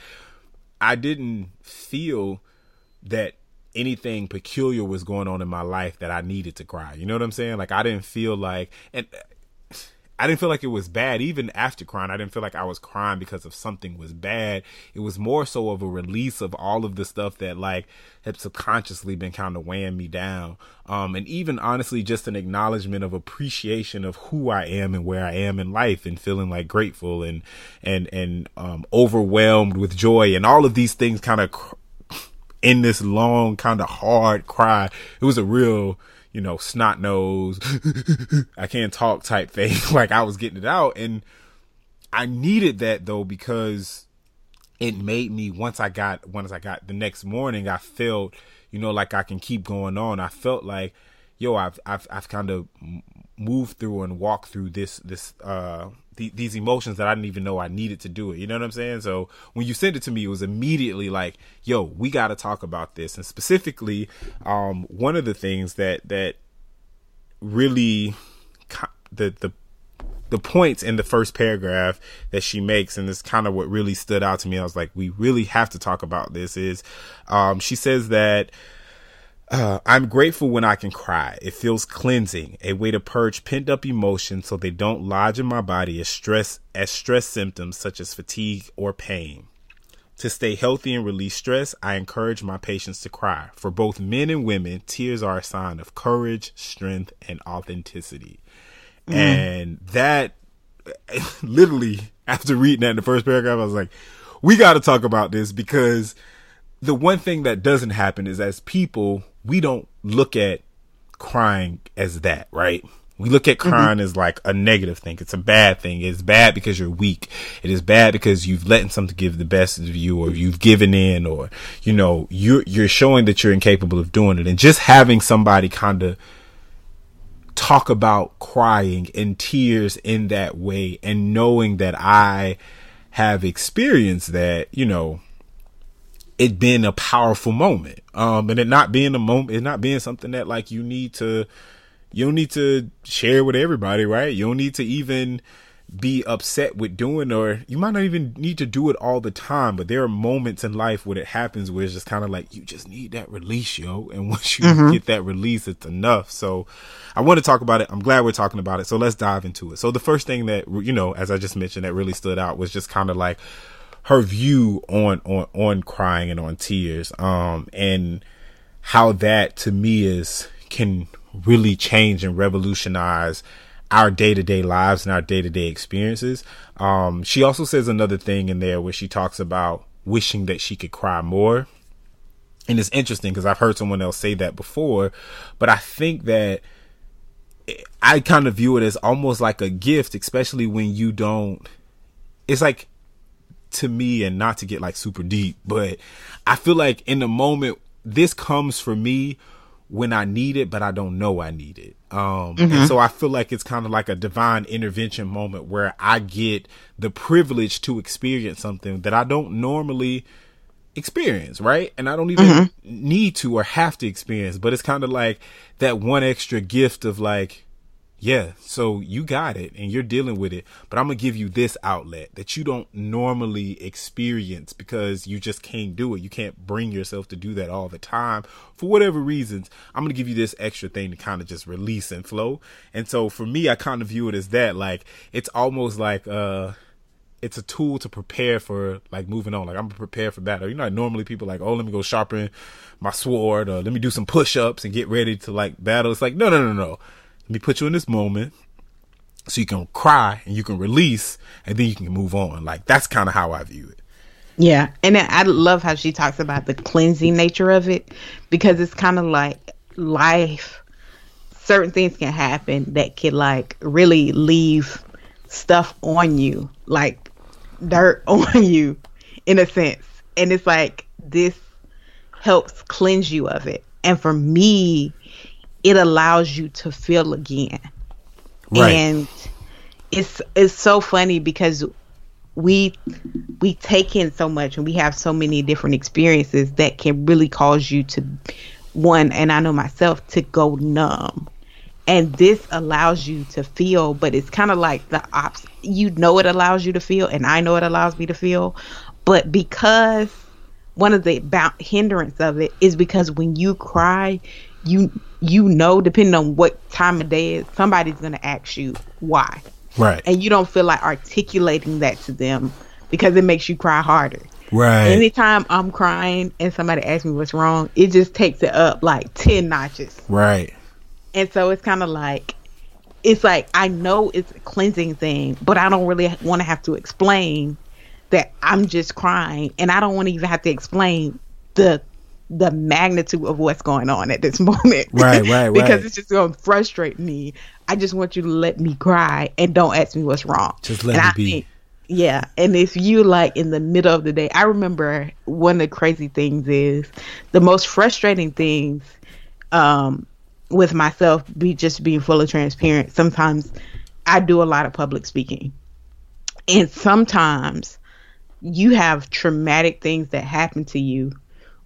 I 0.82 0.96
didn't 0.96 1.52
feel 1.62 2.42
that 3.04 3.36
anything 3.76 4.28
peculiar 4.28 4.84
was 4.84 5.04
going 5.04 5.28
on 5.28 5.42
in 5.42 5.48
my 5.48 5.62
life 5.62 6.00
that 6.00 6.12
I 6.12 6.22
needed 6.22 6.56
to 6.58 6.66
cry. 6.66 6.94
You 6.94 7.06
know 7.06 7.14
what 7.14 7.22
I'm 7.22 7.32
saying? 7.32 7.58
Like 7.58 7.72
I 7.72 7.84
didn't 7.84 8.06
feel 8.06 8.36
like 8.36 8.72
and 8.94 9.08
I 10.20 10.28
didn't 10.28 10.42
feel 10.42 10.50
like 10.50 10.66
it 10.66 10.68
was 10.68 10.90
bad. 10.90 11.22
Even 11.22 11.50
after 11.52 11.86
crying, 11.86 12.12
I 12.12 12.18
didn't 12.18 12.34
feel 12.34 12.44
like 12.44 12.54
I 12.54 12.66
was 12.66 12.78
crying 12.78 13.20
because 13.20 13.46
of 13.46 13.56
something 13.56 13.98
was 13.98 14.12
bad. 14.12 14.64
It 14.94 15.00
was 15.00 15.18
more 15.18 15.46
so 15.46 15.70
of 15.70 15.82
a 15.82 15.88
release 15.88 16.42
of 16.42 16.54
all 16.56 16.84
of 16.84 16.98
the 16.98 17.06
stuff 17.06 17.38
that 17.38 17.58
like 17.58 17.88
had 18.24 18.38
subconsciously 18.38 19.16
been 19.16 19.32
kind 19.32 19.56
of 19.56 19.66
weighing 19.66 19.96
me 19.96 20.10
down. 20.10 20.58
Um, 20.88 21.16
and 21.16 21.26
even 21.26 21.58
honestly, 21.58 22.04
just 22.04 22.28
an 22.28 22.36
acknowledgement 22.36 23.04
of 23.04 23.14
appreciation 23.14 24.04
of 24.04 24.18
who 24.18 24.50
I 24.50 24.66
am 24.66 24.94
and 24.94 25.06
where 25.06 25.24
I 25.26 25.34
am 25.34 25.58
in 25.58 25.72
life 25.72 26.06
and 26.06 26.20
feeling 26.20 26.50
like 26.50 26.68
grateful 26.68 27.24
and, 27.24 27.42
and, 27.82 28.10
and, 28.12 28.50
um, 28.58 28.86
overwhelmed 28.92 29.78
with 29.78 29.96
joy 29.96 30.36
and 30.36 30.46
all 30.46 30.66
of 30.66 30.74
these 30.74 30.96
things 30.96 31.22
kind 31.22 31.40
of 31.40 31.52
cr- 31.52 31.76
in 32.62 32.82
this 32.82 33.02
long, 33.02 33.56
kind 33.56 33.80
of 33.80 33.90
hard 33.90 34.48
cry. 34.48 34.90
It 35.22 35.26
was 35.26 35.38
a 35.38 35.44
real, 35.46 35.98
you 36.32 36.42
know, 36.42 36.58
snot 36.58 37.00
nose, 37.00 37.60
I 38.58 38.68
can't 38.68 38.94
talk 38.94 39.24
type 39.24 39.52
thing. 39.52 39.76
like 39.92 40.12
I 40.12 40.24
was 40.24 40.38
getting 40.38 40.58
it 40.58 40.66
out. 40.66 40.98
And 40.98 41.24
I 42.14 42.26
needed 42.26 42.80
that 42.80 43.06
though, 43.06 43.24
because 43.24 44.06
it 44.80 44.98
made 44.98 45.32
me, 45.32 45.52
once 45.52 45.80
I 45.80 45.90
got, 45.90 46.28
once 46.30 46.52
I 46.52 46.60
got 46.60 46.88
the 46.88 46.94
next 46.94 47.26
morning, 47.26 47.68
I 47.68 47.78
felt, 47.78 48.34
you 48.72 48.80
know, 48.80 48.92
like 48.92 49.14
I 49.14 49.24
can 49.24 49.40
keep 49.40 49.64
going 49.64 49.98
on. 49.98 50.20
I 50.20 50.28
felt 50.28 50.64
like, 50.64 50.94
yo, 51.38 51.56
I've, 51.56 51.80
I've, 51.86 52.08
I've 52.12 52.30
kind 52.30 52.50
of 52.50 52.68
moved 53.40 53.78
through 53.78 54.04
and 54.04 54.20
walk 54.20 54.48
through 54.48 54.70
this, 54.70 54.98
this, 54.98 55.34
uh, 55.44 55.90
these 56.16 56.56
emotions 56.56 56.98
that 56.98 57.08
I 57.08 57.16
didn't 57.16 57.26
even 57.26 57.46
know 57.46 57.60
I 57.60 57.70
needed 57.70 58.02
to 58.02 58.10
do 58.10 58.32
it. 58.32 58.38
You 58.38 58.46
know 58.46 58.56
what 58.56 58.64
I'm 58.64 58.72
saying? 58.72 59.02
So 59.02 59.30
when 59.54 59.66
you 59.66 59.74
sent 59.74 59.96
it 59.96 60.04
to 60.04 60.12
me, 60.12 60.26
it 60.26 60.28
was 60.28 60.42
immediately 60.42 61.10
like, 61.10 61.36
yo, 61.64 61.82
we 61.82 62.10
got 62.10 62.28
to 62.28 62.36
talk 62.36 62.62
about 62.62 62.96
this. 62.96 63.16
And 63.16 63.26
specifically, 63.26 64.10
um, 64.46 64.84
one 64.90 65.16
of 65.16 65.24
the 65.24 65.34
things 65.34 65.76
that, 65.76 66.08
that 66.10 66.36
really 67.40 68.14
the, 69.14 69.34
the, 69.40 69.54
the 70.30 70.38
points 70.40 70.84
in 70.84 70.98
the 70.98 71.04
first 71.04 71.34
paragraph 71.34 72.00
that 72.32 72.44
she 72.44 72.60
makes, 72.60 72.98
and 72.98 73.08
this 73.08 73.22
kind 73.22 73.48
of 73.48 73.54
what 73.54 73.70
really 73.70 73.94
stood 73.94 74.22
out 74.22 74.40
to 74.40 74.50
me. 74.50 74.60
I 74.60 74.64
was 74.64 74.76
like, 74.76 74.92
we 74.94 75.10
really 75.10 75.46
have 75.46 75.70
to 75.70 75.80
talk 75.80 76.04
about 76.04 76.34
this 76.34 76.58
is, 76.58 76.84
um, 77.30 77.60
she 77.60 77.76
says 77.76 78.10
that, 78.10 78.52
uh, 79.52 79.80
I'm 79.86 80.08
grateful 80.08 80.50
when 80.50 80.64
I 80.64 80.76
can 80.76 80.92
cry. 80.92 81.38
It 81.42 81.54
feels 81.54 81.86
cleansing, 81.86 82.58
a 82.64 82.74
way 82.74 82.92
to 82.92 83.00
purge 83.00 83.44
pent 83.44 83.70
up 83.70 83.86
emotions 83.86 84.48
so 84.48 84.58
they 84.58 84.70
don't 84.70 85.02
lodge 85.02 85.40
in 85.40 85.46
my 85.46 85.62
body 85.62 86.00
as 86.00 86.08
stress 86.08 86.60
as 86.76 86.92
stress 86.92 87.26
symptoms 87.26 87.78
such 87.78 88.00
as 88.00 88.14
fatigue 88.14 88.70
or 88.76 88.94
pain. 88.94 89.48
To 90.18 90.30
stay 90.30 90.56
healthy 90.56 90.94
and 90.94 91.06
release 91.06 91.34
stress, 91.34 91.74
I 91.82 91.96
encourage 91.96 92.44
my 92.44 92.58
patients 92.58 93.00
to 93.02 93.10
cry. 93.10 93.50
For 93.56 93.72
both 93.72 94.00
men 94.00 94.30
and 94.30 94.44
women, 94.44 94.82
tears 94.86 95.24
are 95.24 95.38
a 95.38 95.44
sign 95.44 95.80
of 95.80 95.96
courage, 95.96 96.52
strength, 96.56 97.14
and 97.28 97.40
authenticity. 97.48 98.42
Mm. 99.08 99.14
And 99.14 99.78
that 99.94 100.36
literally 101.42 102.12
after 102.28 102.56
reading 102.56 102.82
that 102.82 102.92
in 102.92 102.96
the 102.98 103.02
first 103.02 103.26
paragraph, 103.26 103.58
I 103.58 103.64
was 103.64 103.74
like, 103.74 103.90
we 104.42 104.58
got 104.58 104.74
to 104.74 104.80
talk 104.80 105.04
about 105.04 105.32
this 105.32 105.52
because 105.52 106.16
the 106.82 106.96
one 106.96 107.20
thing 107.20 107.44
that 107.44 107.62
doesn't 107.62 107.92
happen 107.92 108.28
is 108.28 108.40
as 108.40 108.60
people, 108.62 109.24
we 109.44 109.60
don't 109.60 109.88
look 110.04 110.36
at 110.36 110.62
crying 111.18 111.80
as 111.98 112.22
that, 112.22 112.48
right? 112.52 112.84
We 113.18 113.30
look 113.30 113.50
at 113.50 113.58
mm-hmm. 113.58 113.70
crying 113.70 113.98
mm-hmm. 113.98 114.06
as 114.06 114.16
like 114.16 114.40
a 114.46 114.54
negative 114.54 114.98
thing. 114.98 115.18
It's 115.20 115.34
a 115.34 115.38
bad 115.38 115.80
thing. 115.82 116.02
It's 116.02 116.22
bad 116.22 116.56
because 116.56 116.80
you're 116.80 116.90
weak. 116.90 117.28
It 117.62 117.70
is 117.70 117.82
bad 117.82 118.14
because 118.14 118.48
you've 118.48 118.66
let 118.66 118.90
something 118.92 119.16
give 119.16 119.38
the 119.38 119.46
best 119.46 119.78
of 119.78 119.94
you 119.96 120.18
or 120.20 120.32
you've 120.32 120.60
given 120.60 120.94
in 120.94 121.26
or, 121.26 121.50
you 121.84 121.92
know, 121.92 122.28
you're, 122.30 122.64
you're 122.66 122.88
showing 122.88 123.26
that 123.26 123.44
you're 123.44 123.54
incapable 123.54 124.00
of 124.00 124.14
doing 124.14 124.40
it. 124.40 124.48
And 124.48 124.58
just 124.58 124.80
having 124.80 125.20
somebody 125.20 125.68
kind 125.68 126.02
of 126.02 126.18
talk 127.56 127.90
about 127.90 128.40
crying 128.40 129.10
and 129.14 129.38
tears 129.38 129.98
in 129.98 130.30
that 130.30 130.58
way 130.58 130.98
and 131.04 131.34
knowing 131.34 131.76
that 131.78 132.00
I 132.00 132.58
have 133.12 133.44
experienced 133.44 134.32
that, 134.32 134.70
you 134.72 134.86
know, 134.86 135.20
it 136.40 136.58
being 136.58 136.86
a 136.86 136.94
powerful 136.94 137.52
moment. 137.52 138.00
Um, 138.16 138.50
and 138.50 138.60
it 138.60 138.68
not 138.68 138.92
being 138.92 139.14
a 139.14 139.20
moment, 139.20 139.52
it 139.52 139.62
not 139.62 139.82
being 139.82 140.00
something 140.00 140.32
that 140.32 140.48
like 140.48 140.72
you 140.72 140.82
need 140.82 141.14
to, 141.16 141.46
you 142.12 142.26
don't 142.26 142.36
need 142.36 142.52
to 142.52 142.90
share 143.04 143.44
with 143.44 143.56
everybody, 143.56 144.06
right? 144.06 144.34
You 144.34 144.48
don't 144.48 144.58
need 144.58 144.74
to 144.76 144.84
even 144.84 145.42
be 145.94 146.24
upset 146.26 146.78
with 146.78 146.96
doing, 146.96 147.32
or 147.32 147.64
you 147.68 147.78
might 147.78 147.92
not 147.92 148.04
even 148.04 148.34
need 148.38 148.58
to 148.60 148.66
do 148.66 148.90
it 148.90 148.96
all 148.98 149.20
the 149.20 149.32
time, 149.32 149.76
but 149.76 149.88
there 149.88 150.04
are 150.04 150.08
moments 150.08 150.64
in 150.64 150.74
life 150.74 151.06
where 151.06 151.18
it 151.18 151.28
happens 151.28 151.72
where 151.72 151.84
it's 151.84 151.94
just 151.94 152.06
kind 152.06 152.24
of 152.24 152.30
like 152.30 152.54
you 152.54 152.62
just 152.62 152.88
need 152.88 153.12
that 153.12 153.30
release, 153.30 153.78
yo. 153.78 154.10
And 154.10 154.30
once 154.30 154.58
you 154.58 154.66
mm-hmm. 154.66 154.92
get 154.92 155.06
that 155.06 155.24
release, 155.24 155.68
it's 155.68 155.86
enough. 155.86 156.32
So 156.32 156.68
I 157.16 157.22
want 157.22 157.38
to 157.38 157.44
talk 157.44 157.60
about 157.60 157.82
it. 157.82 157.88
I'm 157.90 158.00
glad 158.00 158.24
we're 158.24 158.32
talking 158.32 158.60
about 158.60 158.80
it. 158.80 158.86
So 158.86 158.96
let's 158.96 159.16
dive 159.16 159.44
into 159.44 159.74
it. 159.74 159.78
So 159.78 159.92
the 159.92 160.00
first 160.00 160.26
thing 160.26 160.46
that, 160.46 160.70
you 160.70 160.94
know, 160.94 161.12
as 161.14 161.32
I 161.32 161.38
just 161.38 161.58
mentioned, 161.58 161.84
that 161.84 161.94
really 161.94 162.14
stood 162.14 162.40
out 162.40 162.58
was 162.58 162.72
just 162.72 162.88
kind 162.88 163.10
of 163.10 163.18
like, 163.18 163.40
her 164.10 164.24
view 164.24 164.84
on 164.90 165.22
on 165.24 165.46
on 165.54 165.84
crying 165.84 166.32
and 166.32 166.40
on 166.40 166.56
tears 166.56 167.14
um 167.20 167.68
and 167.72 168.26
how 168.82 169.12
that 169.12 169.56
to 169.56 169.72
me 169.72 170.04
is 170.04 170.48
can 170.70 171.08
really 171.46 171.76
change 171.76 172.24
and 172.24 172.36
revolutionize 172.36 173.44
our 173.92 174.10
day-to-day 174.10 174.64
lives 174.64 175.06
and 175.06 175.14
our 175.14 175.22
day-to-day 175.22 175.68
experiences. 175.68 176.44
Um 176.78 177.22
she 177.22 177.44
also 177.44 177.66
says 177.66 177.88
another 177.88 178.18
thing 178.18 178.50
in 178.50 178.58
there 178.58 178.82
where 178.82 178.94
she 178.94 179.08
talks 179.08 179.40
about 179.40 179.86
wishing 180.06 180.48
that 180.48 180.60
she 180.60 180.76
could 180.76 180.92
cry 180.92 181.22
more. 181.22 181.68
And 182.68 182.80
it's 182.80 182.90
interesting 182.90 183.32
because 183.32 183.46
I've 183.46 183.60
heard 183.60 183.78
someone 183.78 184.02
else 184.02 184.18
say 184.18 184.34
that 184.34 184.56
before 184.56 185.12
but 185.60 185.70
I 185.70 185.76
think 185.76 186.24
that 186.24 186.62
I 188.02 188.22
kind 188.22 188.48
of 188.48 188.56
view 188.56 188.76
it 188.78 188.82
as 188.84 188.96
almost 188.96 189.40
like 189.40 189.62
a 189.62 189.70
gift 189.70 190.16
especially 190.16 190.66
when 190.66 190.96
you 190.96 191.12
don't 191.12 191.70
it's 192.48 192.62
like 192.62 192.89
to 193.72 193.88
me 193.88 194.24
and 194.24 194.38
not 194.38 194.58
to 194.60 194.66
get 194.66 194.82
like 194.82 194.96
super 194.96 195.24
deep, 195.24 195.58
but 195.66 195.98
I 196.48 196.56
feel 196.56 196.76
like 196.76 197.02
in 197.08 197.20
the 197.20 197.28
moment, 197.28 197.78
this 198.06 198.34
comes 198.34 198.80
for 198.80 198.96
me 198.96 199.38
when 199.90 200.14
I 200.14 200.24
need 200.26 200.56
it, 200.56 200.70
but 200.70 200.82
I 200.82 200.92
don't 200.92 201.18
know 201.18 201.42
I 201.42 201.52
need 201.52 201.80
it. 201.80 201.96
Um, 202.12 202.56
mm-hmm. 202.56 202.72
and 202.72 202.88
so 202.88 202.98
I 202.98 203.08
feel 203.08 203.30
like 203.30 203.52
it's 203.52 203.64
kind 203.64 203.86
of 203.86 203.92
like 203.92 204.10
a 204.10 204.16
divine 204.16 204.66
intervention 204.66 205.28
moment 205.28 205.66
where 205.66 205.96
I 206.00 206.20
get 206.20 206.68
the 206.98 207.10
privilege 207.10 207.82
to 207.82 208.00
experience 208.00 208.60
something 208.60 209.02
that 209.02 209.14
I 209.14 209.24
don't 209.24 209.60
normally 209.62 210.26
experience, 210.96 211.60
right? 211.60 211.92
And 211.98 212.10
I 212.10 212.16
don't 212.16 212.30
even 212.32 212.46
mm-hmm. 212.46 212.70
need 212.84 213.36
to 213.38 213.56
or 213.58 213.64
have 213.64 213.98
to 214.00 214.08
experience, 214.08 214.58
but 214.58 214.74
it's 214.74 214.82
kind 214.82 215.04
of 215.04 215.10
like 215.10 215.40
that 215.80 216.00
one 216.00 216.24
extra 216.24 216.62
gift 216.62 217.06
of 217.06 217.20
like, 217.20 217.66
yeah, 218.20 218.52
so 218.60 219.00
you 219.00 219.24
got 219.24 219.56
it 219.56 219.72
and 219.78 219.92
you're 219.92 220.04
dealing 220.04 220.38
with 220.38 220.52
it, 220.52 220.66
but 220.90 221.00
I'm 221.00 221.06
gonna 221.06 221.16
give 221.16 221.38
you 221.38 221.48
this 221.48 221.78
outlet 221.84 222.36
that 222.36 222.58
you 222.58 222.66
don't 222.66 222.94
normally 222.94 223.82
experience 223.82 224.74
because 224.74 225.26
you 225.26 225.40
just 225.40 225.62
can't 225.62 225.96
do 225.96 226.14
it. 226.16 226.22
You 226.22 226.30
can't 226.30 226.68
bring 226.68 226.92
yourself 226.92 227.30
to 227.30 227.38
do 227.38 227.54
that 227.54 227.70
all 227.70 227.88
the 227.88 227.98
time 227.98 228.44
for 228.76 228.90
whatever 228.90 229.20
reasons. 229.20 229.70
I'm 229.96 230.04
gonna 230.04 230.14
give 230.14 230.28
you 230.28 230.36
this 230.36 230.54
extra 230.60 230.90
thing 230.90 231.12
to 231.12 231.18
kind 231.18 231.40
of 231.40 231.48
just 231.48 231.66
release 231.66 232.12
and 232.12 232.28
flow. 232.28 232.60
And 232.94 233.08
so 233.08 233.30
for 233.30 233.46
me, 233.46 233.70
I 233.70 233.76
kind 233.76 234.02
of 234.02 234.10
view 234.10 234.28
it 234.28 234.36
as 234.36 234.50
that. 234.50 234.76
Like 234.76 235.06
it's 235.32 235.50
almost 235.50 235.98
like 235.98 236.28
uh 236.28 236.74
it's 237.42 237.58
a 237.58 237.62
tool 237.62 238.00
to 238.00 238.10
prepare 238.10 238.60
for 238.60 239.00
like 239.12 239.30
moving 239.30 239.54
on. 239.54 239.66
Like 239.66 239.78
I'm 239.78 239.88
prepared 239.88 240.34
for 240.34 240.42
battle. 240.42 240.68
You 240.68 240.76
know, 240.76 240.84
like 240.84 240.94
normally 240.94 241.24
people 241.24 241.48
like, 241.48 241.62
oh, 241.62 241.74
let 241.74 241.86
me 241.86 241.92
go 241.94 242.02
sharpen 242.02 242.50
my 243.00 243.12
sword 243.12 243.70
or 243.70 243.82
let 243.82 243.94
me 243.94 244.00
do 244.00 244.12
some 244.12 244.26
push 244.26 244.58
ups 244.58 244.84
and 244.84 244.94
get 244.94 245.08
ready 245.08 245.38
to 245.38 245.54
like 245.54 245.82
battle. 245.82 246.12
It's 246.12 246.22
like, 246.22 246.36
no, 246.36 246.50
no, 246.50 246.62
no, 246.62 246.74
no 246.74 247.00
let 247.50 247.54
me 247.54 247.60
put 247.60 247.82
you 247.82 247.88
in 247.88 247.94
this 247.94 248.08
moment 248.08 248.54
so 249.48 249.60
you 249.60 249.66
can 249.66 249.88
cry 249.88 250.40
and 250.46 250.56
you 250.56 250.64
can 250.64 250.78
release 250.78 251.40
and 251.66 251.78
then 251.80 251.88
you 251.88 251.96
can 251.96 252.08
move 252.10 252.36
on. 252.36 252.64
Like 252.64 252.86
that's 252.86 253.08
kind 253.08 253.28
of 253.28 253.34
how 253.34 253.54
I 253.54 253.64
view 253.64 253.90
it. 253.90 254.00
Yeah. 254.58 254.92
And 255.02 255.18
I 255.18 255.42
love 255.44 255.82
how 255.82 255.96
she 255.96 256.12
talks 256.12 256.40
about 256.40 256.68
the 256.68 256.76
cleansing 256.76 257.36
nature 257.36 257.72
of 257.72 257.90
it 257.90 258.12
because 258.52 258.80
it's 258.80 258.94
kind 258.94 259.18
of 259.18 259.26
like 259.26 259.58
life. 259.96 260.84
Certain 261.58 261.92
things 261.92 262.18
can 262.18 262.32
happen 262.32 262.94
that 262.94 263.16
can 263.16 263.34
like 263.34 263.76
really 263.80 264.32
leave 264.32 265.04
stuff 265.48 265.96
on 266.04 266.38
you, 266.38 266.70
like 266.86 267.32
dirt 267.88 268.24
on 268.28 268.64
you 268.64 268.96
in 269.48 269.58
a 269.58 269.66
sense. 269.66 270.06
And 270.38 270.52
it's 270.52 270.68
like 270.68 271.08
this 271.24 271.58
helps 272.40 272.84
cleanse 272.84 273.32
you 273.32 273.48
of 273.48 273.66
it. 273.66 273.84
And 274.04 274.20
for 274.20 274.34
me, 274.34 275.14
it 275.84 275.98
allows 275.98 276.56
you 276.58 276.70
to 276.70 276.92
feel 276.92 277.34
again. 277.34 277.80
Right. 278.72 279.04
And 279.06 279.30
it's 280.12 280.42
it's 280.56 280.74
so 280.74 281.02
funny 281.02 281.40
because 281.40 281.86
we 282.56 282.94
we 283.62 283.76
take 283.76 284.16
in 284.16 284.32
so 284.32 284.50
much 284.50 284.78
and 284.78 284.86
we 284.86 284.94
have 284.94 285.16
so 285.16 285.34
many 285.34 285.62
different 285.62 285.96
experiences 285.96 286.74
that 286.74 286.98
can 286.98 287.26
really 287.26 287.50
cause 287.50 287.90
you 287.92 288.04
to 288.04 288.26
one 288.94 289.32
and 289.32 289.52
I 289.52 289.60
know 289.60 289.74
myself 289.74 290.26
to 290.28 290.42
go 290.42 290.76
numb. 290.76 291.50
And 292.08 292.36
this 292.38 292.68
allows 292.72 293.28
you 293.28 293.46
to 293.46 293.64
feel, 293.64 294.14
but 294.16 294.34
it's 294.36 294.50
kind 294.50 294.72
of 294.72 294.78
like 294.80 295.10
the 295.10 295.24
ops. 295.34 295.66
You 295.82 296.10
know, 296.12 296.40
it 296.40 296.46
allows 296.46 296.86
you 296.86 296.94
to 296.94 297.00
feel, 297.00 297.28
and 297.28 297.46
I 297.46 297.62
know 297.62 297.76
it 297.76 297.84
allows 297.84 298.18
me 298.18 298.26
to 298.28 298.34
feel. 298.34 298.76
But 299.26 299.52
because 299.52 300.46
one 300.96 301.14
of 301.14 301.24
the 301.24 301.38
about 301.38 301.80
hindrance 301.80 302.40
of 302.40 302.60
it 302.60 302.76
is 302.82 302.96
because 302.96 303.32
when 303.32 303.56
you 303.56 303.76
cry, 303.76 304.42
you 304.84 305.12
you 305.42 305.64
know, 305.64 306.02
depending 306.02 306.36
on 306.36 306.56
what 306.56 306.90
time 306.90 307.22
of 307.22 307.30
day 307.30 307.56
is, 307.56 307.66
somebody's 307.74 308.20
gonna 308.20 308.40
ask 308.44 308.78
you 308.78 308.94
why. 309.20 309.62
Right. 309.98 310.22
And 310.26 310.44
you 310.44 310.50
don't 310.50 310.68
feel 310.68 310.86
like 310.86 311.02
articulating 311.04 312.00
that 312.00 312.18
to 312.22 312.32
them 312.32 312.72
because 313.10 313.36
it 313.36 313.44
makes 313.44 313.68
you 313.70 313.76
cry 313.76 314.02
harder. 314.02 314.42
Right. 314.72 315.08
Anytime 315.08 315.66
I'm 315.70 315.92
crying 315.92 316.54
and 316.60 316.74
somebody 316.74 317.04
asks 317.04 317.26
me 317.26 317.32
what's 317.32 317.54
wrong, 317.54 317.90
it 317.96 318.08
just 318.08 318.34
takes 318.34 318.62
it 318.62 318.74
up 318.74 319.02
like 319.02 319.34
10 319.34 319.68
notches. 319.68 320.22
Right. 320.30 320.74
And 321.34 321.52
so 321.52 321.70
it's 321.70 321.82
kind 321.82 322.04
of 322.04 322.10
like, 322.10 322.56
it's 323.24 323.44
like, 323.44 323.68
I 323.74 323.88
know 323.88 324.30
it's 324.34 324.52
a 324.52 324.60
cleansing 324.60 325.16
thing, 325.16 325.58
but 325.62 325.78
I 325.78 325.90
don't 325.90 326.06
really 326.06 326.34
want 326.42 326.62
to 326.62 326.66
have 326.66 326.82
to 326.84 326.94
explain 326.94 327.78
that 328.30 328.54
I'm 328.62 328.88
just 328.88 329.16
crying. 329.16 329.74
And 329.80 329.92
I 329.92 330.00
don't 330.00 330.16
want 330.16 330.28
to 330.28 330.34
even 330.34 330.50
have 330.50 330.62
to 330.64 330.70
explain 330.70 331.40
the 331.74 332.02
the 332.50 332.72
magnitude 332.72 333.46
of 333.46 333.60
what's 333.60 333.82
going 333.82 334.10
on 334.10 334.32
at 334.32 334.42
this 334.42 334.60
moment. 334.60 335.08
Right, 335.12 335.42
right, 335.44 335.44
right. 335.44 335.74
because 335.74 335.90
right. 335.90 336.06
it's 336.06 336.16
just 336.16 336.30
going 336.30 336.54
to 336.54 336.60
frustrate 336.60 337.20
me. 337.20 337.54
I 337.88 337.96
just 337.96 338.14
want 338.14 338.36
you 338.36 338.42
to 338.42 338.48
let 338.48 338.80
me 338.80 338.96
cry 338.96 339.50
and 339.58 339.74
don't 339.74 339.96
ask 339.96 340.16
me 340.16 340.24
what's 340.24 340.46
wrong. 340.46 340.76
Just 340.82 341.04
let 341.04 341.18
and 341.18 341.24
me 341.24 341.30
I 341.30 341.34
be. 341.34 341.52
think- 341.52 341.66
yeah, 342.12 342.46
and 342.58 342.76
if 342.76 342.98
you 342.98 343.24
like 343.24 343.56
in 343.56 343.70
the 343.70 343.80
middle 343.80 344.14
of 344.14 344.24
the 344.24 344.34
day, 344.34 344.50
I 344.50 344.64
remember 344.64 345.30
one 345.46 345.76
of 345.76 345.80
the 345.80 345.88
crazy 345.88 346.28
things 346.28 346.68
is 346.68 347.08
the 347.52 347.62
most 347.62 347.86
frustrating 347.86 348.50
things 348.50 349.04
um, 349.72 350.26
with 350.72 350.92
myself. 350.96 351.44
Be 351.56 351.76
just 351.76 352.02
being 352.02 352.20
full 352.20 352.42
of 352.42 352.50
transparent. 352.50 353.12
Sometimes 353.12 353.72
I 354.26 354.40
do 354.40 354.64
a 354.64 354.66
lot 354.66 354.88
of 354.88 354.94
public 354.94 355.28
speaking, 355.28 355.72
and 356.68 356.90
sometimes 356.90 358.00
you 358.62 358.96
have 358.96 359.30
traumatic 359.30 360.02
things 360.02 360.30
that 360.30 360.44
happen 360.44 360.86
to 360.86 361.00
you 361.00 361.32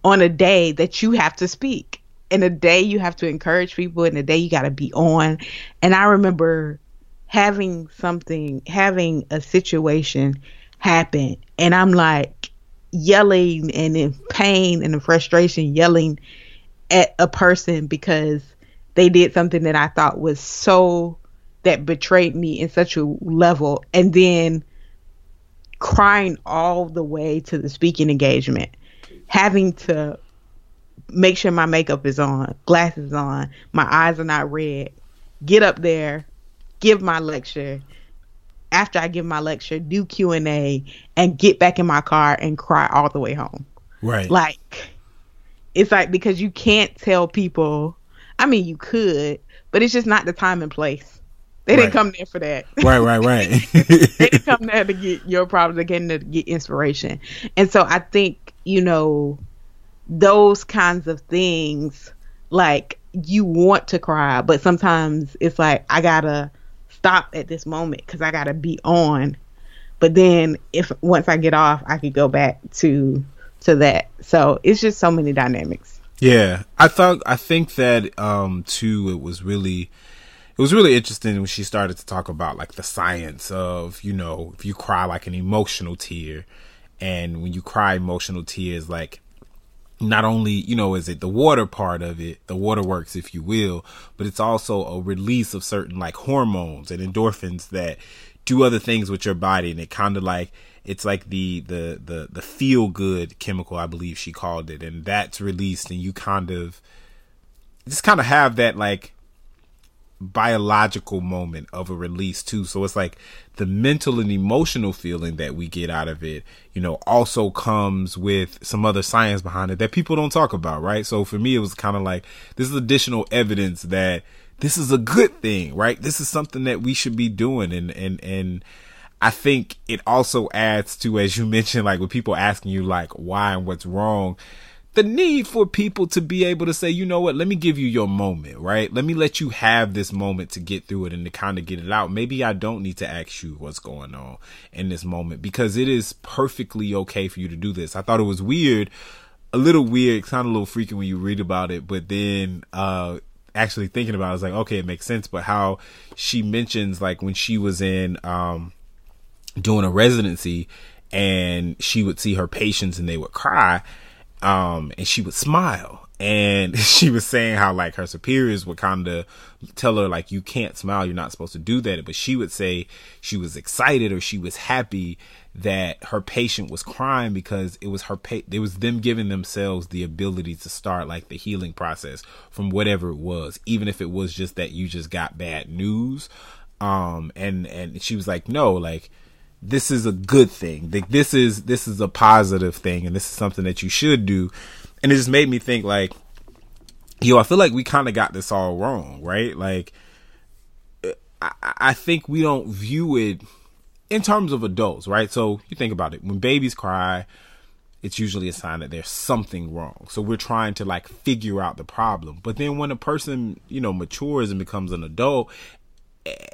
on 0.04 0.22
a 0.22 0.30
day 0.30 0.72
that 0.74 1.02
you 1.02 1.12
have 1.12 1.36
to 1.38 1.48
speak. 1.48 2.02
And 2.32 2.44
a 2.44 2.50
day 2.50 2.82
you 2.82 3.00
have 3.00 3.16
to 3.18 3.28
encourage 3.28 3.76
people, 3.76 4.06
and 4.06 4.18
a 4.18 4.24
day 4.24 4.38
you 4.38 4.50
got 4.50 4.64
to 4.64 4.72
be 4.72 4.92
on. 4.94 5.38
And 5.82 5.94
I 5.94 6.06
remember 6.06 6.80
having 7.28 7.90
something, 7.90 8.62
having 8.66 9.26
a 9.30 9.40
situation 9.40 10.42
happen, 10.80 11.38
and 11.60 11.76
I'm 11.76 11.92
like 11.92 12.50
yelling 12.92 13.72
and 13.72 13.96
in 13.98 14.14
pain 14.30 14.84
and 14.84 14.94
in 14.94 15.00
frustration, 15.00 15.76
yelling 15.76 16.20
at 16.92 17.16
a 17.20 17.28
person 17.28 17.88
because 17.88 18.44
they 18.96 19.10
did 19.10 19.34
something 19.34 19.64
that 19.64 19.76
I 19.76 19.88
thought 19.88 20.20
was 20.20 20.40
so 20.40 21.18
that 21.64 21.86
betrayed 21.86 22.36
me 22.36 22.60
in 22.60 22.70
such 22.70 22.98
a 22.98 23.06
level, 23.22 23.84
and 23.94 24.14
then 24.14 24.64
crying 25.80 26.38
all 26.46 26.86
the 26.86 27.04
way 27.04 27.40
to 27.42 27.58
the 27.58 27.70
speaking 27.70 28.10
engagement, 28.10 28.70
having 29.34 29.74
to 29.74 30.16
make 31.10 31.36
sure 31.36 31.50
my 31.52 31.66
makeup 31.66 32.06
is 32.06 32.20
on, 32.20 32.54
glasses 32.68 33.14
on, 33.14 33.50
my 33.72 33.88
eyes 33.92 34.20
are 34.20 34.24
not 34.24 34.52
red, 34.52 34.92
get 35.44 35.64
up 35.64 35.82
there, 35.82 36.24
give 36.82 37.02
my 37.02 37.18
lecture. 37.18 37.82
After 38.72 39.00
I 39.00 39.08
give 39.08 39.26
my 39.26 39.40
lecture, 39.40 39.80
do 39.80 40.06
Q 40.06 40.34
and 40.34 40.48
A, 40.48 40.84
and 41.18 41.36
get 41.36 41.58
back 41.58 41.80
in 41.80 41.86
my 41.88 42.02
car 42.02 42.38
and 42.40 42.60
cry 42.60 42.88
all 42.94 43.10
the 43.10 43.20
way 43.20 43.34
home. 43.34 43.66
Right. 44.04 44.30
Like, 44.30 44.94
it's 45.74 45.92
like 45.92 46.12
because 46.12 46.40
you 46.40 46.52
can't 46.52 46.96
tell 46.96 47.28
people. 47.28 47.98
I 48.38 48.46
mean, 48.46 48.66
you 48.66 48.78
could, 48.78 49.40
but 49.72 49.82
it's 49.82 49.94
just 49.94 50.06
not 50.08 50.26
the 50.26 50.34
time 50.34 50.62
and 50.62 50.72
place. 50.72 51.22
They 51.66 51.76
didn't 51.76 51.86
Right. 51.86 51.94
come 51.94 52.14
there 52.16 52.26
for 52.28 52.40
that. 52.40 52.66
right, 52.84 53.00
right, 53.00 53.18
right. 53.20 53.48
they 53.74 54.30
didn't 54.30 54.46
come 54.46 54.68
there 54.68 54.84
to 54.84 54.94
get 54.94 55.26
your 55.26 55.48
problems. 55.48 55.78
They 55.78 55.86
came 55.86 56.08
there 56.08 56.20
to 56.20 56.26
get 56.26 56.48
inspiration. 56.48 57.20
And 57.58 57.72
so 57.72 57.84
I 57.84 58.00
think, 58.00 58.43
you 58.64 58.82
know, 58.82 59.38
those 60.08 60.64
kinds 60.64 61.08
of 61.08 61.22
things, 61.22 62.14
like 62.50 63.00
you 63.14 63.46
want 63.46 63.88
to 63.90 64.00
cry, 64.00 64.42
but 64.42 64.62
sometimes 64.62 65.38
it's 65.40 65.60
like, 65.60 65.86
I 65.90 66.02
gotta 66.02 66.52
stop 66.90 67.30
at 67.34 67.48
this 67.48 67.66
moment 67.66 68.06
because 68.06 68.22
I 68.22 68.32
gotta 68.32 68.54
be 68.54 68.80
on. 68.84 69.38
But 70.00 70.16
then 70.16 70.58
if 70.74 70.92
once 71.02 71.28
I 71.28 71.38
get 71.38 71.54
off, 71.54 71.84
I 71.86 71.98
could 71.98 72.14
go 72.14 72.28
back 72.28 72.60
to 72.74 73.24
to 73.62 73.76
that. 73.78 74.10
So 74.22 74.60
it's 74.64 74.82
just 74.82 75.00
so 75.00 75.10
many 75.10 75.34
dynamics. 75.34 76.02
Yeah, 76.20 76.64
I 76.78 76.88
thought 76.88 77.22
I 77.26 77.36
think 77.36 77.76
that 77.76 78.18
um 78.20 78.64
too. 78.64 79.10
It 79.10 79.22
was 79.22 79.44
really 79.44 79.90
it 80.58 80.62
was 80.62 80.74
really 80.74 80.96
interesting 80.96 81.36
when 81.38 81.46
she 81.46 81.64
started 81.64 81.98
to 81.98 82.06
talk 82.06 82.30
about 82.30 82.58
like 82.58 82.74
the 82.74 82.84
science 82.84 83.50
of 83.52 84.02
you 84.04 84.14
know 84.14 84.54
if 84.58 84.66
you 84.66 84.74
cry 84.74 85.06
like 85.06 85.28
an 85.28 85.34
emotional 85.34 85.96
tear, 85.96 86.46
and 87.00 87.42
when 87.42 87.54
you 87.54 87.62
cry 87.62 87.96
emotional 87.96 88.44
tears 88.44 88.90
like 88.90 89.20
not 90.00 90.26
only 90.26 90.52
you 90.52 90.76
know 90.76 90.96
is 90.96 91.08
it 91.08 91.20
the 91.22 91.30
water 91.30 91.66
part 91.66 92.02
of 92.02 92.20
it 92.20 92.38
the 92.48 92.56
waterworks 92.56 93.16
if 93.16 93.34
you 93.34 93.42
will 93.42 93.86
but 94.18 94.28
it's 94.28 94.40
also 94.40 94.84
a 94.86 95.00
release 95.00 95.54
of 95.54 95.64
certain 95.64 95.98
like 95.98 96.16
hormones 96.16 96.92
and 96.92 97.02
endorphins 97.02 97.70
that 97.70 97.98
do 98.46 98.64
other 98.64 98.80
things 98.80 99.10
with 99.10 99.26
your 99.26 99.36
body. 99.36 99.72
And 99.72 99.80
it 99.80 99.90
kind 99.90 100.18
of 100.18 100.24
like 100.24 100.52
it's 100.84 101.06
like 101.06 101.30
the 101.30 101.62
the 101.62 102.00
the 102.04 102.28
the 102.32 102.42
feel 102.42 102.90
good 102.90 103.40
chemical 103.40 103.78
i 103.78 103.88
believe 103.88 104.18
she 104.18 104.32
called 104.32 104.70
it. 104.70 104.84
And 104.84 105.06
that's 105.06 105.40
released 105.40 105.92
and 105.92 106.00
you 106.00 106.14
kind 106.14 106.52
of 106.52 106.82
just 107.88 108.04
kind 108.04 108.20
of 108.20 108.26
have 108.26 108.56
that 108.58 108.78
like 108.78 109.14
biological 110.24 111.22
moment 111.22 111.68
of 111.74 111.90
a 111.90 111.96
release 111.96 112.44
too. 112.44 112.66
So 112.66 112.84
it's 112.84 112.96
like 112.96 113.18
the 113.58 113.66
mental 113.66 114.20
and 114.20 114.32
emotional 114.32 114.94
feeling 114.94 115.36
that 115.36 115.56
we 115.56 115.68
get 115.68 115.90
out 115.90 116.08
of 116.08 116.24
it, 116.24 116.44
you 116.74 116.82
know, 116.82 116.96
also 117.06 117.50
comes 117.50 118.18
with 118.18 118.60
some 118.64 118.86
other 118.86 119.04
science 119.04 119.42
behind 119.42 119.72
it 119.72 119.80
that 119.80 119.92
people 119.92 120.16
don't 120.16 120.32
talk 120.32 120.54
about, 120.54 120.82
right? 120.82 121.06
So 121.06 121.24
for 121.24 121.38
me, 121.38 121.56
it 121.56 121.60
was 121.60 121.74
kind 121.74 121.96
of 121.96 122.02
like 122.02 122.26
this 122.56 122.70
is 122.70 122.76
additional 122.76 123.28
evidence 123.32 123.84
that 123.84 124.24
this 124.60 124.78
is 124.78 124.92
a 124.92 124.98
good 124.98 125.42
thing, 125.42 125.76
right? 125.76 126.02
This 126.02 126.20
is 126.20 126.30
something 126.30 126.64
that 126.64 126.82
we 126.82 126.94
should 126.94 127.16
be 127.16 127.30
doing. 127.30 127.74
And, 127.74 127.92
and, 127.92 128.24
and 128.24 128.66
I 129.22 129.30
think 129.30 129.78
it 129.88 130.02
also 130.08 130.50
adds 130.54 130.96
to, 130.98 131.20
as 131.20 131.38
you 131.38 131.46
mentioned, 131.48 131.86
like 131.86 132.00
with 132.00 132.10
people 132.10 132.36
asking 132.36 132.72
you 132.72 132.84
like 132.84 133.12
why 133.14 133.54
and 133.54 133.66
what's 133.66 133.86
wrong, 133.86 134.38
the 134.94 135.04
need 135.04 135.48
for 135.48 135.66
people 135.66 136.06
to 136.08 136.22
be 136.22 136.44
able 136.46 136.68
to 136.68 136.74
say, 136.74 136.90
you 136.90 137.06
know 137.06 137.20
what, 137.20 137.36
let 137.36 137.48
me 137.48 137.56
give 137.56 137.80
you 137.80 137.88
your 137.88 138.08
moment, 138.08 138.60
right? 138.60 138.94
Let 138.94 139.06
me 139.06 139.16
let 139.16 139.40
you 139.40 139.50
have 139.50 139.94
this 139.94 140.14
moment 140.14 140.52
to 140.52 140.60
get 140.60 140.86
through 140.86 141.06
it 141.06 141.14
and 141.14 141.26
to 141.26 141.32
kind 141.32 141.58
of 141.58 141.66
get 141.66 141.80
it 141.80 141.92
out. 141.92 142.12
Maybe 142.12 142.44
I 142.44 142.54
don't 142.54 142.84
need 142.84 142.98
to 142.98 143.10
ask 143.10 143.42
you 143.42 143.56
what's 143.58 143.80
going 143.80 144.14
on 144.14 144.38
in 144.72 144.90
this 144.90 145.04
moment 145.04 145.42
because 145.42 145.78
it 145.78 145.90
is 145.90 146.14
perfectly 146.14 146.94
okay 146.94 147.28
for 147.28 147.40
you 147.40 147.48
to 147.48 147.56
do 147.56 147.74
this. 147.74 147.96
I 147.96 148.04
thought 148.04 148.20
it 148.20 148.24
was 148.24 148.42
weird, 148.42 148.92
a 149.52 149.58
little 149.58 149.86
weird, 149.86 150.26
kind 150.26 150.42
of 150.42 150.46
a 150.48 150.50
little 150.50 150.68
freaky 150.68 150.94
when 150.94 151.08
you 151.08 151.18
read 151.18 151.40
about 151.40 151.72
it, 151.72 151.88
but 151.88 152.08
then, 152.08 152.64
uh, 152.72 153.20
actually 153.56 153.88
thinking 153.88 154.14
about 154.14 154.28
it, 154.28 154.30
I 154.30 154.34
was 154.34 154.44
like, 154.44 154.54
okay, 154.54 154.78
it 154.78 154.86
makes 154.86 155.06
sense. 155.06 155.28
But 155.28 155.44
how 155.44 155.80
she 156.16 156.44
mentions 156.44 157.02
like 157.02 157.22
when 157.22 157.34
she 157.34 157.58
was 157.58 157.82
in, 157.82 158.18
um, 158.24 158.74
doing 159.60 159.86
a 159.86 159.90
residency 159.90 160.68
and 161.12 161.76
she 161.82 162.04
would 162.04 162.20
see 162.20 162.36
her 162.36 162.48
patients 162.48 162.98
and 162.98 163.08
they 163.08 163.18
would 163.18 163.32
cry 163.32 163.82
um 164.44 164.92
and 164.98 165.08
she 165.08 165.22
would 165.22 165.34
smile. 165.34 166.08
And 166.20 166.78
she 166.80 167.10
was 167.10 167.26
saying 167.26 167.58
how 167.58 167.74
like 167.74 167.96
her 167.96 168.06
superiors 168.06 168.66
would 168.66 168.78
kind 168.78 169.08
of 169.08 169.26
tell 169.76 169.98
her 169.98 170.08
like 170.08 170.32
you 170.32 170.42
can't 170.42 170.78
smile. 170.78 171.06
You're 171.06 171.16
not 171.16 171.32
supposed 171.32 171.54
to 171.54 171.60
do 171.60 171.82
that. 171.82 172.06
But 172.06 172.16
she 172.16 172.36
would 172.36 172.52
say 172.52 172.88
she 173.22 173.38
was 173.38 173.56
excited 173.56 174.12
or 174.12 174.22
she 174.22 174.38
was 174.38 174.58
happy 174.58 175.18
that 175.56 176.04
her 176.06 176.22
patient 176.22 176.72
was 176.72 176.84
crying 176.84 177.34
because 177.34 177.78
it 177.82 177.88
was 177.88 178.04
her 178.04 178.18
pa- 178.18 178.42
it 178.52 178.60
was 178.60 178.78
them 178.78 179.00
giving 179.00 179.30
themselves 179.30 179.88
the 179.88 180.04
ability 180.04 180.56
to 180.56 180.70
start 180.70 181.08
like 181.08 181.30
the 181.30 181.38
healing 181.38 181.74
process 181.74 182.24
from 182.50 182.70
whatever 182.70 183.10
it 183.10 183.18
was 183.18 183.60
even 183.66 183.88
if 183.88 184.02
it 184.02 184.10
was 184.10 184.34
just 184.34 184.56
that 184.56 184.72
you 184.72 184.88
just 184.88 185.10
got 185.10 185.38
bad 185.38 185.70
news. 185.70 186.30
Um 186.82 187.32
and 187.36 187.68
and 187.68 188.02
she 188.02 188.16
was 188.16 188.28
like 188.28 188.48
no 188.48 188.74
like 188.74 189.10
this 189.68 189.92
is 189.92 190.06
a 190.06 190.12
good 190.12 190.52
thing. 190.52 190.92
Like 190.92 191.10
this 191.10 191.34
is 191.34 191.64
this 191.64 191.88
is 191.88 192.02
a 192.02 192.08
positive 192.08 192.76
thing, 192.76 193.08
and 193.08 193.16
this 193.16 193.24
is 193.24 193.32
something 193.32 193.64
that 193.64 193.82
you 193.82 193.90
should 193.90 194.26
do. 194.26 194.52
And 195.02 195.12
it 195.12 195.16
just 195.16 195.30
made 195.30 195.50
me 195.50 195.60
think 195.60 195.86
like, 195.86 196.14
yo, 197.22 197.38
I 197.38 197.44
feel 197.44 197.58
like 197.58 197.74
we 197.74 197.84
kind 197.84 198.08
of 198.08 198.14
got 198.14 198.34
this 198.34 198.52
all 198.52 198.78
wrong, 198.78 199.22
right? 199.22 199.56
Like, 199.56 199.94
I, 201.42 201.52
I 201.62 201.94
think 201.94 202.28
we 202.28 202.42
don't 202.42 202.68
view 202.68 203.18
it 203.18 203.42
in 204.10 204.22
terms 204.22 204.52
of 204.52 204.64
adults, 204.64 205.08
right? 205.08 205.32
So 205.32 205.62
you 205.70 205.76
think 205.76 205.94
about 205.94 206.14
it 206.14 206.24
when 206.24 206.40
babies 206.40 206.76
cry. 206.76 207.26
It's 208.02 208.20
usually 208.20 208.50
a 208.50 208.54
sign 208.54 208.82
that 208.82 208.92
there's 208.92 209.08
something 209.08 209.74
wrong. 209.74 210.08
So 210.10 210.22
we're 210.22 210.36
trying 210.36 210.74
to 210.76 210.86
like 210.86 211.08
figure 211.08 211.62
out 211.62 211.78
the 211.78 211.86
problem. 211.86 212.42
But 212.44 212.58
then 212.58 212.78
when 212.78 212.92
a 212.92 212.98
person, 212.98 213.62
you 213.70 213.80
know, 213.80 213.94
matures 213.94 214.52
and 214.52 214.60
becomes 214.60 214.92
an 214.92 215.06
adult 215.06 215.50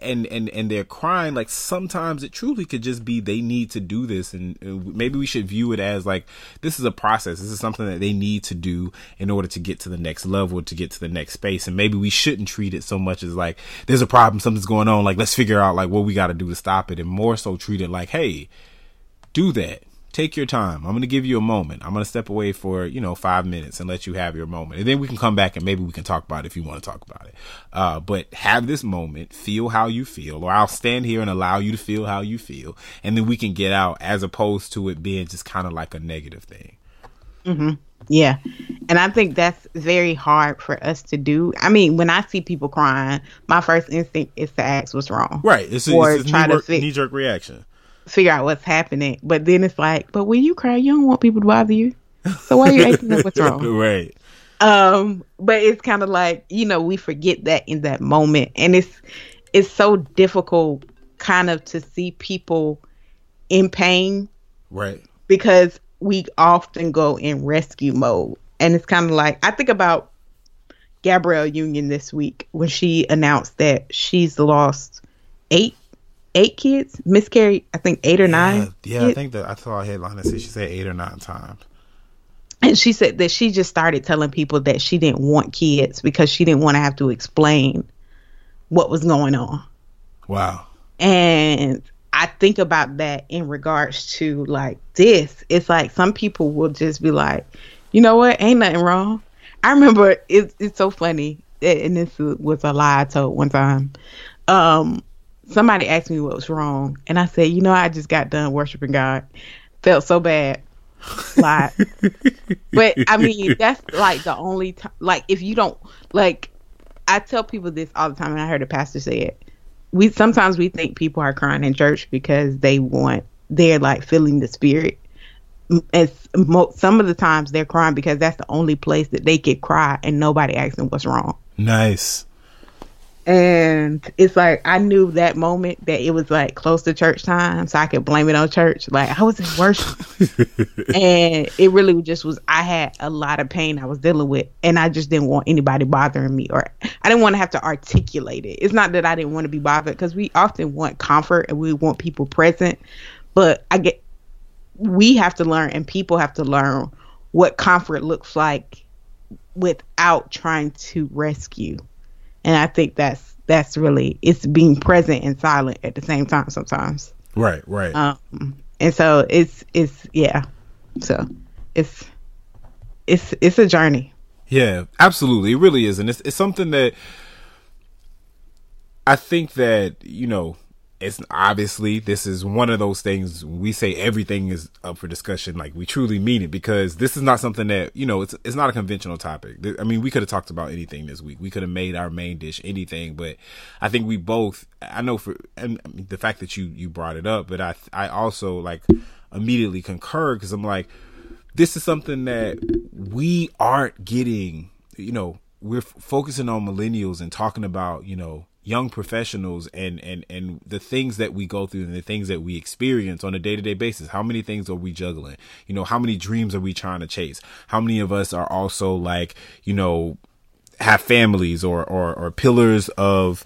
and 0.01 0.25
and 0.27 0.49
and 0.49 0.71
they're 0.71 0.83
crying 0.83 1.35
like 1.35 1.47
sometimes 1.47 2.23
it 2.23 2.31
truly 2.31 2.65
could 2.65 2.81
just 2.81 3.05
be 3.05 3.19
they 3.19 3.39
need 3.39 3.69
to 3.69 3.79
do 3.79 4.07
this 4.07 4.33
and 4.33 4.57
maybe 4.95 5.19
we 5.19 5.27
should 5.27 5.45
view 5.45 5.71
it 5.71 5.79
as 5.79 6.05
like 6.05 6.25
this 6.61 6.79
is 6.79 6.85
a 6.85 6.91
process. 6.91 7.39
This 7.39 7.51
is 7.51 7.59
something 7.59 7.85
that 7.85 7.99
they 7.99 8.13
need 8.13 8.43
to 8.45 8.55
do 8.55 8.91
in 9.19 9.29
order 9.29 9.47
to 9.47 9.59
get 9.59 9.79
to 9.81 9.89
the 9.89 9.97
next 9.97 10.25
level 10.25 10.61
to 10.61 10.75
get 10.75 10.91
to 10.91 10.99
the 10.99 11.07
next 11.07 11.33
space. 11.33 11.67
And 11.67 11.77
maybe 11.77 11.97
we 11.97 12.09
shouldn't 12.09 12.47
treat 12.47 12.73
it 12.73 12.83
so 12.83 12.97
much 12.97 13.21
as 13.21 13.35
like 13.35 13.57
there's 13.85 14.01
a 14.01 14.07
problem 14.07 14.39
something's 14.39 14.65
going 14.65 14.87
on 14.87 15.03
like 15.03 15.17
let's 15.17 15.35
figure 15.35 15.59
out 15.59 15.75
like 15.75 15.89
what 15.89 16.03
we 16.05 16.13
got 16.13 16.27
to 16.27 16.33
do 16.33 16.49
to 16.49 16.55
stop 16.55 16.89
it 16.89 16.99
and 16.99 17.09
more 17.09 17.37
so 17.37 17.55
treat 17.55 17.81
it 17.81 17.89
like 17.89 18.09
hey 18.09 18.49
do 19.33 19.51
that 19.51 19.83
take 20.11 20.35
your 20.35 20.45
time. 20.45 20.77
I'm 20.85 20.91
going 20.91 21.01
to 21.01 21.07
give 21.07 21.25
you 21.25 21.37
a 21.37 21.41
moment. 21.41 21.83
I'm 21.85 21.93
going 21.93 22.03
to 22.03 22.09
step 22.09 22.29
away 22.29 22.51
for, 22.51 22.85
you 22.85 22.99
know, 22.99 23.15
five 23.15 23.45
minutes 23.45 23.79
and 23.79 23.89
let 23.89 24.07
you 24.07 24.13
have 24.13 24.35
your 24.35 24.47
moment. 24.47 24.79
And 24.79 24.87
then 24.87 24.99
we 24.99 25.07
can 25.07 25.17
come 25.17 25.35
back 25.35 25.55
and 25.55 25.63
maybe 25.63 25.83
we 25.83 25.91
can 25.91 26.03
talk 26.03 26.23
about 26.23 26.45
it 26.45 26.47
if 26.47 26.55
you 26.55 26.63
want 26.63 26.83
to 26.83 26.89
talk 26.89 27.05
about 27.07 27.27
it. 27.27 27.35
Uh, 27.71 27.99
but 27.99 28.33
have 28.33 28.67
this 28.67 28.83
moment, 28.83 29.33
feel 29.33 29.69
how 29.69 29.87
you 29.87 30.05
feel, 30.05 30.43
or 30.43 30.51
I'll 30.51 30.67
stand 30.67 31.05
here 31.05 31.21
and 31.21 31.29
allow 31.29 31.59
you 31.59 31.71
to 31.71 31.77
feel 31.77 32.05
how 32.05 32.21
you 32.21 32.37
feel. 32.37 32.75
And 33.03 33.15
then 33.15 33.25
we 33.25 33.37
can 33.37 33.53
get 33.53 33.71
out 33.71 33.97
as 34.01 34.23
opposed 34.23 34.73
to 34.73 34.89
it 34.89 35.03
being 35.03 35.27
just 35.27 35.45
kind 35.45 35.67
of 35.67 35.73
like 35.73 35.93
a 35.93 35.99
negative 35.99 36.43
thing. 36.43 36.77
Mm-hmm. 37.45 37.71
Yeah. 38.07 38.37
And 38.87 38.97
I 38.97 39.09
think 39.09 39.35
that's 39.35 39.67
very 39.75 40.13
hard 40.13 40.61
for 40.61 40.81
us 40.83 41.03
to 41.03 41.17
do. 41.17 41.53
I 41.59 41.69
mean, 41.69 41.97
when 41.97 42.09
I 42.09 42.21
see 42.21 42.41
people 42.41 42.69
crying, 42.69 43.21
my 43.47 43.61
first 43.61 43.89
instinct 43.89 44.33
is 44.35 44.51
to 44.53 44.63
ask 44.63 44.93
what's 44.93 45.11
wrong. 45.11 45.41
Right. 45.43 45.71
It's 45.71 45.87
a, 45.87 45.93
Or 45.93 46.13
it's 46.13 46.25
a 46.25 46.27
try 46.27 46.43
to 46.43 46.47
knee-jerk, 46.47 46.65
fix- 46.65 46.81
knee-jerk 46.81 47.11
reaction. 47.11 47.65
Figure 48.07 48.31
out 48.31 48.43
what's 48.45 48.63
happening. 48.63 49.19
But 49.23 49.45
then 49.45 49.63
it's 49.63 49.77
like, 49.79 50.11
but 50.11 50.25
when 50.25 50.43
you 50.43 50.55
cry, 50.55 50.75
you 50.77 50.93
don't 50.93 51.05
want 51.07 51.21
people 51.21 51.41
to 51.41 51.47
bother 51.47 51.73
you. 51.73 51.93
So 52.41 52.57
why 52.57 52.69
are 52.69 52.73
you 52.73 52.83
acting 52.93 53.11
up? 53.13 53.23
What's 53.25 53.39
wrong? 53.39 53.65
right. 53.65 54.15
Um, 54.61 55.23
but 55.39 55.61
it's 55.63 55.81
kind 55.81 56.03
of 56.03 56.09
like 56.09 56.45
you 56.49 56.65
know 56.65 56.81
we 56.81 56.97
forget 56.97 57.45
that 57.45 57.63
in 57.67 57.81
that 57.81 58.01
moment, 58.01 58.51
and 58.57 58.75
it's 58.75 59.01
it's 59.53 59.71
so 59.71 59.95
difficult, 59.97 60.83
kind 61.17 61.49
of, 61.49 61.63
to 61.65 61.79
see 61.81 62.11
people 62.11 62.79
in 63.49 63.69
pain 63.69 64.27
Right. 64.69 65.01
because 65.27 65.79
we 66.01 66.25
often 66.37 66.91
go 66.91 67.17
in 67.17 67.45
rescue 67.45 67.93
mode, 67.93 68.35
and 68.59 68.75
it's 68.75 68.85
kind 68.85 69.05
of 69.05 69.11
like 69.11 69.43
I 69.45 69.51
think 69.51 69.69
about 69.69 70.11
Gabrielle 71.03 71.47
Union 71.47 71.87
this 71.87 72.11
week 72.11 72.47
when 72.51 72.67
she 72.67 73.05
announced 73.09 73.57
that 73.59 73.85
she's 73.95 74.37
lost 74.37 75.01
eight 75.51 75.75
eight 76.35 76.57
kids, 76.57 77.01
miscarried, 77.05 77.65
I 77.73 77.77
think 77.77 77.99
eight 78.03 78.21
or 78.21 78.27
nine. 78.27 78.73
Yeah, 78.83 79.01
yeah 79.01 79.07
I 79.07 79.13
think 79.13 79.33
that 79.33 79.49
I 79.49 79.55
saw 79.55 79.81
a 79.81 79.85
headline 79.85 80.15
that 80.17 80.25
said 80.25 80.41
she 80.41 80.47
said 80.47 80.69
eight 80.69 80.87
or 80.87 80.93
nine 80.93 81.17
times. 81.17 81.61
And 82.61 82.77
she 82.77 82.91
said 82.91 83.19
that 83.19 83.31
she 83.31 83.51
just 83.51 83.69
started 83.69 84.03
telling 84.03 84.31
people 84.31 84.59
that 84.61 84.81
she 84.81 84.97
didn't 84.97 85.21
want 85.21 85.53
kids 85.53 86.01
because 86.01 86.29
she 86.29 86.43
didn't 86.43 86.61
want 86.61 86.75
to 86.75 86.79
have 86.79 86.95
to 86.97 87.09
explain 87.09 87.89
what 88.67 88.89
was 88.89 89.03
going 89.03 89.33
on. 89.35 89.63
Wow. 90.27 90.67
And 90.99 91.81
I 92.11 92.25
think 92.25 92.59
about 92.59 92.97
that 92.97 93.25
in 93.29 93.47
regards 93.47 94.11
to 94.13 94.43
like 94.45 94.77
this. 94.95 95.43
It's 95.47 95.69
like 95.69 95.91
some 95.91 96.11
people 96.11 96.51
will 96.51 96.69
just 96.69 97.01
be 97.01 97.11
like, 97.11 97.45
you 97.91 98.01
know 98.01 98.17
what? 98.17 98.41
Ain't 98.41 98.59
nothing 98.59 98.81
wrong. 98.81 99.23
I 99.63 99.71
remember 99.71 100.17
it's 100.27 100.53
it's 100.59 100.77
so 100.77 100.89
funny, 100.89 101.39
and 101.61 101.95
this 101.95 102.17
was 102.17 102.63
a 102.63 102.73
lie 102.73 103.01
I 103.01 103.05
told 103.05 103.35
one 103.35 103.49
time. 103.49 103.91
Um, 104.47 105.03
somebody 105.49 105.87
asked 105.87 106.09
me 106.09 106.19
what 106.19 106.35
was 106.35 106.49
wrong, 106.49 106.97
and 107.07 107.19
I 107.19 107.25
said, 107.25 107.49
you 107.49 107.61
know, 107.61 107.73
I 107.73 107.89
just 107.89 108.09
got 108.09 108.29
done 108.29 108.51
worshiping 108.51 108.91
God. 108.91 109.25
Felt 109.81 110.03
so 110.03 110.19
bad. 110.19 110.61
Like, 111.37 111.73
but 112.73 112.95
I 113.07 113.17
mean, 113.17 113.55
that's 113.57 113.81
like 113.93 114.23
the 114.23 114.35
only 114.35 114.73
time. 114.73 114.91
Like, 114.99 115.23
if 115.27 115.41
you 115.41 115.55
don't 115.55 115.77
like, 116.13 116.49
I 117.07 117.19
tell 117.19 117.43
people 117.43 117.71
this 117.71 117.89
all 117.95 118.09
the 118.09 118.15
time, 118.15 118.31
and 118.31 118.41
I 118.41 118.47
heard 118.47 118.61
a 118.61 118.67
pastor 118.67 118.99
say 118.99 119.19
it. 119.19 119.43
We 119.91 120.09
sometimes 120.09 120.57
we 120.57 120.69
think 120.69 120.97
people 120.97 121.23
are 121.23 121.33
crying 121.33 121.63
in 121.63 121.73
church 121.73 122.07
because 122.11 122.59
they 122.59 122.79
want 122.79 123.23
they're 123.49 123.79
like 123.79 124.03
feeling 124.03 124.39
the 124.39 124.47
spirit. 124.47 124.99
Mo- 126.35 126.71
some 126.75 126.99
of 126.99 127.07
the 127.07 127.13
times 127.13 127.51
they're 127.51 127.65
crying 127.65 127.93
because 127.93 128.17
that's 128.17 128.37
the 128.37 128.45
only 128.49 128.75
place 128.75 129.07
that 129.09 129.25
they 129.25 129.37
can 129.37 129.59
cry, 129.59 129.97
and 130.03 130.19
nobody 130.19 130.55
asks 130.55 130.75
them 130.75 130.89
what's 130.89 131.05
wrong. 131.05 131.37
Nice. 131.57 132.25
And 133.29 134.11
it's 134.17 134.35
like 134.35 134.59
I 134.65 134.79
knew 134.79 135.11
that 135.11 135.37
moment 135.37 135.85
that 135.85 136.01
it 136.01 136.15
was 136.15 136.31
like 136.31 136.55
close 136.55 136.81
to 136.81 136.95
church 136.95 137.21
time, 137.21 137.67
so 137.67 137.77
I 137.77 137.85
could 137.85 138.03
blame 138.03 138.27
it 138.27 138.35
on 138.35 138.49
church. 138.49 138.89
Like 138.89 139.19
I 139.19 139.21
was 139.21 139.39
in 139.39 139.45
worship, 139.55 139.99
and 140.95 141.47
it 141.59 141.69
really 141.69 142.01
just 142.01 142.25
was. 142.25 142.39
I 142.47 142.63
had 142.63 142.97
a 142.99 143.11
lot 143.11 143.39
of 143.39 143.47
pain 143.47 143.77
I 143.77 143.85
was 143.85 143.99
dealing 143.99 144.29
with, 144.29 144.47
and 144.63 144.79
I 144.79 144.89
just 144.89 145.11
didn't 145.11 145.27
want 145.27 145.43
anybody 145.47 145.85
bothering 145.85 146.35
me, 146.35 146.47
or 146.49 146.65
I 146.81 147.07
didn't 147.07 147.21
want 147.21 147.33
to 147.33 147.37
have 147.37 147.51
to 147.51 147.63
articulate 147.63 148.47
it. 148.47 148.57
It's 148.63 148.73
not 148.73 148.93
that 148.93 149.05
I 149.05 149.13
didn't 149.13 149.33
want 149.33 149.45
to 149.45 149.49
be 149.49 149.59
bothered 149.59 149.93
because 149.93 150.15
we 150.15 150.31
often 150.33 150.73
want 150.73 150.97
comfort 150.97 151.45
and 151.49 151.59
we 151.59 151.71
want 151.71 151.99
people 151.99 152.25
present, 152.25 152.79
but 153.35 153.63
I 153.69 153.77
get 153.77 154.01
we 154.77 155.15
have 155.17 155.35
to 155.35 155.45
learn, 155.45 155.69
and 155.69 155.85
people 155.85 156.17
have 156.17 156.33
to 156.33 156.43
learn 156.43 156.89
what 157.29 157.57
comfort 157.57 158.01
looks 158.01 158.35
like 158.35 158.83
without 159.53 160.31
trying 160.31 160.71
to 160.71 161.07
rescue 161.11 161.77
and 162.43 162.55
I 162.55 162.67
think 162.67 162.95
that's 162.95 163.35
that's 163.47 163.77
really 163.77 164.17
it's 164.21 164.45
being 164.45 164.75
present 164.75 165.23
and 165.23 165.39
silent 165.39 165.79
at 165.83 165.95
the 165.95 166.01
same 166.01 166.25
time 166.25 166.49
sometimes. 166.49 167.13
Right. 167.35 167.63
Right. 167.67 167.93
Um, 167.95 168.57
and 168.79 168.93
so 168.93 169.25
it's 169.29 169.63
it's 169.73 170.07
yeah, 170.13 170.43
so 171.01 171.25
it's 171.75 172.05
it's 173.07 173.33
it's 173.41 173.59
a 173.59 173.67
journey. 173.67 174.13
Yeah, 174.47 174.85
absolutely. 174.99 175.51
It 175.51 175.57
really 175.57 175.85
is. 175.85 175.99
And 175.99 176.09
it's, 176.09 176.21
it's 176.21 176.35
something 176.35 176.71
that 176.71 176.93
I 179.05 179.15
think 179.15 179.53
that, 179.53 179.97
you 180.03 180.27
know, 180.27 180.57
it's 180.99 181.21
obviously 181.31 181.99
this 181.99 182.27
is 182.27 182.43
one 182.43 182.69
of 182.69 182.79
those 182.79 183.01
things 183.01 183.45
we 183.45 183.71
say 183.71 183.95
everything 183.95 184.49
is 184.49 184.69
up 184.83 184.97
for 184.97 185.07
discussion. 185.07 185.57
Like 185.57 185.73
we 185.73 185.85
truly 185.85 186.19
mean 186.19 186.41
it 186.41 186.51
because 186.51 186.97
this 186.97 187.15
is 187.15 187.23
not 187.23 187.39
something 187.39 187.67
that, 187.67 187.95
you 187.95 188.05
know, 188.05 188.21
it's, 188.21 188.35
it's 188.43 188.55
not 188.55 188.69
a 188.69 188.73
conventional 188.73 189.17
topic. 189.17 189.57
I 189.79 189.83
mean, 189.83 190.01
we 190.01 190.11
could 190.11 190.21
have 190.21 190.29
talked 190.29 190.49
about 190.49 190.71
anything 190.71 191.05
this 191.05 191.21
week. 191.21 191.37
We 191.39 191.49
could 191.49 191.61
have 191.61 191.71
made 191.71 191.95
our 191.95 192.09
main 192.09 192.37
dish 192.37 192.59
anything, 192.65 193.13
but 193.13 193.37
I 193.79 193.87
think 193.87 194.07
we 194.07 194.17
both, 194.17 194.67
I 194.81 195.01
know 195.01 195.17
for, 195.17 195.37
and 195.55 195.79
the 195.85 196.17
fact 196.17 196.41
that 196.41 196.57
you, 196.57 196.65
you 196.65 196.89
brought 196.89 197.15
it 197.15 197.25
up, 197.25 197.47
but 197.47 197.61
I, 197.61 197.75
I 197.93 198.09
also 198.09 198.59
like 198.59 198.83
immediately 199.33 199.81
concur 199.81 200.35
because 200.35 200.51
I'm 200.51 200.63
like, 200.63 200.89
this 201.55 201.77
is 201.77 201.83
something 201.83 202.25
that 202.25 202.59
we 202.93 203.49
aren't 203.57 204.03
getting, 204.03 204.69
you 204.97 205.13
know, 205.13 205.39
we're 205.61 205.79
f- 205.79 205.93
focusing 205.99 206.49
on 206.49 206.65
millennials 206.65 207.21
and 207.21 207.31
talking 207.31 207.63
about, 207.63 208.05
you 208.05 208.15
know, 208.15 208.45
young 208.69 208.89
professionals 208.89 209.67
and, 209.73 209.99
and, 210.03 210.23
and 210.29 210.61
the 210.65 210.79
things 210.79 211.17
that 211.17 211.33
we 211.33 211.47
go 211.47 211.65
through 211.65 211.83
and 211.83 211.95
the 211.95 212.01
things 212.01 212.27
that 212.27 212.41
we 212.41 212.55
experience 212.55 213.23
on 213.23 213.33
a 213.33 213.39
day 213.39 213.55
to 213.55 213.61
day 213.61 213.73
basis. 213.73 214.09
How 214.09 214.21
many 214.21 214.43
things 214.43 214.69
are 214.69 214.75
we 214.75 214.91
juggling? 214.91 215.37
You 215.65 215.73
know, 215.73 215.83
how 215.83 215.97
many 215.97 216.15
dreams 216.15 216.53
are 216.53 216.59
we 216.59 216.73
trying 216.73 216.99
to 216.99 217.07
chase? 217.07 217.41
How 217.67 217.81
many 217.81 217.99
of 217.99 218.11
us 218.11 218.31
are 218.31 218.45
also 218.47 218.93
like, 218.93 219.33
you 219.63 219.73
know, 219.73 220.17
have 220.79 221.01
families 221.01 221.63
or, 221.63 221.83
or, 221.83 222.13
or 222.13 222.29
pillars 222.29 222.89
of, 222.89 223.43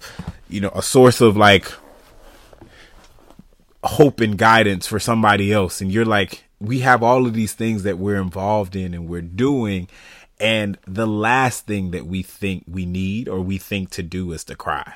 you 0.48 0.60
know, 0.60 0.70
a 0.74 0.82
source 0.82 1.22
of 1.22 1.36
like 1.36 1.72
hope 3.82 4.20
and 4.20 4.38
guidance 4.38 4.86
for 4.86 4.98
somebody 4.98 5.52
else 5.52 5.80
and 5.82 5.92
you're 5.92 6.06
like 6.06 6.44
we 6.58 6.80
have 6.80 7.02
all 7.02 7.26
of 7.26 7.34
these 7.34 7.52
things 7.52 7.82
that 7.82 7.98
we're 7.98 8.20
involved 8.20 8.74
in 8.74 8.94
and 8.94 9.06
we're 9.06 9.20
doing 9.20 9.86
and 10.40 10.78
the 10.86 11.06
last 11.06 11.66
thing 11.66 11.90
that 11.90 12.06
we 12.06 12.22
think 12.22 12.64
we 12.66 12.86
need 12.86 13.28
or 13.28 13.40
we 13.42 13.58
think 13.58 13.90
to 13.90 14.02
do 14.02 14.32
is 14.32 14.42
to 14.42 14.54
cry 14.54 14.94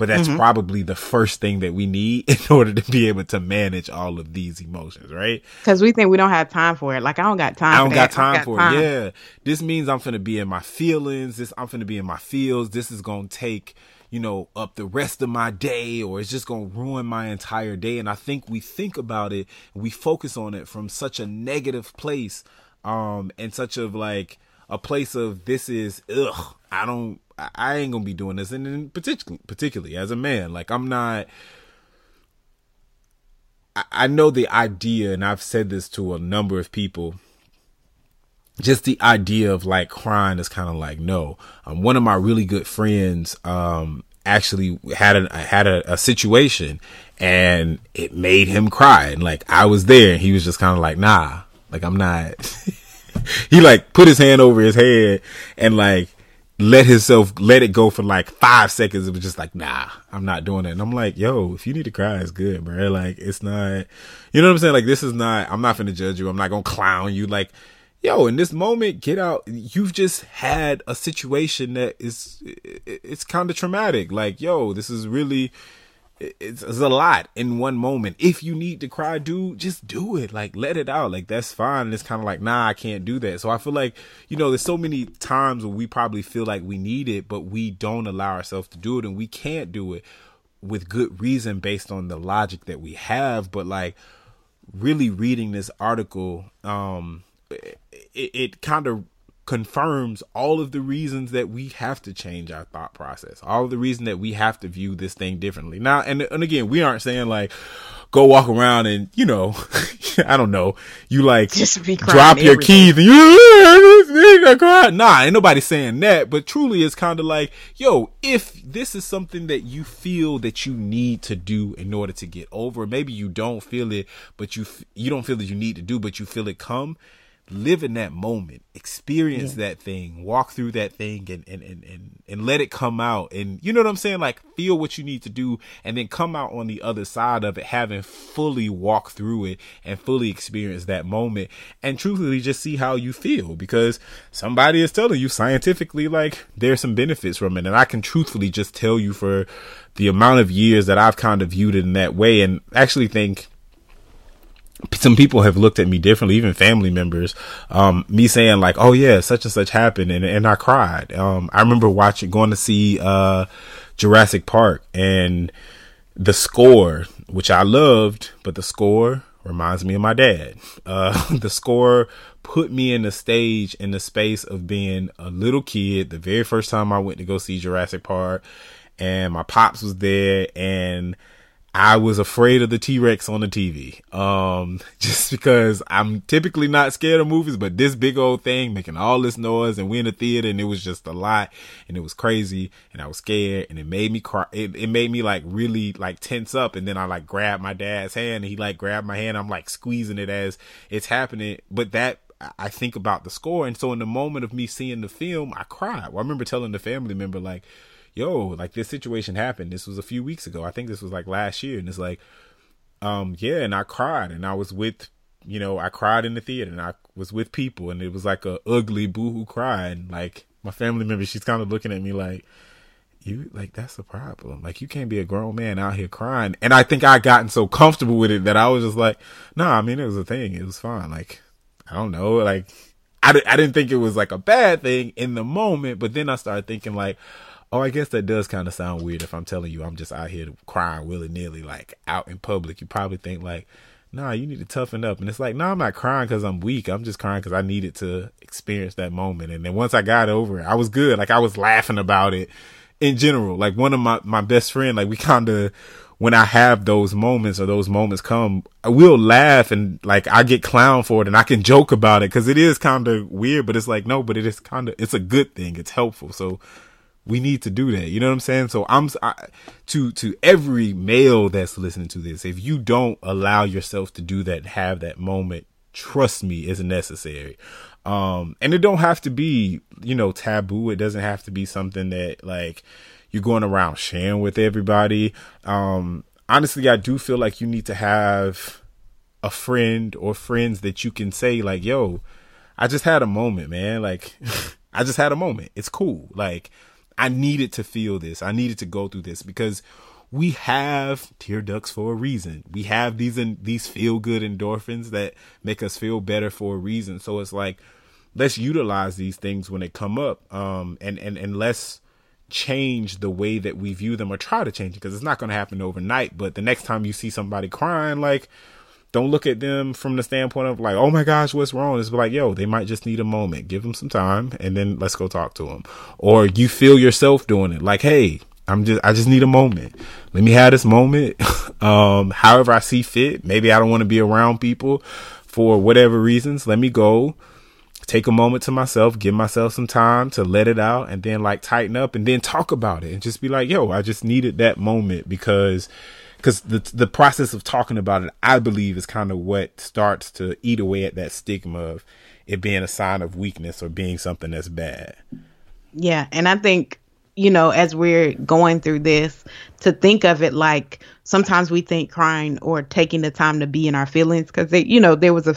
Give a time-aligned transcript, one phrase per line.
[0.00, 3.38] but that's probably the first thing that we need in order to be able to
[3.38, 7.02] manage all of these emotions right Because we think we don't have time for it.
[7.02, 7.74] Like I don't got time.
[7.74, 8.80] I don't got time for it.
[8.80, 9.10] Yeah.
[9.44, 11.36] This means I'm gonna be in my feelings.
[11.36, 12.70] This I'm gonna be in my feels.
[12.70, 13.74] This is gonna take,
[14.08, 17.76] you know, up the rest of my day or it's just gonna ruin my entire
[17.76, 17.98] day.
[17.98, 21.94] And I think we think about it, we focus on it from such a negative
[21.98, 22.42] place,
[22.84, 24.38] um, and such of like
[24.70, 28.52] a place of this is ugh, I don't I- ain't gonna be doing this.
[28.52, 31.26] And particularly particularly as a man, like I'm not
[33.76, 37.14] I- I know the idea, and I've said this to a number of people.
[38.60, 41.38] Just the idea of like crying is kind of like no.
[41.64, 46.80] Um, one of my really good friends um, actually had a had a, a situation,
[47.18, 49.08] and it made him cry.
[49.08, 51.96] And like I was there, and he was just kind of like, nah, like I'm
[51.96, 52.34] not.
[53.50, 55.22] he like put his hand over his head
[55.56, 56.08] and like
[56.60, 59.08] let himself let it go for like five seconds.
[59.08, 60.70] It was just like, nah, I'm not doing it.
[60.70, 62.88] And I'm like, yo, if you need to cry, it's good, bro.
[62.88, 63.86] Like, it's not,
[64.32, 64.72] you know what I'm saying?
[64.72, 66.28] Like, this is not, I'm not gonna judge you.
[66.28, 67.26] I'm not gonna clown you.
[67.26, 67.50] Like,
[68.02, 69.42] yo, in this moment, get out.
[69.46, 72.42] You've just had a situation that is,
[72.86, 74.12] it's kind of traumatic.
[74.12, 75.52] Like, yo, this is really,
[76.20, 78.16] it's, it's a lot in one moment.
[78.18, 80.32] If you need to cry, dude, just do it.
[80.32, 81.10] Like, let it out.
[81.10, 81.86] Like, that's fine.
[81.86, 83.40] And it's kind of like, nah, I can't do that.
[83.40, 83.94] So I feel like,
[84.28, 87.40] you know, there's so many times where we probably feel like we need it, but
[87.40, 90.04] we don't allow ourselves to do it and we can't do it
[90.62, 93.50] with good reason based on the logic that we have.
[93.50, 93.96] But like,
[94.72, 97.78] really reading this article, um, it,
[98.14, 99.04] it kind of
[99.46, 103.70] confirms all of the reasons that we have to change our thought process, all of
[103.70, 105.78] the reason that we have to view this thing differently.
[105.78, 107.50] Now, and, and again, we aren't saying like,
[108.12, 109.54] go walk around and, you know,
[110.26, 110.74] I don't know,
[111.08, 112.94] you like Just be drop your everything.
[112.94, 113.66] keys and you.
[114.92, 119.04] Nah, ain't nobody saying that, but truly it's kind of like, yo, if this is
[119.04, 123.12] something that you feel that you need to do in order to get over, maybe
[123.12, 126.18] you don't feel it, but you, you don't feel that you need to do, but
[126.18, 126.96] you feel it come,
[127.50, 132.22] live in that moment, experience that thing, walk through that thing and, and, and, and,
[132.28, 133.32] and let it come out.
[133.32, 134.20] And you know what I'm saying?
[134.20, 137.44] Like feel what you need to do and then come out on the other side
[137.44, 141.50] of it, having fully walked through it and fully experience that moment
[141.82, 143.98] and truthfully just see how you feel because
[144.30, 147.66] somebody is telling you scientifically, like there's some benefits from it.
[147.66, 149.46] And I can truthfully just tell you for
[149.96, 153.08] the amount of years that I've kind of viewed it in that way and actually
[153.08, 153.48] think
[154.92, 157.34] some people have looked at me differently, even family members.
[157.70, 161.12] Um, me saying like, "Oh yeah, such and such happened," and and I cried.
[161.12, 163.46] Um, I remember watching, going to see uh,
[163.96, 165.52] Jurassic Park, and
[166.14, 170.56] the score, which I loved, but the score reminds me of my dad.
[170.84, 172.08] Uh, the score
[172.42, 176.10] put me in the stage in the space of being a little kid.
[176.10, 178.42] The very first time I went to go see Jurassic Park,
[178.98, 181.16] and my pops was there, and
[181.72, 184.02] I was afraid of the T Rex on the TV.
[184.14, 188.96] Um, just because I'm typically not scared of movies, but this big old thing making
[188.96, 191.52] all this noise and we in the theater and it was just a lot
[191.86, 194.46] and it was crazy and I was scared and it made me cry.
[194.52, 196.74] It, it made me like really like tense up.
[196.74, 199.38] And then I like grabbed my dad's hand and he like grabbed my hand.
[199.38, 200.58] I'm like squeezing it as
[200.90, 201.60] it's happening.
[201.70, 202.18] But that
[202.58, 203.66] I think about the score.
[203.66, 206.08] And so in the moment of me seeing the film, I cried.
[206.08, 207.62] Well, I remember telling the family member like,
[208.14, 209.72] yo, like this situation happened.
[209.72, 210.64] This was a few weeks ago.
[210.64, 211.78] I think this was like last year.
[211.78, 212.20] And it's like,
[213.02, 215.08] um, yeah, and I cried and I was with,
[215.44, 218.24] you know, I cried in the theater and I was with people and it was
[218.24, 219.88] like a ugly boohoo cry.
[219.88, 222.44] And like my family member, she's kind of looking at me like,
[223.22, 224.62] you like that's the problem.
[224.62, 226.56] Like you can't be a grown man out here crying.
[226.62, 229.18] And I think I gotten so comfortable with it that I was just like,
[229.56, 230.54] no, nah, I mean it was a thing.
[230.54, 231.10] It was fine.
[231.10, 231.42] Like
[231.90, 232.36] I don't know.
[232.36, 232.66] Like
[233.22, 236.28] I, I didn't think it was like a bad thing in the moment, but then
[236.28, 237.18] I started thinking like,
[237.72, 240.12] oh, I guess that does kind of sound weird if I'm telling you I'm just
[240.12, 242.80] out here crying willy nilly, like out in public.
[242.80, 243.66] You probably think like,
[244.12, 245.20] nah, you need to toughen up.
[245.20, 246.88] And it's like, nah, I'm not crying because I'm weak.
[246.88, 249.52] I'm just crying because I needed to experience that moment.
[249.52, 251.18] And then once I got over it, I was good.
[251.18, 252.50] Like I was laughing about it
[253.00, 253.56] in general.
[253.56, 255.72] Like one of my, my best friend, like we kind of,
[256.18, 260.42] when I have those moments or those moments come, I will laugh and like I
[260.42, 263.30] get clown for it and I can joke about it because it is kind of
[263.30, 265.76] weird, but it's like, no, but it is kind of, it's a good thing.
[265.76, 266.32] It's helpful.
[266.32, 266.60] So
[267.30, 268.08] we need to do that.
[268.08, 268.68] You know what I'm saying?
[268.68, 269.34] So I'm I,
[269.86, 272.44] to to every male that's listening to this.
[272.44, 277.56] If you don't allow yourself to do that, have that moment, trust me, it's necessary.
[278.04, 280.90] Um, and it don't have to be you know taboo.
[280.90, 282.82] It doesn't have to be something that like
[283.30, 285.32] you're going around sharing with everybody.
[285.64, 288.82] Um, honestly, I do feel like you need to have
[289.42, 292.22] a friend or friends that you can say like, "Yo,
[292.76, 294.02] I just had a moment, man.
[294.02, 294.36] Like,
[294.92, 295.70] I just had a moment.
[295.76, 296.28] It's cool.
[296.34, 296.70] Like."
[297.20, 298.40] I needed to feel this.
[298.40, 299.82] I needed to go through this because
[300.32, 302.64] we have tear ducts for a reason.
[302.72, 307.20] We have these these feel good endorphins that make us feel better for a reason.
[307.20, 307.76] So it's like
[308.34, 312.00] let's utilize these things when they come up, um, and and and let's
[312.48, 315.38] change the way that we view them or try to change it because it's not
[315.38, 316.38] going to happen overnight.
[316.38, 318.48] But the next time you see somebody crying, like
[319.12, 321.98] don't look at them from the standpoint of like, oh my gosh, what's wrong?
[321.98, 323.68] It's like, yo, they might just need a moment.
[323.68, 325.84] Give them some time and then let's go talk to them.
[326.18, 327.82] Or you feel yourself doing it.
[327.82, 329.96] Like, hey, I'm just, I just need a moment.
[330.32, 331.36] Let me have this moment.
[331.82, 333.44] um, however I see fit.
[333.44, 334.98] Maybe I don't want to be around people
[335.44, 336.66] for whatever reasons.
[336.66, 337.34] Let me go
[338.06, 341.42] take a moment to myself, give myself some time to let it out and then
[341.42, 344.24] like tighten up and then talk about it and just be like, yo, I just
[344.24, 345.88] needed that moment because
[346.40, 350.30] because the the process of talking about it, I believe, is kind of what starts
[350.32, 352.04] to eat away at that stigma of
[352.46, 355.16] it being a sign of weakness or being something that's bad.
[355.92, 357.00] Yeah, and I think
[357.36, 359.44] you know as we're going through this
[359.80, 363.86] to think of it like sometimes we think crying or taking the time to be
[363.86, 365.54] in our feelings because you know there was a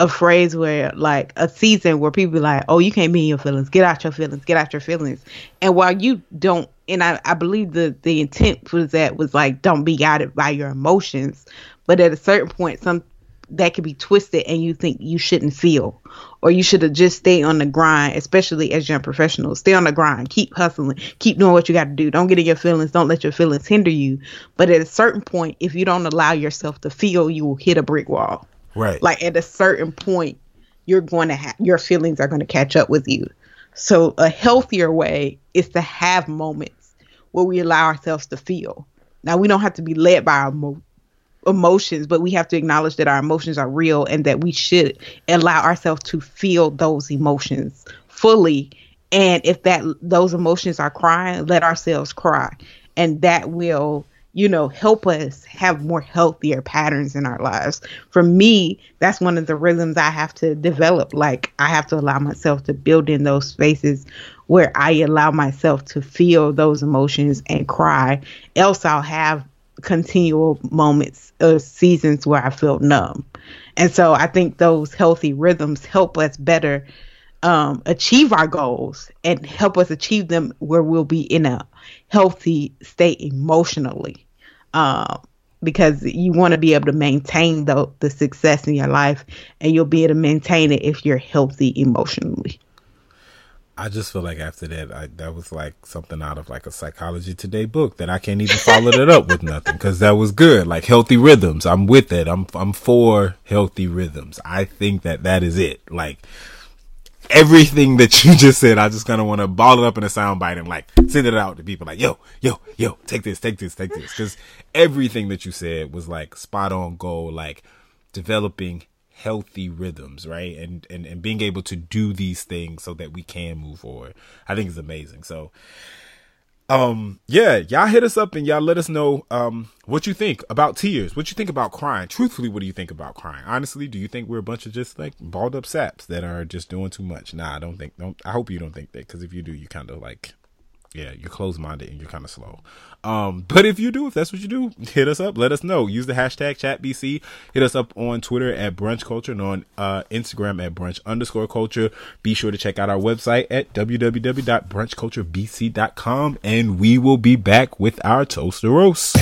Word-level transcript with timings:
a 0.00 0.08
phrase 0.08 0.56
where 0.56 0.90
like 0.94 1.32
a 1.36 1.48
season 1.48 2.00
where 2.00 2.10
people 2.10 2.34
be 2.34 2.40
like, 2.40 2.64
"Oh, 2.68 2.78
you 2.78 2.90
can't 2.90 3.12
be 3.12 3.22
in 3.22 3.28
your 3.28 3.38
feelings. 3.38 3.68
Get 3.68 3.84
out 3.84 4.02
your 4.02 4.12
feelings. 4.12 4.44
Get 4.44 4.56
out 4.56 4.72
your 4.72 4.80
feelings." 4.80 5.24
And 5.62 5.74
while 5.74 5.92
you 5.92 6.20
don't, 6.36 6.68
and 6.88 7.02
I, 7.02 7.20
I 7.24 7.34
believe 7.34 7.72
the 7.72 7.94
the 8.02 8.20
intent 8.20 8.72
was 8.72 8.92
that 8.92 9.16
was 9.16 9.34
like, 9.34 9.62
don't 9.62 9.84
be 9.84 9.96
guided 9.96 10.34
by 10.34 10.50
your 10.50 10.68
emotions. 10.70 11.46
But 11.86 12.00
at 12.00 12.12
a 12.12 12.16
certain 12.16 12.48
point, 12.48 12.82
some 12.82 13.04
that 13.50 13.74
could 13.74 13.84
be 13.84 13.94
twisted, 13.94 14.44
and 14.46 14.62
you 14.62 14.74
think 14.74 14.96
you 15.00 15.18
shouldn't 15.18 15.54
feel, 15.54 16.00
or 16.42 16.50
you 16.50 16.62
should 16.62 16.82
have 16.82 16.92
just 16.92 17.18
stayed 17.18 17.44
on 17.44 17.58
the 17.58 17.66
grind. 17.66 18.16
Especially 18.16 18.72
as 18.72 18.88
young 18.88 19.00
professionals, 19.00 19.60
stay 19.60 19.74
on 19.74 19.84
the 19.84 19.92
grind. 19.92 20.28
Keep 20.28 20.56
hustling. 20.56 20.98
Keep 21.20 21.38
doing 21.38 21.52
what 21.52 21.68
you 21.68 21.72
got 21.72 21.84
to 21.84 21.90
do. 21.90 22.10
Don't 22.10 22.26
get 22.26 22.38
in 22.38 22.46
your 22.46 22.56
feelings. 22.56 22.90
Don't 22.90 23.08
let 23.08 23.22
your 23.22 23.32
feelings 23.32 23.66
hinder 23.66 23.90
you. 23.90 24.18
But 24.56 24.70
at 24.70 24.80
a 24.80 24.86
certain 24.86 25.20
point, 25.20 25.56
if 25.60 25.74
you 25.76 25.84
don't 25.84 26.06
allow 26.06 26.32
yourself 26.32 26.80
to 26.80 26.90
feel, 26.90 27.30
you 27.30 27.44
will 27.44 27.54
hit 27.54 27.78
a 27.78 27.82
brick 27.82 28.08
wall. 28.08 28.48
Right. 28.74 29.02
Like 29.02 29.22
at 29.22 29.36
a 29.36 29.42
certain 29.42 29.92
point, 29.92 30.38
you're 30.86 31.00
going 31.00 31.28
to 31.28 31.34
have 31.34 31.54
your 31.58 31.78
feelings 31.78 32.20
are 32.20 32.28
going 32.28 32.40
to 32.40 32.46
catch 32.46 32.76
up 32.76 32.90
with 32.90 33.08
you. 33.08 33.26
So 33.74 34.14
a 34.18 34.28
healthier 34.28 34.92
way 34.92 35.38
is 35.52 35.68
to 35.70 35.80
have 35.80 36.28
moments 36.28 36.94
where 37.32 37.44
we 37.44 37.58
allow 37.58 37.86
ourselves 37.86 38.26
to 38.26 38.36
feel. 38.36 38.86
Now 39.22 39.36
we 39.36 39.48
don't 39.48 39.60
have 39.60 39.74
to 39.74 39.82
be 39.82 39.94
led 39.94 40.24
by 40.24 40.36
our 40.38 40.50
emo- 40.50 40.82
emotions, 41.46 42.06
but 42.06 42.20
we 42.20 42.30
have 42.32 42.48
to 42.48 42.56
acknowledge 42.56 42.96
that 42.96 43.08
our 43.08 43.18
emotions 43.18 43.58
are 43.58 43.68
real 43.68 44.04
and 44.04 44.24
that 44.24 44.42
we 44.42 44.52
should 44.52 44.98
allow 45.28 45.62
ourselves 45.62 46.02
to 46.04 46.20
feel 46.20 46.70
those 46.70 47.10
emotions 47.10 47.84
fully. 48.08 48.70
And 49.10 49.44
if 49.44 49.62
that 49.62 49.82
those 50.02 50.34
emotions 50.34 50.78
are 50.78 50.90
crying, 50.90 51.46
let 51.46 51.62
ourselves 51.62 52.12
cry, 52.12 52.50
and 52.96 53.22
that 53.22 53.50
will 53.50 54.06
you 54.34 54.48
know, 54.48 54.68
help 54.68 55.06
us 55.06 55.44
have 55.44 55.84
more 55.84 56.00
healthier 56.00 56.60
patterns 56.60 57.14
in 57.14 57.24
our 57.24 57.38
lives. 57.38 57.80
For 58.10 58.22
me, 58.22 58.80
that's 58.98 59.20
one 59.20 59.38
of 59.38 59.46
the 59.46 59.56
rhythms 59.56 59.96
I 59.96 60.10
have 60.10 60.34
to 60.34 60.54
develop. 60.56 61.14
Like, 61.14 61.52
I 61.58 61.68
have 61.68 61.86
to 61.88 61.96
allow 61.96 62.18
myself 62.18 62.64
to 62.64 62.74
build 62.74 63.08
in 63.08 63.22
those 63.22 63.48
spaces 63.48 64.04
where 64.48 64.72
I 64.74 64.90
allow 64.94 65.30
myself 65.30 65.84
to 65.86 66.02
feel 66.02 66.52
those 66.52 66.82
emotions 66.82 67.42
and 67.48 67.66
cry. 67.66 68.20
Else, 68.56 68.84
I'll 68.84 69.02
have 69.02 69.44
continual 69.82 70.58
moments 70.70 71.32
or 71.40 71.58
seasons 71.60 72.26
where 72.26 72.44
I 72.44 72.50
feel 72.50 72.80
numb. 72.80 73.24
And 73.76 73.92
so 73.92 74.12
I 74.14 74.26
think 74.26 74.58
those 74.58 74.94
healthy 74.94 75.32
rhythms 75.32 75.84
help 75.84 76.18
us 76.18 76.36
better 76.36 76.86
um, 77.42 77.82
achieve 77.86 78.32
our 78.32 78.46
goals 78.46 79.10
and 79.22 79.44
help 79.44 79.76
us 79.76 79.90
achieve 79.90 80.28
them 80.28 80.54
where 80.60 80.82
we'll 80.82 81.04
be 81.04 81.20
in 81.22 81.46
a 81.46 81.66
healthy 82.08 82.74
state 82.82 83.20
emotionally. 83.20 84.23
Um, 84.74 85.22
because 85.62 86.02
you 86.04 86.32
want 86.32 86.52
to 86.52 86.58
be 86.58 86.74
able 86.74 86.86
to 86.86 86.92
maintain 86.92 87.64
the, 87.64 87.90
the 88.00 88.10
success 88.10 88.68
in 88.68 88.74
your 88.74 88.86
life 88.86 89.24
and 89.60 89.74
you'll 89.74 89.86
be 89.86 90.04
able 90.04 90.14
to 90.14 90.20
maintain 90.20 90.70
it 90.70 90.82
if 90.82 91.04
you're 91.04 91.16
healthy 91.16 91.72
emotionally. 91.80 92.60
I 93.76 93.88
just 93.88 94.12
feel 94.12 94.22
like 94.22 94.38
after 94.38 94.68
that, 94.68 94.92
I, 94.92 95.08
that 95.16 95.34
was 95.34 95.50
like 95.50 95.74
something 95.84 96.22
out 96.22 96.38
of 96.38 96.48
like 96.48 96.66
a 96.66 96.70
psychology 96.70 97.34
today 97.34 97.64
book 97.64 97.96
that 97.96 98.08
I 98.08 98.20
can't 98.20 98.40
even 98.40 98.56
follow 98.56 98.92
it 98.92 99.10
up 99.10 99.26
with 99.26 99.42
nothing 99.42 99.72
because 99.72 99.98
that 99.98 100.12
was 100.12 100.30
good. 100.30 100.68
Like 100.68 100.84
healthy 100.84 101.16
rhythms, 101.16 101.66
I'm 101.66 101.86
with 101.86 102.12
it. 102.12 102.28
I'm 102.28 102.46
I'm 102.54 102.72
for 102.72 103.34
healthy 103.44 103.88
rhythms. 103.88 104.38
I 104.44 104.64
think 104.64 105.02
that 105.02 105.24
that 105.24 105.42
is 105.42 105.58
it. 105.58 105.80
Like 105.90 106.18
everything 107.30 107.96
that 107.98 108.24
you 108.24 108.34
just 108.36 108.60
said, 108.60 108.78
I 108.78 108.88
just 108.88 109.06
kind 109.06 109.20
of 109.20 109.26
want 109.26 109.40
to 109.40 109.48
ball 109.48 109.82
it 109.82 109.86
up 109.86 109.98
in 109.98 110.04
a 110.04 110.08
soundbite 110.08 110.58
and 110.58 110.68
like 110.68 110.90
send 111.08 111.26
it 111.26 111.34
out 111.34 111.56
to 111.56 111.64
people 111.64 111.86
like, 111.86 112.00
yo, 112.00 112.18
yo, 112.40 112.60
yo, 112.76 112.98
take 113.06 113.22
this, 113.22 113.40
take 113.40 113.58
this, 113.58 113.74
take 113.74 113.92
this. 113.92 114.14
Cause 114.16 114.36
everything 114.74 115.28
that 115.28 115.44
you 115.44 115.52
said 115.52 115.92
was 115.92 116.08
like 116.08 116.36
spot 116.36 116.72
on 116.72 116.96
goal, 116.96 117.32
like 117.32 117.62
developing 118.12 118.84
healthy 119.12 119.68
rhythms, 119.68 120.26
right? 120.26 120.56
And, 120.56 120.86
and, 120.90 121.06
and 121.06 121.22
being 121.22 121.40
able 121.40 121.62
to 121.62 121.76
do 121.76 122.12
these 122.12 122.44
things 122.44 122.82
so 122.82 122.94
that 122.94 123.12
we 123.12 123.22
can 123.22 123.58
move 123.58 123.80
forward. 123.80 124.14
I 124.48 124.54
think 124.54 124.68
is 124.68 124.78
amazing. 124.78 125.22
So, 125.22 125.50
um 126.70 127.20
yeah 127.26 127.56
y'all 127.56 127.86
hit 127.86 128.02
us 128.02 128.16
up 128.16 128.34
and 128.34 128.46
y'all 128.46 128.60
let 128.60 128.78
us 128.78 128.88
know 128.88 129.26
um 129.30 129.68
what 129.84 130.06
you 130.06 130.14
think 130.14 130.42
about 130.48 130.76
tears. 130.76 131.14
What 131.14 131.30
you 131.30 131.34
think 131.34 131.50
about 131.50 131.72
crying? 131.72 132.08
Truthfully 132.08 132.48
what 132.48 132.60
do 132.60 132.66
you 132.66 132.72
think 132.72 132.90
about 132.90 133.14
crying? 133.14 133.44
Honestly 133.46 133.86
do 133.86 133.98
you 133.98 134.08
think 134.08 134.28
we're 134.28 134.38
a 134.38 134.42
bunch 134.42 134.64
of 134.66 134.72
just 134.72 134.98
like 134.98 135.12
balled 135.20 135.54
up 135.54 135.66
saps 135.66 136.06
that 136.06 136.24
are 136.24 136.44
just 136.44 136.70
doing 136.70 136.90
too 136.90 137.02
much? 137.02 137.34
Nah 137.34 137.56
i 137.56 137.58
don't 137.58 137.76
think 137.76 137.96
don't 137.98 138.20
i 138.24 138.30
hope 138.30 138.50
you 138.50 138.58
don't 138.58 138.72
think 138.74 138.92
that 138.92 139.06
because 139.06 139.22
if 139.22 139.32
you 139.32 139.42
do 139.42 139.52
you 139.52 139.68
kind 139.68 139.90
of 139.90 140.00
like 140.00 140.34
yeah, 140.94 141.12
you're 141.12 141.28
closed 141.28 141.58
minded 141.58 141.90
and 141.90 142.00
you're 142.00 142.08
kind 142.08 142.24
of 142.24 142.30
slow. 142.30 142.60
Um, 143.02 143.44
but 143.48 143.66
if 143.66 143.80
you 143.80 143.90
do, 143.90 144.06
if 144.06 144.14
that's 144.14 144.32
what 144.32 144.40
you 144.40 144.48
do, 144.48 144.70
hit 144.80 145.08
us 145.08 145.20
up. 145.20 145.36
Let 145.36 145.52
us 145.52 145.62
know. 145.64 145.86
Use 145.86 146.06
the 146.06 146.14
hashtag 146.14 146.56
chatbc. 146.56 147.20
Hit 147.52 147.62
us 147.62 147.74
up 147.74 147.92
on 147.96 148.22
Twitter 148.22 148.54
at 148.54 148.76
brunch 148.76 149.04
culture 149.04 149.32
and 149.32 149.42
on 149.42 149.66
uh, 149.76 150.04
Instagram 150.04 150.64
at 150.64 150.74
brunch 150.74 151.00
underscore 151.04 151.46
culture. 151.48 151.90
Be 152.22 152.32
sure 152.32 152.50
to 152.50 152.56
check 152.56 152.78
out 152.78 152.88
our 152.88 152.98
website 152.98 153.46
at 153.50 153.74
www.brunchculturebc.com 153.74 156.38
and 156.42 156.78
we 156.78 156.96
will 156.96 157.18
be 157.18 157.36
back 157.36 157.78
with 157.78 158.02
our 158.04 158.24
toast 158.24 158.64
or 158.64 158.70
roast. 158.70 159.18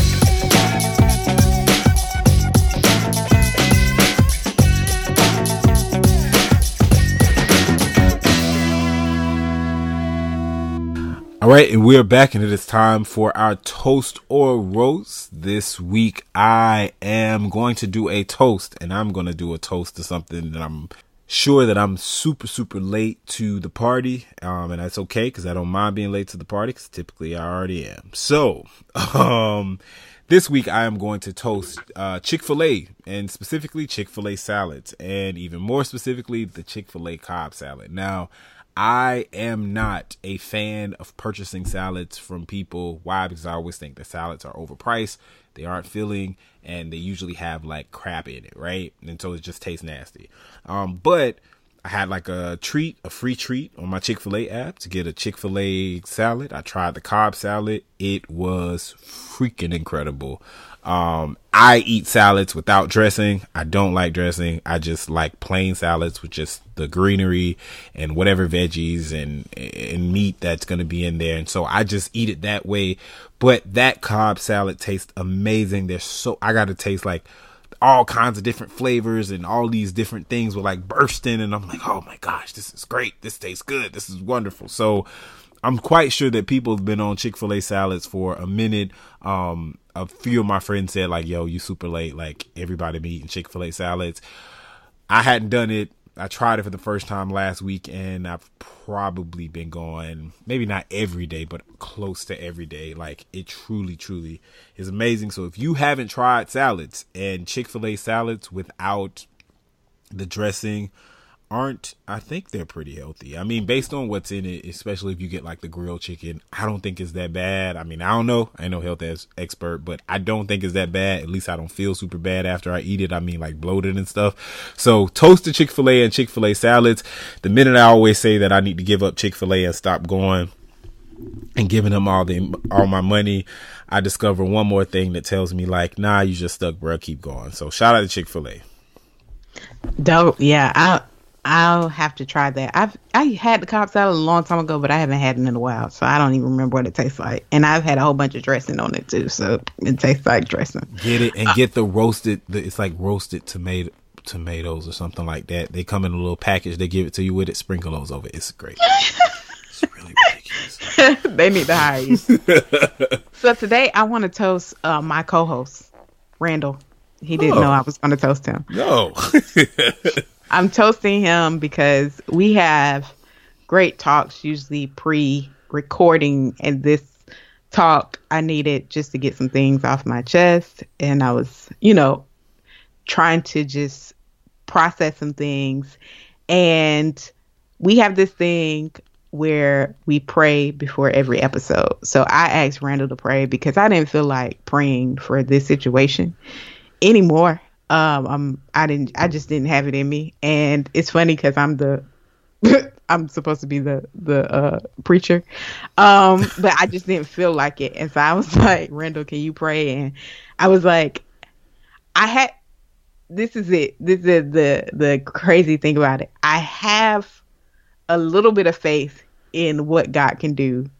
All 11.43 11.49
right, 11.49 11.68
and 11.72 11.84
we're 11.84 12.05
back, 12.05 12.36
and 12.36 12.45
it 12.45 12.53
is 12.53 12.66
time 12.66 13.03
for 13.03 13.36
our 13.36 13.57
toast 13.57 14.20
or 14.28 14.61
roast. 14.61 15.43
This 15.43 15.80
week, 15.80 16.24
I 16.36 16.93
am 17.03 17.49
going 17.49 17.74
to 17.76 17.88
do 17.88 18.09
a 18.09 18.22
toast, 18.22 18.76
and 18.80 18.95
I'm 18.95 19.11
going 19.12 19.26
to 19.26 19.34
do 19.34 19.53
a 19.53 19.59
toast 19.59 19.97
to 19.97 20.05
something 20.05 20.53
that 20.53 20.62
I'm 20.62 20.88
sure 21.26 21.66
that 21.66 21.76
I'm 21.76 21.97
super, 21.97 22.47
super 22.47 22.78
late 22.78 23.26
to 23.26 23.59
the 23.59 23.68
party, 23.68 24.26
um, 24.40 24.70
and 24.70 24.80
that's 24.80 24.99
okay 24.99 25.24
because 25.24 25.45
I 25.45 25.53
don't 25.53 25.66
mind 25.66 25.97
being 25.97 26.12
late 26.12 26.28
to 26.28 26.36
the 26.36 26.45
party 26.45 26.74
because 26.74 26.88
typically 26.88 27.34
I 27.34 27.45
already 27.45 27.88
am. 27.88 28.11
So, 28.12 28.64
um, 29.12 29.80
this 30.28 30.49
week 30.49 30.68
I 30.68 30.84
am 30.84 30.97
going 30.97 31.18
to 31.18 31.32
toast 31.32 31.80
uh, 31.97 32.20
Chick 32.20 32.45
Fil 32.45 32.62
A, 32.62 32.86
and 33.05 33.28
specifically 33.28 33.88
Chick 33.88 34.09
Fil 34.09 34.28
A 34.28 34.36
salads, 34.36 34.93
and 35.01 35.36
even 35.36 35.61
more 35.61 35.82
specifically 35.82 36.45
the 36.45 36.62
Chick 36.62 36.88
Fil 36.88 37.09
A 37.09 37.16
Cobb 37.16 37.53
salad. 37.53 37.90
Now. 37.90 38.30
I 38.76 39.26
am 39.32 39.72
not 39.72 40.16
a 40.24 40.38
fan 40.38 40.94
of 40.94 41.16
purchasing 41.16 41.66
salads 41.66 42.16
from 42.16 42.46
people. 42.46 43.00
Why? 43.02 43.28
Because 43.28 43.44
I 43.44 43.52
always 43.52 43.76
think 43.76 43.96
the 43.96 44.04
salads 44.04 44.44
are 44.44 44.54
overpriced, 44.54 45.18
they 45.54 45.64
aren't 45.64 45.86
filling, 45.86 46.36
and 46.64 46.92
they 46.92 46.96
usually 46.96 47.34
have 47.34 47.64
like 47.64 47.90
crap 47.90 48.28
in 48.28 48.44
it, 48.44 48.54
right? 48.56 48.92
And 49.06 49.20
so 49.20 49.34
it 49.34 49.42
just 49.42 49.60
tastes 49.60 49.84
nasty. 49.84 50.30
Um, 50.64 51.00
but 51.02 51.38
I 51.84 51.88
had 51.88 52.08
like 52.08 52.28
a 52.28 52.58
treat, 52.60 52.96
a 53.04 53.10
free 53.10 53.34
treat 53.34 53.72
on 53.76 53.88
my 53.88 53.98
Chick 53.98 54.20
fil 54.20 54.36
A 54.36 54.48
app 54.48 54.78
to 54.80 54.88
get 54.88 55.06
a 55.06 55.12
Chick 55.12 55.36
fil 55.36 55.58
A 55.58 56.00
salad. 56.02 56.52
I 56.52 56.60
tried 56.60 56.94
the 56.94 57.00
Cobb 57.00 57.34
salad. 57.34 57.82
It 57.98 58.30
was 58.30 58.94
freaking 59.00 59.74
incredible. 59.74 60.42
Um, 60.84 61.38
I 61.52 61.78
eat 61.78 62.06
salads 62.06 62.54
without 62.54 62.88
dressing. 62.88 63.42
I 63.54 63.64
don't 63.64 63.94
like 63.94 64.12
dressing. 64.12 64.60
I 64.66 64.78
just 64.78 65.08
like 65.08 65.38
plain 65.38 65.74
salads 65.74 66.22
with 66.22 66.32
just 66.32 66.62
the 66.74 66.88
greenery 66.88 67.56
and 67.94 68.16
whatever 68.16 68.48
veggies 68.48 69.12
and 69.12 69.48
and 69.56 70.12
meat 70.12 70.40
that's 70.40 70.64
going 70.64 70.80
to 70.80 70.84
be 70.84 71.04
in 71.04 71.18
there. 71.18 71.38
And 71.38 71.48
so 71.48 71.64
I 71.64 71.84
just 71.84 72.10
eat 72.12 72.28
it 72.28 72.42
that 72.42 72.66
way. 72.66 72.96
But 73.38 73.74
that 73.74 74.00
Cobb 74.00 74.38
salad 74.38 74.78
tastes 74.78 75.12
amazing. 75.16 75.86
There's 75.88 76.04
so 76.04 76.38
I 76.42 76.52
got 76.52 76.68
to 76.68 76.74
taste 76.74 77.04
like 77.04 77.24
all 77.82 78.04
kinds 78.04 78.38
of 78.38 78.44
different 78.44 78.72
flavors 78.72 79.32
and 79.32 79.44
all 79.44 79.68
these 79.68 79.92
different 79.92 80.28
things 80.28 80.54
were 80.54 80.62
like 80.62 80.86
bursting 80.86 81.40
and 81.40 81.52
I'm 81.52 81.66
like, 81.66 81.80
"Oh 81.86 82.00
my 82.02 82.16
gosh, 82.20 82.52
this 82.52 82.72
is 82.72 82.84
great. 82.84 83.20
This 83.22 83.36
tastes 83.36 83.62
good. 83.62 83.92
This 83.92 84.08
is 84.08 84.20
wonderful." 84.20 84.68
So 84.68 85.04
I'm 85.64 85.78
quite 85.78 86.12
sure 86.12 86.30
that 86.30 86.46
people 86.46 86.76
have 86.76 86.84
been 86.84 87.00
on 87.00 87.16
Chick 87.16 87.36
Fil 87.36 87.52
A 87.52 87.60
salads 87.60 88.06
for 88.06 88.34
a 88.34 88.46
minute. 88.46 88.92
Um, 89.22 89.78
a 89.96 90.06
few 90.06 90.40
of 90.40 90.46
my 90.46 90.60
friends 90.60 90.92
said 90.92 91.10
like, 91.10 91.26
"Yo, 91.26 91.44
you 91.46 91.58
super 91.58 91.88
late." 91.88 92.14
Like 92.14 92.46
everybody 92.56 93.00
be 93.00 93.16
eating 93.16 93.28
Chick 93.28 93.48
Fil 93.50 93.64
A 93.64 93.72
salads. 93.72 94.22
I 95.10 95.22
hadn't 95.22 95.48
done 95.48 95.72
it. 95.72 95.90
I 96.16 96.28
tried 96.28 96.58
it 96.58 96.64
for 96.64 96.70
the 96.70 96.78
first 96.78 97.06
time 97.06 97.30
last 97.30 97.62
week, 97.62 97.88
and 97.88 98.28
I've 98.28 98.50
probably 98.58 99.48
been 99.48 99.70
going 99.70 100.32
maybe 100.46 100.66
not 100.66 100.86
every 100.90 101.26
day, 101.26 101.44
but 101.44 101.62
close 101.78 102.24
to 102.26 102.42
every 102.42 102.66
day. 102.66 102.92
Like 102.92 103.26
it 103.32 103.46
truly, 103.46 103.96
truly 103.96 104.40
is 104.76 104.88
amazing. 104.88 105.30
So 105.30 105.46
if 105.46 105.58
you 105.58 105.74
haven't 105.74 106.08
tried 106.08 106.50
salads 106.50 107.06
and 107.14 107.46
Chick 107.46 107.68
Fil 107.68 107.86
A 107.86 107.96
salads 107.96 108.52
without 108.52 109.26
the 110.10 110.26
dressing 110.26 110.90
aren't 111.53 111.94
I 112.09 112.18
think 112.18 112.50
they're 112.50 112.64
pretty 112.64 112.94
healthy. 112.94 113.36
I 113.36 113.44
mean, 113.44 113.66
based 113.66 113.92
on 113.92 114.09
what's 114.09 114.32
in 114.32 114.46
it, 114.46 114.64
especially 114.64 115.12
if 115.12 115.20
you 115.20 115.28
get 115.28 115.44
like 115.44 115.61
the 115.61 115.68
grilled 115.68 116.00
chicken, 116.00 116.40
I 116.50 116.64
don't 116.64 116.80
think 116.80 116.98
it's 116.98 117.12
that 117.12 117.34
bad. 117.34 117.76
I 117.76 117.82
mean, 117.84 118.00
I 118.00 118.12
don't 118.12 118.26
know. 118.26 118.48
I 118.57 118.64
ain't 118.64 118.70
no 118.70 118.80
health 118.80 119.03
as 119.03 119.26
expert, 119.36 119.78
but 119.84 120.00
I 120.09 120.16
don't 120.16 120.46
think 120.46 120.64
it's 120.64 120.72
that 120.72 120.92
bad. 120.92 121.22
At 121.22 121.28
least 121.28 121.50
I 121.50 121.57
don't 121.57 121.70
feel 121.70 121.94
super 121.94 122.16
bad 122.16 122.46
after 122.46 122.72
I 122.72 122.80
eat 122.80 123.03
it. 123.03 123.12
I 123.12 123.20
mean, 123.20 123.38
like 123.38 123.61
bloated 123.61 123.98
and 123.98 124.09
stuff. 124.09 124.72
So 124.78 125.09
toasted 125.09 125.55
Chick-fil-A 125.55 126.03
and 126.03 126.12
Chick-fil-A 126.12 126.55
salads. 126.55 127.05
The 127.42 127.50
minute 127.50 127.76
I 127.76 127.82
always 127.82 128.18
say 128.18 128.38
that 128.38 128.50
I 128.50 128.61
need 128.61 128.78
to 128.78 128.84
give 128.84 129.03
up 129.03 129.16
Chick-fil-A 129.16 129.66
and 129.66 129.74
stop 129.74 130.07
going 130.07 130.50
and 131.55 131.68
giving 131.68 131.92
them 131.92 132.09
all 132.09 132.24
the 132.24 132.55
all 132.70 132.86
my 132.86 133.03
money, 133.03 133.44
I 133.90 134.00
discover 134.00 134.42
one 134.42 134.66
more 134.66 134.86
thing 134.86 135.12
that 135.12 135.26
tells 135.26 135.53
me 135.53 135.66
like, 135.66 135.98
nah, 135.98 136.22
you 136.22 136.34
just 136.34 136.55
stuck, 136.55 136.76
bro. 136.80 136.96
Keep 136.96 137.20
going. 137.20 137.53
So 137.53 137.68
shout 137.68 137.94
out 137.94 138.00
to 138.00 138.09
Chick-fil-A. 138.09 138.62
Dope. 140.03 140.36
Yeah, 140.38 140.72
I 140.74 141.03
I'll 141.45 141.88
have 141.88 142.14
to 142.16 142.26
try 142.26 142.51
that. 142.51 142.70
I've 142.76 142.97
I 143.14 143.24
had 143.24 143.61
the 143.62 143.66
Cobb 143.66 143.90
salad 143.90 144.14
a 144.14 144.18
long 144.18 144.45
time 144.45 144.61
ago, 144.61 144.78
but 144.78 144.90
I 144.93 144.99
haven't 144.99 145.18
had 145.18 145.38
it 145.38 145.43
in 145.47 145.57
a 145.57 145.59
while, 145.59 145.90
so 145.90 146.07
I 146.07 146.16
don't 146.18 146.34
even 146.34 146.51
remember 146.51 146.74
what 146.74 146.86
it 146.86 146.95
tastes 146.95 147.18
like. 147.18 147.45
And 147.51 147.66
I've 147.66 147.82
had 147.82 147.99
a 147.99 148.03
whole 148.03 148.14
bunch 148.14 148.36
of 148.36 148.43
dressing 148.43 148.78
on 148.78 148.95
it 148.95 149.09
too, 149.09 149.28
so 149.28 149.61
it 149.80 149.99
tastes 149.99 150.24
like 150.24 150.47
dressing. 150.47 150.86
Get 151.03 151.20
it 151.20 151.34
and 151.36 151.49
get 151.57 151.74
the 151.74 151.84
roasted. 151.84 152.43
The, 152.49 152.64
it's 152.64 152.78
like 152.78 152.93
roasted 152.97 153.45
tomato 153.47 153.90
tomatoes 154.24 154.86
or 154.86 154.93
something 154.93 155.26
like 155.26 155.49
that. 155.49 155.72
They 155.72 155.82
come 155.82 156.05
in 156.05 156.12
a 156.12 156.16
little 156.16 156.36
package. 156.36 156.76
They 156.76 156.86
give 156.86 157.09
it 157.09 157.14
to 157.14 157.24
you 157.24 157.34
with 157.34 157.49
it. 157.49 157.57
Sprinkle 157.57 157.90
those 157.90 158.12
over. 158.12 158.28
It's 158.32 158.53
great. 158.53 158.78
it's 158.80 159.82
really 159.97 160.14
ridiculous. 160.28 161.16
they 161.36 161.51
need 161.51 161.66
to 161.66 161.74
hire 161.74 162.01
you. 162.03 162.16
so 163.32 163.55
today 163.55 163.90
I 163.93 164.05
want 164.05 164.22
to 164.22 164.28
toast 164.28 164.74
uh, 164.84 165.03
my 165.03 165.24
co-host 165.24 165.90
Randall. 166.38 166.78
He 167.20 167.36
didn't 167.36 167.59
Oh. 167.59 167.62
know 167.62 167.70
I 167.72 167.80
was 167.82 167.99
going 167.99 168.12
to 168.12 168.16
toast 168.16 168.47
him. 168.47 168.64
No. 168.70 169.12
I'm 170.53 170.70
toasting 170.70 171.22
him 171.22 171.59
because 171.59 172.20
we 172.28 172.53
have 172.55 173.12
great 173.66 173.98
talks 173.98 174.44
usually 174.44 174.86
pre-recording, 174.88 176.55
and 176.61 176.82
this 176.82 177.03
talk 177.70 178.20
I 178.30 178.42
needed 178.42 178.90
just 178.90 179.12
to 179.12 179.18
get 179.18 179.34
some 179.34 179.48
things 179.48 179.82
off 179.82 180.05
my 180.05 180.20
chest, 180.20 180.84
and 181.00 181.22
I 181.22 181.32
was, 181.32 181.70
you 181.80 181.94
know, 181.94 182.26
trying 183.07 183.42
to 183.42 183.64
just 183.64 184.12
process 184.66 185.16
some 185.16 185.32
things, 185.32 185.96
and 186.48 187.32
we 187.78 187.96
have 187.96 188.14
this 188.14 188.30
thing 188.30 188.92
where 189.30 189.96
we 190.05 190.20
pray 190.20 190.70
before 190.70 191.09
every 191.09 191.40
episode. 191.40 191.96
So 192.05 192.24
I 192.24 192.66
asked 192.66 192.82
Randall 192.82 193.09
to 193.09 193.16
pray 193.16 193.46
because 193.46 193.78
I 193.78 193.88
didn't 193.88 194.11
feel 194.11 194.24
like 194.24 194.62
praying 194.66 195.16
for 195.16 195.42
this 195.42 195.66
situation 195.66 196.36
anymore. 197.00 197.59
Um, 197.93 198.26
I'm 198.28 198.62
I 198.74 198.86
didn't 198.86 199.12
I 199.16 199.28
just 199.28 199.49
didn't 199.49 199.68
have 199.68 199.88
it 199.88 199.95
in 199.97 200.09
me, 200.09 200.34
and 200.43 200.90
it's 200.95 201.11
funny 201.11 201.36
because 201.36 201.57
I'm 201.59 201.76
the 201.78 202.05
I'm 203.09 203.28
supposed 203.28 203.61
to 203.62 203.66
be 203.66 203.80
the 203.80 204.05
the 204.14 204.53
uh, 204.53 204.80
preacher, 205.05 205.45
um, 205.99 206.53
but 206.59 206.74
I 206.80 206.86
just 206.86 207.07
didn't 207.07 207.28
feel 207.28 207.53
like 207.53 207.80
it, 207.80 207.95
and 207.97 208.11
so 208.12 208.20
I 208.20 208.34
was 208.34 208.57
like, 208.59 208.88
Randall, 208.93 209.24
can 209.24 209.38
you 209.38 209.53
pray? 209.53 209.97
And 209.97 210.12
I 210.59 210.68
was 210.68 210.84
like, 210.84 211.24
I 212.16 212.26
had 212.26 212.51
this 213.30 213.57
is 213.57 213.70
it. 213.70 213.97
This 214.01 214.20
is 214.20 214.51
the 214.53 214.88
the 214.93 215.22
crazy 215.24 215.76
thing 215.76 215.97
about 215.97 216.22
it. 216.22 216.32
I 216.43 216.59
have 216.59 217.43
a 218.09 218.18
little 218.18 218.53
bit 218.53 218.66
of 218.66 218.76
faith 218.76 219.24
in 219.53 219.86
what 219.86 220.12
God 220.12 220.38
can 220.40 220.55
do, 220.55 220.90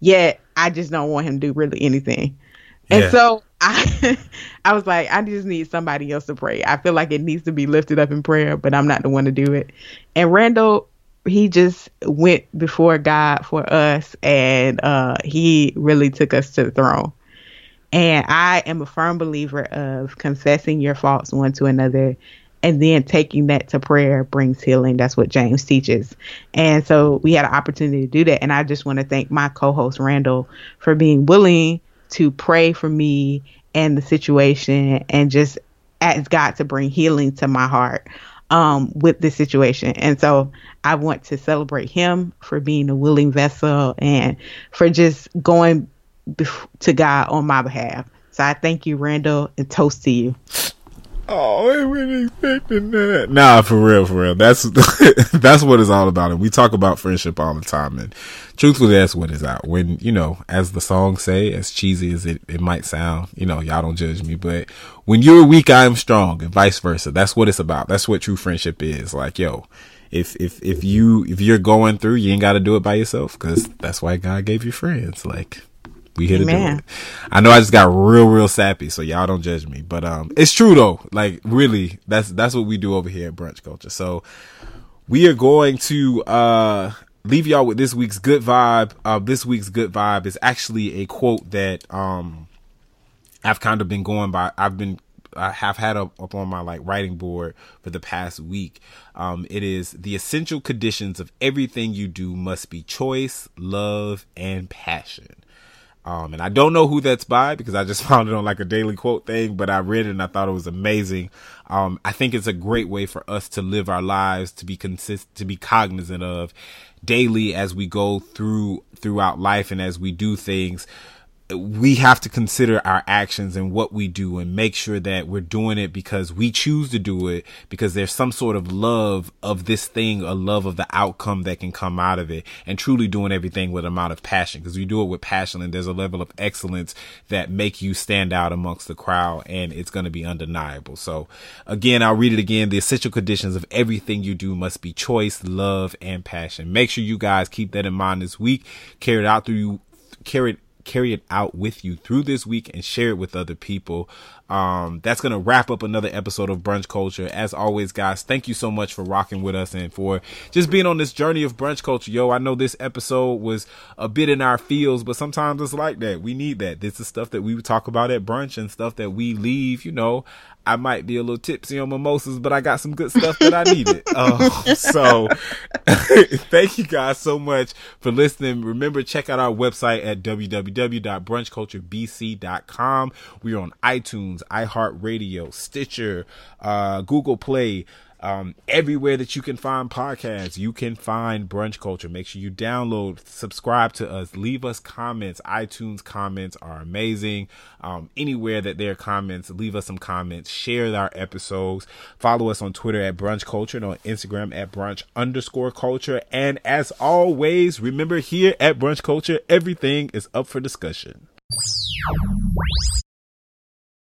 yet 0.00 0.44
I 0.56 0.70
just 0.70 0.90
don't 0.90 1.10
want 1.10 1.26
Him 1.26 1.40
to 1.40 1.48
do 1.48 1.52
really 1.54 1.80
anything. 1.82 2.38
And 2.90 3.04
Yeah. 3.04 3.14
so 3.14 3.44
I 3.64 4.18
I 4.64 4.72
was 4.74 4.86
like, 4.86 5.10
I 5.10 5.22
just 5.22 5.46
need 5.46 5.70
somebody 5.70 6.12
else 6.12 6.26
to 6.26 6.34
pray. 6.34 6.62
I 6.64 6.76
feel 6.76 6.92
like 6.92 7.12
it 7.12 7.20
needs 7.20 7.44
to 7.44 7.52
be 7.52 7.66
lifted 7.66 7.98
up 7.98 8.10
in 8.10 8.22
prayer, 8.22 8.56
but 8.56 8.74
I'm 8.74 8.86
not 8.86 9.02
the 9.02 9.08
one 9.08 9.24
to 9.24 9.32
do 9.32 9.52
it. 9.52 9.72
And 10.14 10.32
Randall, 10.32 10.88
he 11.26 11.48
just 11.48 11.88
went 12.04 12.44
before 12.56 12.98
God 12.98 13.46
for 13.46 13.70
us 13.72 14.14
and 14.22 14.82
uh 14.84 15.16
he 15.24 15.72
really 15.76 16.10
took 16.10 16.34
us 16.34 16.50
to 16.52 16.64
the 16.64 16.70
throne. 16.70 17.12
And 17.92 18.26
I 18.28 18.62
am 18.66 18.82
a 18.82 18.86
firm 18.86 19.18
believer 19.18 19.64
of 19.64 20.18
confessing 20.18 20.80
your 20.80 20.94
faults 20.94 21.32
one 21.32 21.52
to 21.54 21.66
another 21.66 22.16
and 22.62 22.82
then 22.82 23.04
taking 23.04 23.46
that 23.48 23.68
to 23.68 23.78
prayer 23.78 24.24
brings 24.24 24.62
healing. 24.62 24.96
That's 24.96 25.16
what 25.16 25.28
James 25.28 25.64
teaches. 25.64 26.16
And 26.54 26.86
so 26.86 27.20
we 27.22 27.34
had 27.34 27.44
an 27.44 27.52
opportunity 27.52 28.02
to 28.02 28.10
do 28.10 28.24
that. 28.24 28.42
And 28.42 28.52
I 28.52 28.64
just 28.64 28.84
want 28.86 28.98
to 28.98 29.04
thank 29.04 29.30
my 29.30 29.48
co 29.50 29.72
host, 29.72 30.00
Randall, 30.00 30.48
for 30.78 30.94
being 30.94 31.26
willing 31.26 31.80
to 32.14 32.30
pray 32.30 32.72
for 32.72 32.88
me 32.88 33.42
and 33.74 33.96
the 33.96 34.02
situation 34.02 35.04
and 35.08 35.30
just 35.30 35.58
ask 36.00 36.30
God 36.30 36.56
to 36.56 36.64
bring 36.64 36.90
healing 36.90 37.32
to 37.36 37.48
my 37.48 37.66
heart 37.66 38.08
um, 38.50 38.92
with 38.94 39.20
this 39.20 39.34
situation. 39.34 39.92
And 39.96 40.20
so 40.20 40.52
I 40.84 40.94
want 40.94 41.24
to 41.24 41.38
celebrate 41.38 41.90
him 41.90 42.32
for 42.40 42.60
being 42.60 42.88
a 42.90 42.94
willing 42.94 43.32
vessel 43.32 43.94
and 43.98 44.36
for 44.70 44.88
just 44.90 45.28
going 45.42 45.88
bef- 46.30 46.68
to 46.80 46.92
God 46.92 47.28
on 47.28 47.46
my 47.46 47.62
behalf. 47.62 48.08
So 48.30 48.44
I 48.44 48.54
thank 48.54 48.86
you, 48.86 48.96
Randall, 48.96 49.50
and 49.56 49.70
toast 49.70 50.04
to 50.04 50.10
you. 50.10 50.34
Oh, 51.26 51.70
I 51.70 51.84
wasn't 51.84 52.26
expecting 52.26 52.90
that. 52.90 53.30
Nah, 53.30 53.62
for 53.62 53.80
real, 53.80 54.04
for 54.04 54.22
real. 54.22 54.34
That's 54.34 54.62
that's 55.32 55.62
what 55.62 55.80
it's 55.80 55.88
all 55.88 56.08
about. 56.08 56.30
And 56.30 56.40
we 56.40 56.50
talk 56.50 56.72
about 56.74 56.98
friendship 56.98 57.40
all 57.40 57.54
the 57.54 57.62
time. 57.62 57.98
And 57.98 58.14
truthfully, 58.56 58.94
that's 58.94 59.14
what 59.14 59.30
it's 59.30 59.42
out. 59.42 59.66
When 59.66 59.98
you 60.00 60.12
know, 60.12 60.38
as 60.48 60.72
the 60.72 60.82
song 60.82 61.16
say, 61.16 61.52
as 61.52 61.70
cheesy 61.70 62.12
as 62.12 62.26
it, 62.26 62.42
it 62.46 62.60
might 62.60 62.84
sound, 62.84 63.28
you 63.34 63.46
know, 63.46 63.60
y'all 63.60 63.80
don't 63.80 63.96
judge 63.96 64.22
me, 64.22 64.34
but 64.34 64.70
when 65.06 65.22
you're 65.22 65.44
weak, 65.44 65.70
I 65.70 65.84
am 65.84 65.96
strong, 65.96 66.42
and 66.42 66.52
vice 66.52 66.78
versa. 66.78 67.10
That's 67.10 67.34
what 67.34 67.48
it's 67.48 67.60
about. 67.60 67.88
That's 67.88 68.06
what 68.06 68.20
true 68.20 68.36
friendship 68.36 68.82
is. 68.82 69.14
Like, 69.14 69.38
yo, 69.38 69.66
if 70.10 70.36
if 70.36 70.62
if 70.62 70.84
you 70.84 71.24
if 71.24 71.40
you're 71.40 71.58
going 71.58 71.96
through, 71.98 72.16
you 72.16 72.32
ain't 72.32 72.42
got 72.42 72.52
to 72.52 72.60
do 72.60 72.76
it 72.76 72.80
by 72.80 72.94
yourself 72.94 73.32
because 73.38 73.68
that's 73.80 74.02
why 74.02 74.18
God 74.18 74.44
gave 74.44 74.64
you 74.64 74.72
friends. 74.72 75.24
Like. 75.24 75.62
We 76.16 76.26
here 76.26 76.38
to 76.38 76.44
do 76.44 76.50
it. 76.50 76.84
I 77.30 77.40
know 77.40 77.50
I 77.50 77.58
just 77.58 77.72
got 77.72 77.86
real, 77.86 78.28
real 78.28 78.48
sappy, 78.48 78.88
so 78.88 79.02
y'all 79.02 79.26
don't 79.26 79.42
judge 79.42 79.66
me. 79.66 79.82
But 79.82 80.04
um, 80.04 80.30
it's 80.36 80.52
true 80.52 80.74
though. 80.74 81.00
Like 81.12 81.40
really, 81.44 81.98
that's 82.06 82.30
that's 82.30 82.54
what 82.54 82.66
we 82.66 82.78
do 82.78 82.94
over 82.94 83.08
here 83.08 83.28
at 83.28 83.34
Brunch 83.34 83.62
Culture. 83.62 83.90
So 83.90 84.22
we 85.08 85.26
are 85.28 85.34
going 85.34 85.78
to 85.78 86.22
uh 86.24 86.92
leave 87.24 87.46
y'all 87.46 87.66
with 87.66 87.78
this 87.78 87.94
week's 87.94 88.18
good 88.18 88.42
vibe. 88.42 88.92
Uh, 89.04 89.18
this 89.18 89.44
week's 89.44 89.70
good 89.70 89.92
vibe 89.92 90.26
is 90.26 90.38
actually 90.40 91.02
a 91.02 91.06
quote 91.06 91.50
that 91.50 91.84
um 91.92 92.48
I've 93.42 93.60
kind 93.60 93.80
of 93.80 93.88
been 93.88 94.02
going 94.02 94.30
by. 94.30 94.52
I've 94.56 94.78
been 94.78 94.98
I 95.36 95.50
have 95.50 95.76
had 95.76 95.96
up, 95.96 96.12
up 96.20 96.34
on 96.34 96.48
my 96.48 96.60
like 96.60 96.80
writing 96.84 97.16
board 97.16 97.54
for 97.82 97.90
the 97.90 98.00
past 98.00 98.40
week. 98.40 98.80
Um, 99.14 99.46
it 99.50 99.62
is 99.62 99.92
the 99.92 100.14
essential 100.14 100.60
conditions 100.60 101.20
of 101.20 101.32
everything 101.40 101.92
you 101.92 102.08
do 102.08 102.34
must 102.36 102.70
be 102.70 102.82
choice, 102.82 103.48
love, 103.58 104.26
and 104.36 104.70
passion. 104.70 105.34
Um, 106.04 106.34
and 106.34 106.42
I 106.42 106.50
don't 106.50 106.72
know 106.72 106.86
who 106.86 107.00
that's 107.00 107.24
by 107.24 107.54
because 107.54 107.74
I 107.74 107.84
just 107.84 108.02
found 108.08 108.28
it 108.28 108.34
on 108.34 108.44
like 108.44 108.60
a 108.60 108.64
daily 108.64 108.96
quote 108.96 109.26
thing, 109.26 109.56
but 109.56 109.70
I 109.70 109.78
read 109.78 110.06
it 110.06 110.10
and 110.10 110.22
I 110.22 110.26
thought 110.26 110.48
it 110.48 110.52
was 110.52 110.66
amazing. 110.66 111.30
Um, 111.68 111.98
I 112.04 112.12
think 112.12 112.34
it's 112.34 112.46
a 112.46 112.52
great 112.52 112.88
way 112.88 113.06
for 113.06 113.28
us 113.28 113.48
to 113.50 113.62
live 113.62 113.88
our 113.88 114.02
lives, 114.02 114.52
to 114.52 114.66
be 114.66 114.76
consist, 114.76 115.34
to 115.36 115.44
be 115.44 115.56
cognizant 115.56 116.22
of 116.22 116.52
daily 117.04 117.54
as 117.54 117.74
we 117.74 117.86
go 117.86 118.20
through, 118.20 118.82
throughout 118.96 119.38
life 119.38 119.70
and 119.70 119.80
as 119.80 119.98
we 119.98 120.12
do 120.12 120.36
things 120.36 120.86
we 121.50 121.96
have 121.96 122.20
to 122.20 122.30
consider 122.30 122.80
our 122.86 123.02
actions 123.06 123.54
and 123.54 123.70
what 123.70 123.92
we 123.92 124.08
do 124.08 124.38
and 124.38 124.56
make 124.56 124.74
sure 124.74 124.98
that 124.98 125.28
we're 125.28 125.42
doing 125.42 125.76
it 125.76 125.92
because 125.92 126.32
we 126.32 126.50
choose 126.50 126.90
to 126.90 126.98
do 126.98 127.28
it 127.28 127.44
because 127.68 127.92
there's 127.92 128.12
some 128.12 128.32
sort 128.32 128.56
of 128.56 128.72
love 128.72 129.30
of 129.42 129.66
this 129.66 129.86
thing, 129.86 130.22
a 130.22 130.32
love 130.32 130.64
of 130.64 130.76
the 130.76 130.86
outcome 130.90 131.42
that 131.42 131.60
can 131.60 131.70
come 131.70 132.00
out 132.00 132.18
of 132.18 132.30
it 132.30 132.46
and 132.64 132.78
truly 132.78 133.06
doing 133.06 133.30
everything 133.30 133.72
with 133.72 133.84
amount 133.84 134.10
of 134.10 134.22
passion 134.22 134.62
because 134.62 134.78
we 134.78 134.86
do 134.86 135.02
it 135.02 135.04
with 135.04 135.20
passion 135.20 135.60
and 135.60 135.74
there's 135.74 135.86
a 135.86 135.92
level 135.92 136.22
of 136.22 136.32
excellence 136.38 136.94
that 137.28 137.50
make 137.50 137.82
you 137.82 137.92
stand 137.92 138.32
out 138.32 138.50
amongst 138.50 138.88
the 138.88 138.94
crowd 138.94 139.42
and 139.44 139.70
it's 139.70 139.90
going 139.90 140.04
to 140.04 140.10
be 140.10 140.24
undeniable. 140.24 140.96
So 140.96 141.28
again, 141.66 142.02
I'll 142.02 142.16
read 142.16 142.32
it 142.32 142.38
again. 142.38 142.70
The 142.70 142.78
essential 142.78 143.10
conditions 143.10 143.54
of 143.54 143.66
everything 143.70 144.22
you 144.22 144.34
do 144.34 144.54
must 144.54 144.80
be 144.80 144.94
choice, 144.94 145.44
love, 145.44 145.94
and 146.00 146.24
passion. 146.24 146.72
Make 146.72 146.88
sure 146.88 147.04
you 147.04 147.18
guys 147.18 147.50
keep 147.50 147.72
that 147.72 147.84
in 147.84 147.92
mind 147.92 148.22
this 148.22 148.40
week. 148.40 148.64
Carry 148.98 149.18
it 149.18 149.26
out 149.26 149.44
through 149.44 149.56
you, 149.56 149.80
carry 150.84 151.12
it 151.12 151.22
out 151.30 151.54
with 151.54 151.84
you 151.84 151.96
through 151.96 152.22
this 152.22 152.46
week 152.46 152.70
and 152.74 152.84
share 152.84 153.10
it 153.10 153.18
with 153.18 153.34
other 153.34 153.54
people. 153.54 154.08
Um, 154.50 155.00
that's 155.02 155.22
going 155.22 155.32
to 155.32 155.38
wrap 155.38 155.70
up 155.70 155.82
another 155.82 156.10
episode 156.12 156.50
of 156.50 156.58
Brunch 156.58 156.86
Culture. 156.86 157.28
As 157.28 157.54
always, 157.54 157.92
guys, 157.92 158.22
thank 158.22 158.46
you 158.46 158.52
so 158.52 158.70
much 158.70 158.92
for 158.92 159.02
rocking 159.02 159.42
with 159.42 159.54
us 159.54 159.74
and 159.74 159.92
for 159.92 160.20
just 160.50 160.70
being 160.70 160.84
on 160.84 160.98
this 160.98 161.12
journey 161.14 161.42
of 161.42 161.56
brunch 161.56 161.82
culture. 161.82 162.10
Yo, 162.10 162.30
I 162.30 162.38
know 162.38 162.54
this 162.54 162.76
episode 162.78 163.36
was 163.36 163.66
a 163.96 164.08
bit 164.08 164.28
in 164.28 164.42
our 164.42 164.58
fields, 164.58 165.02
but 165.02 165.16
sometimes 165.16 165.62
it's 165.62 165.72
like 165.72 165.98
that. 166.00 166.20
We 166.20 166.34
need 166.34 166.58
that. 166.58 166.80
This 166.80 167.00
is 167.00 167.08
stuff 167.08 167.30
that 167.30 167.42
we 167.42 167.60
talk 167.62 167.88
about 167.88 168.10
at 168.10 168.26
brunch 168.26 168.58
and 168.58 168.70
stuff 168.70 168.96
that 168.96 169.10
we 169.10 169.32
leave, 169.32 169.84
you 169.84 169.92
know, 169.92 170.24
I 170.66 170.76
might 170.76 171.06
be 171.06 171.16
a 171.16 171.22
little 171.22 171.38
tipsy 171.38 171.78
on 171.78 171.90
mimosas, 171.90 172.38
but 172.38 172.52
I 172.52 172.60
got 172.60 172.80
some 172.80 172.94
good 172.94 173.10
stuff 173.10 173.38
that 173.38 173.54
I 173.54 173.62
needed. 173.64 174.02
Um, 174.14 174.40
so 174.74 175.28
thank 175.86 176.78
you 176.78 176.84
guys 176.84 177.18
so 177.18 177.38
much 177.38 177.74
for 178.00 178.10
listening. 178.10 178.64
Remember, 178.64 179.02
check 179.02 179.28
out 179.28 179.38
our 179.38 179.52
website 179.52 180.02
at 180.04 180.22
www.brunchculturebc.com. 180.22 183.12
We're 183.42 183.58
on 183.58 183.74
iTunes, 183.82 184.40
iHeartRadio, 184.50 185.52
Stitcher, 185.52 186.24
uh, 186.60 187.02
Google 187.02 187.36
Play, 187.36 187.84
um, 188.24 188.54
everywhere 188.68 189.18
that 189.18 189.36
you 189.36 189.42
can 189.42 189.58
find 189.58 189.90
podcasts, 189.90 190.56
you 190.56 190.72
can 190.72 190.96
find 190.96 191.46
Brunch 191.46 191.78
Culture. 191.78 192.08
Make 192.08 192.26
sure 192.26 192.40
you 192.40 192.50
download, 192.50 193.24
subscribe 193.26 193.92
to 193.94 194.10
us, 194.10 194.34
leave 194.34 194.64
us 194.64 194.80
comments. 194.80 195.42
iTunes 195.44 196.02
comments 196.02 196.56
are 196.62 196.80
amazing. 196.80 197.48
Um, 197.82 198.08
anywhere 198.16 198.62
that 198.62 198.78
there 198.78 198.92
are 198.92 198.96
comments, 198.96 199.50
leave 199.50 199.76
us 199.76 199.84
some 199.84 199.98
comments, 199.98 200.48
share 200.48 200.96
our 200.96 201.10
episodes, 201.14 201.86
follow 202.18 202.48
us 202.48 202.62
on 202.62 202.72
Twitter 202.72 203.02
at 203.02 203.18
Brunch 203.18 203.44
Culture 203.44 203.76
and 203.76 203.84
on 203.84 203.98
Instagram 203.98 204.56
at 204.56 204.72
Brunch 204.72 205.02
underscore 205.14 205.70
culture. 205.70 206.22
And 206.32 206.58
as 206.64 206.92
always, 206.92 207.78
remember 207.78 208.20
here 208.20 208.54
at 208.58 208.78
Brunch 208.78 209.02
Culture, 209.02 209.40
everything 209.50 210.10
is 210.14 210.30
up 210.32 210.46
for 210.46 210.60
discussion. 210.60 211.28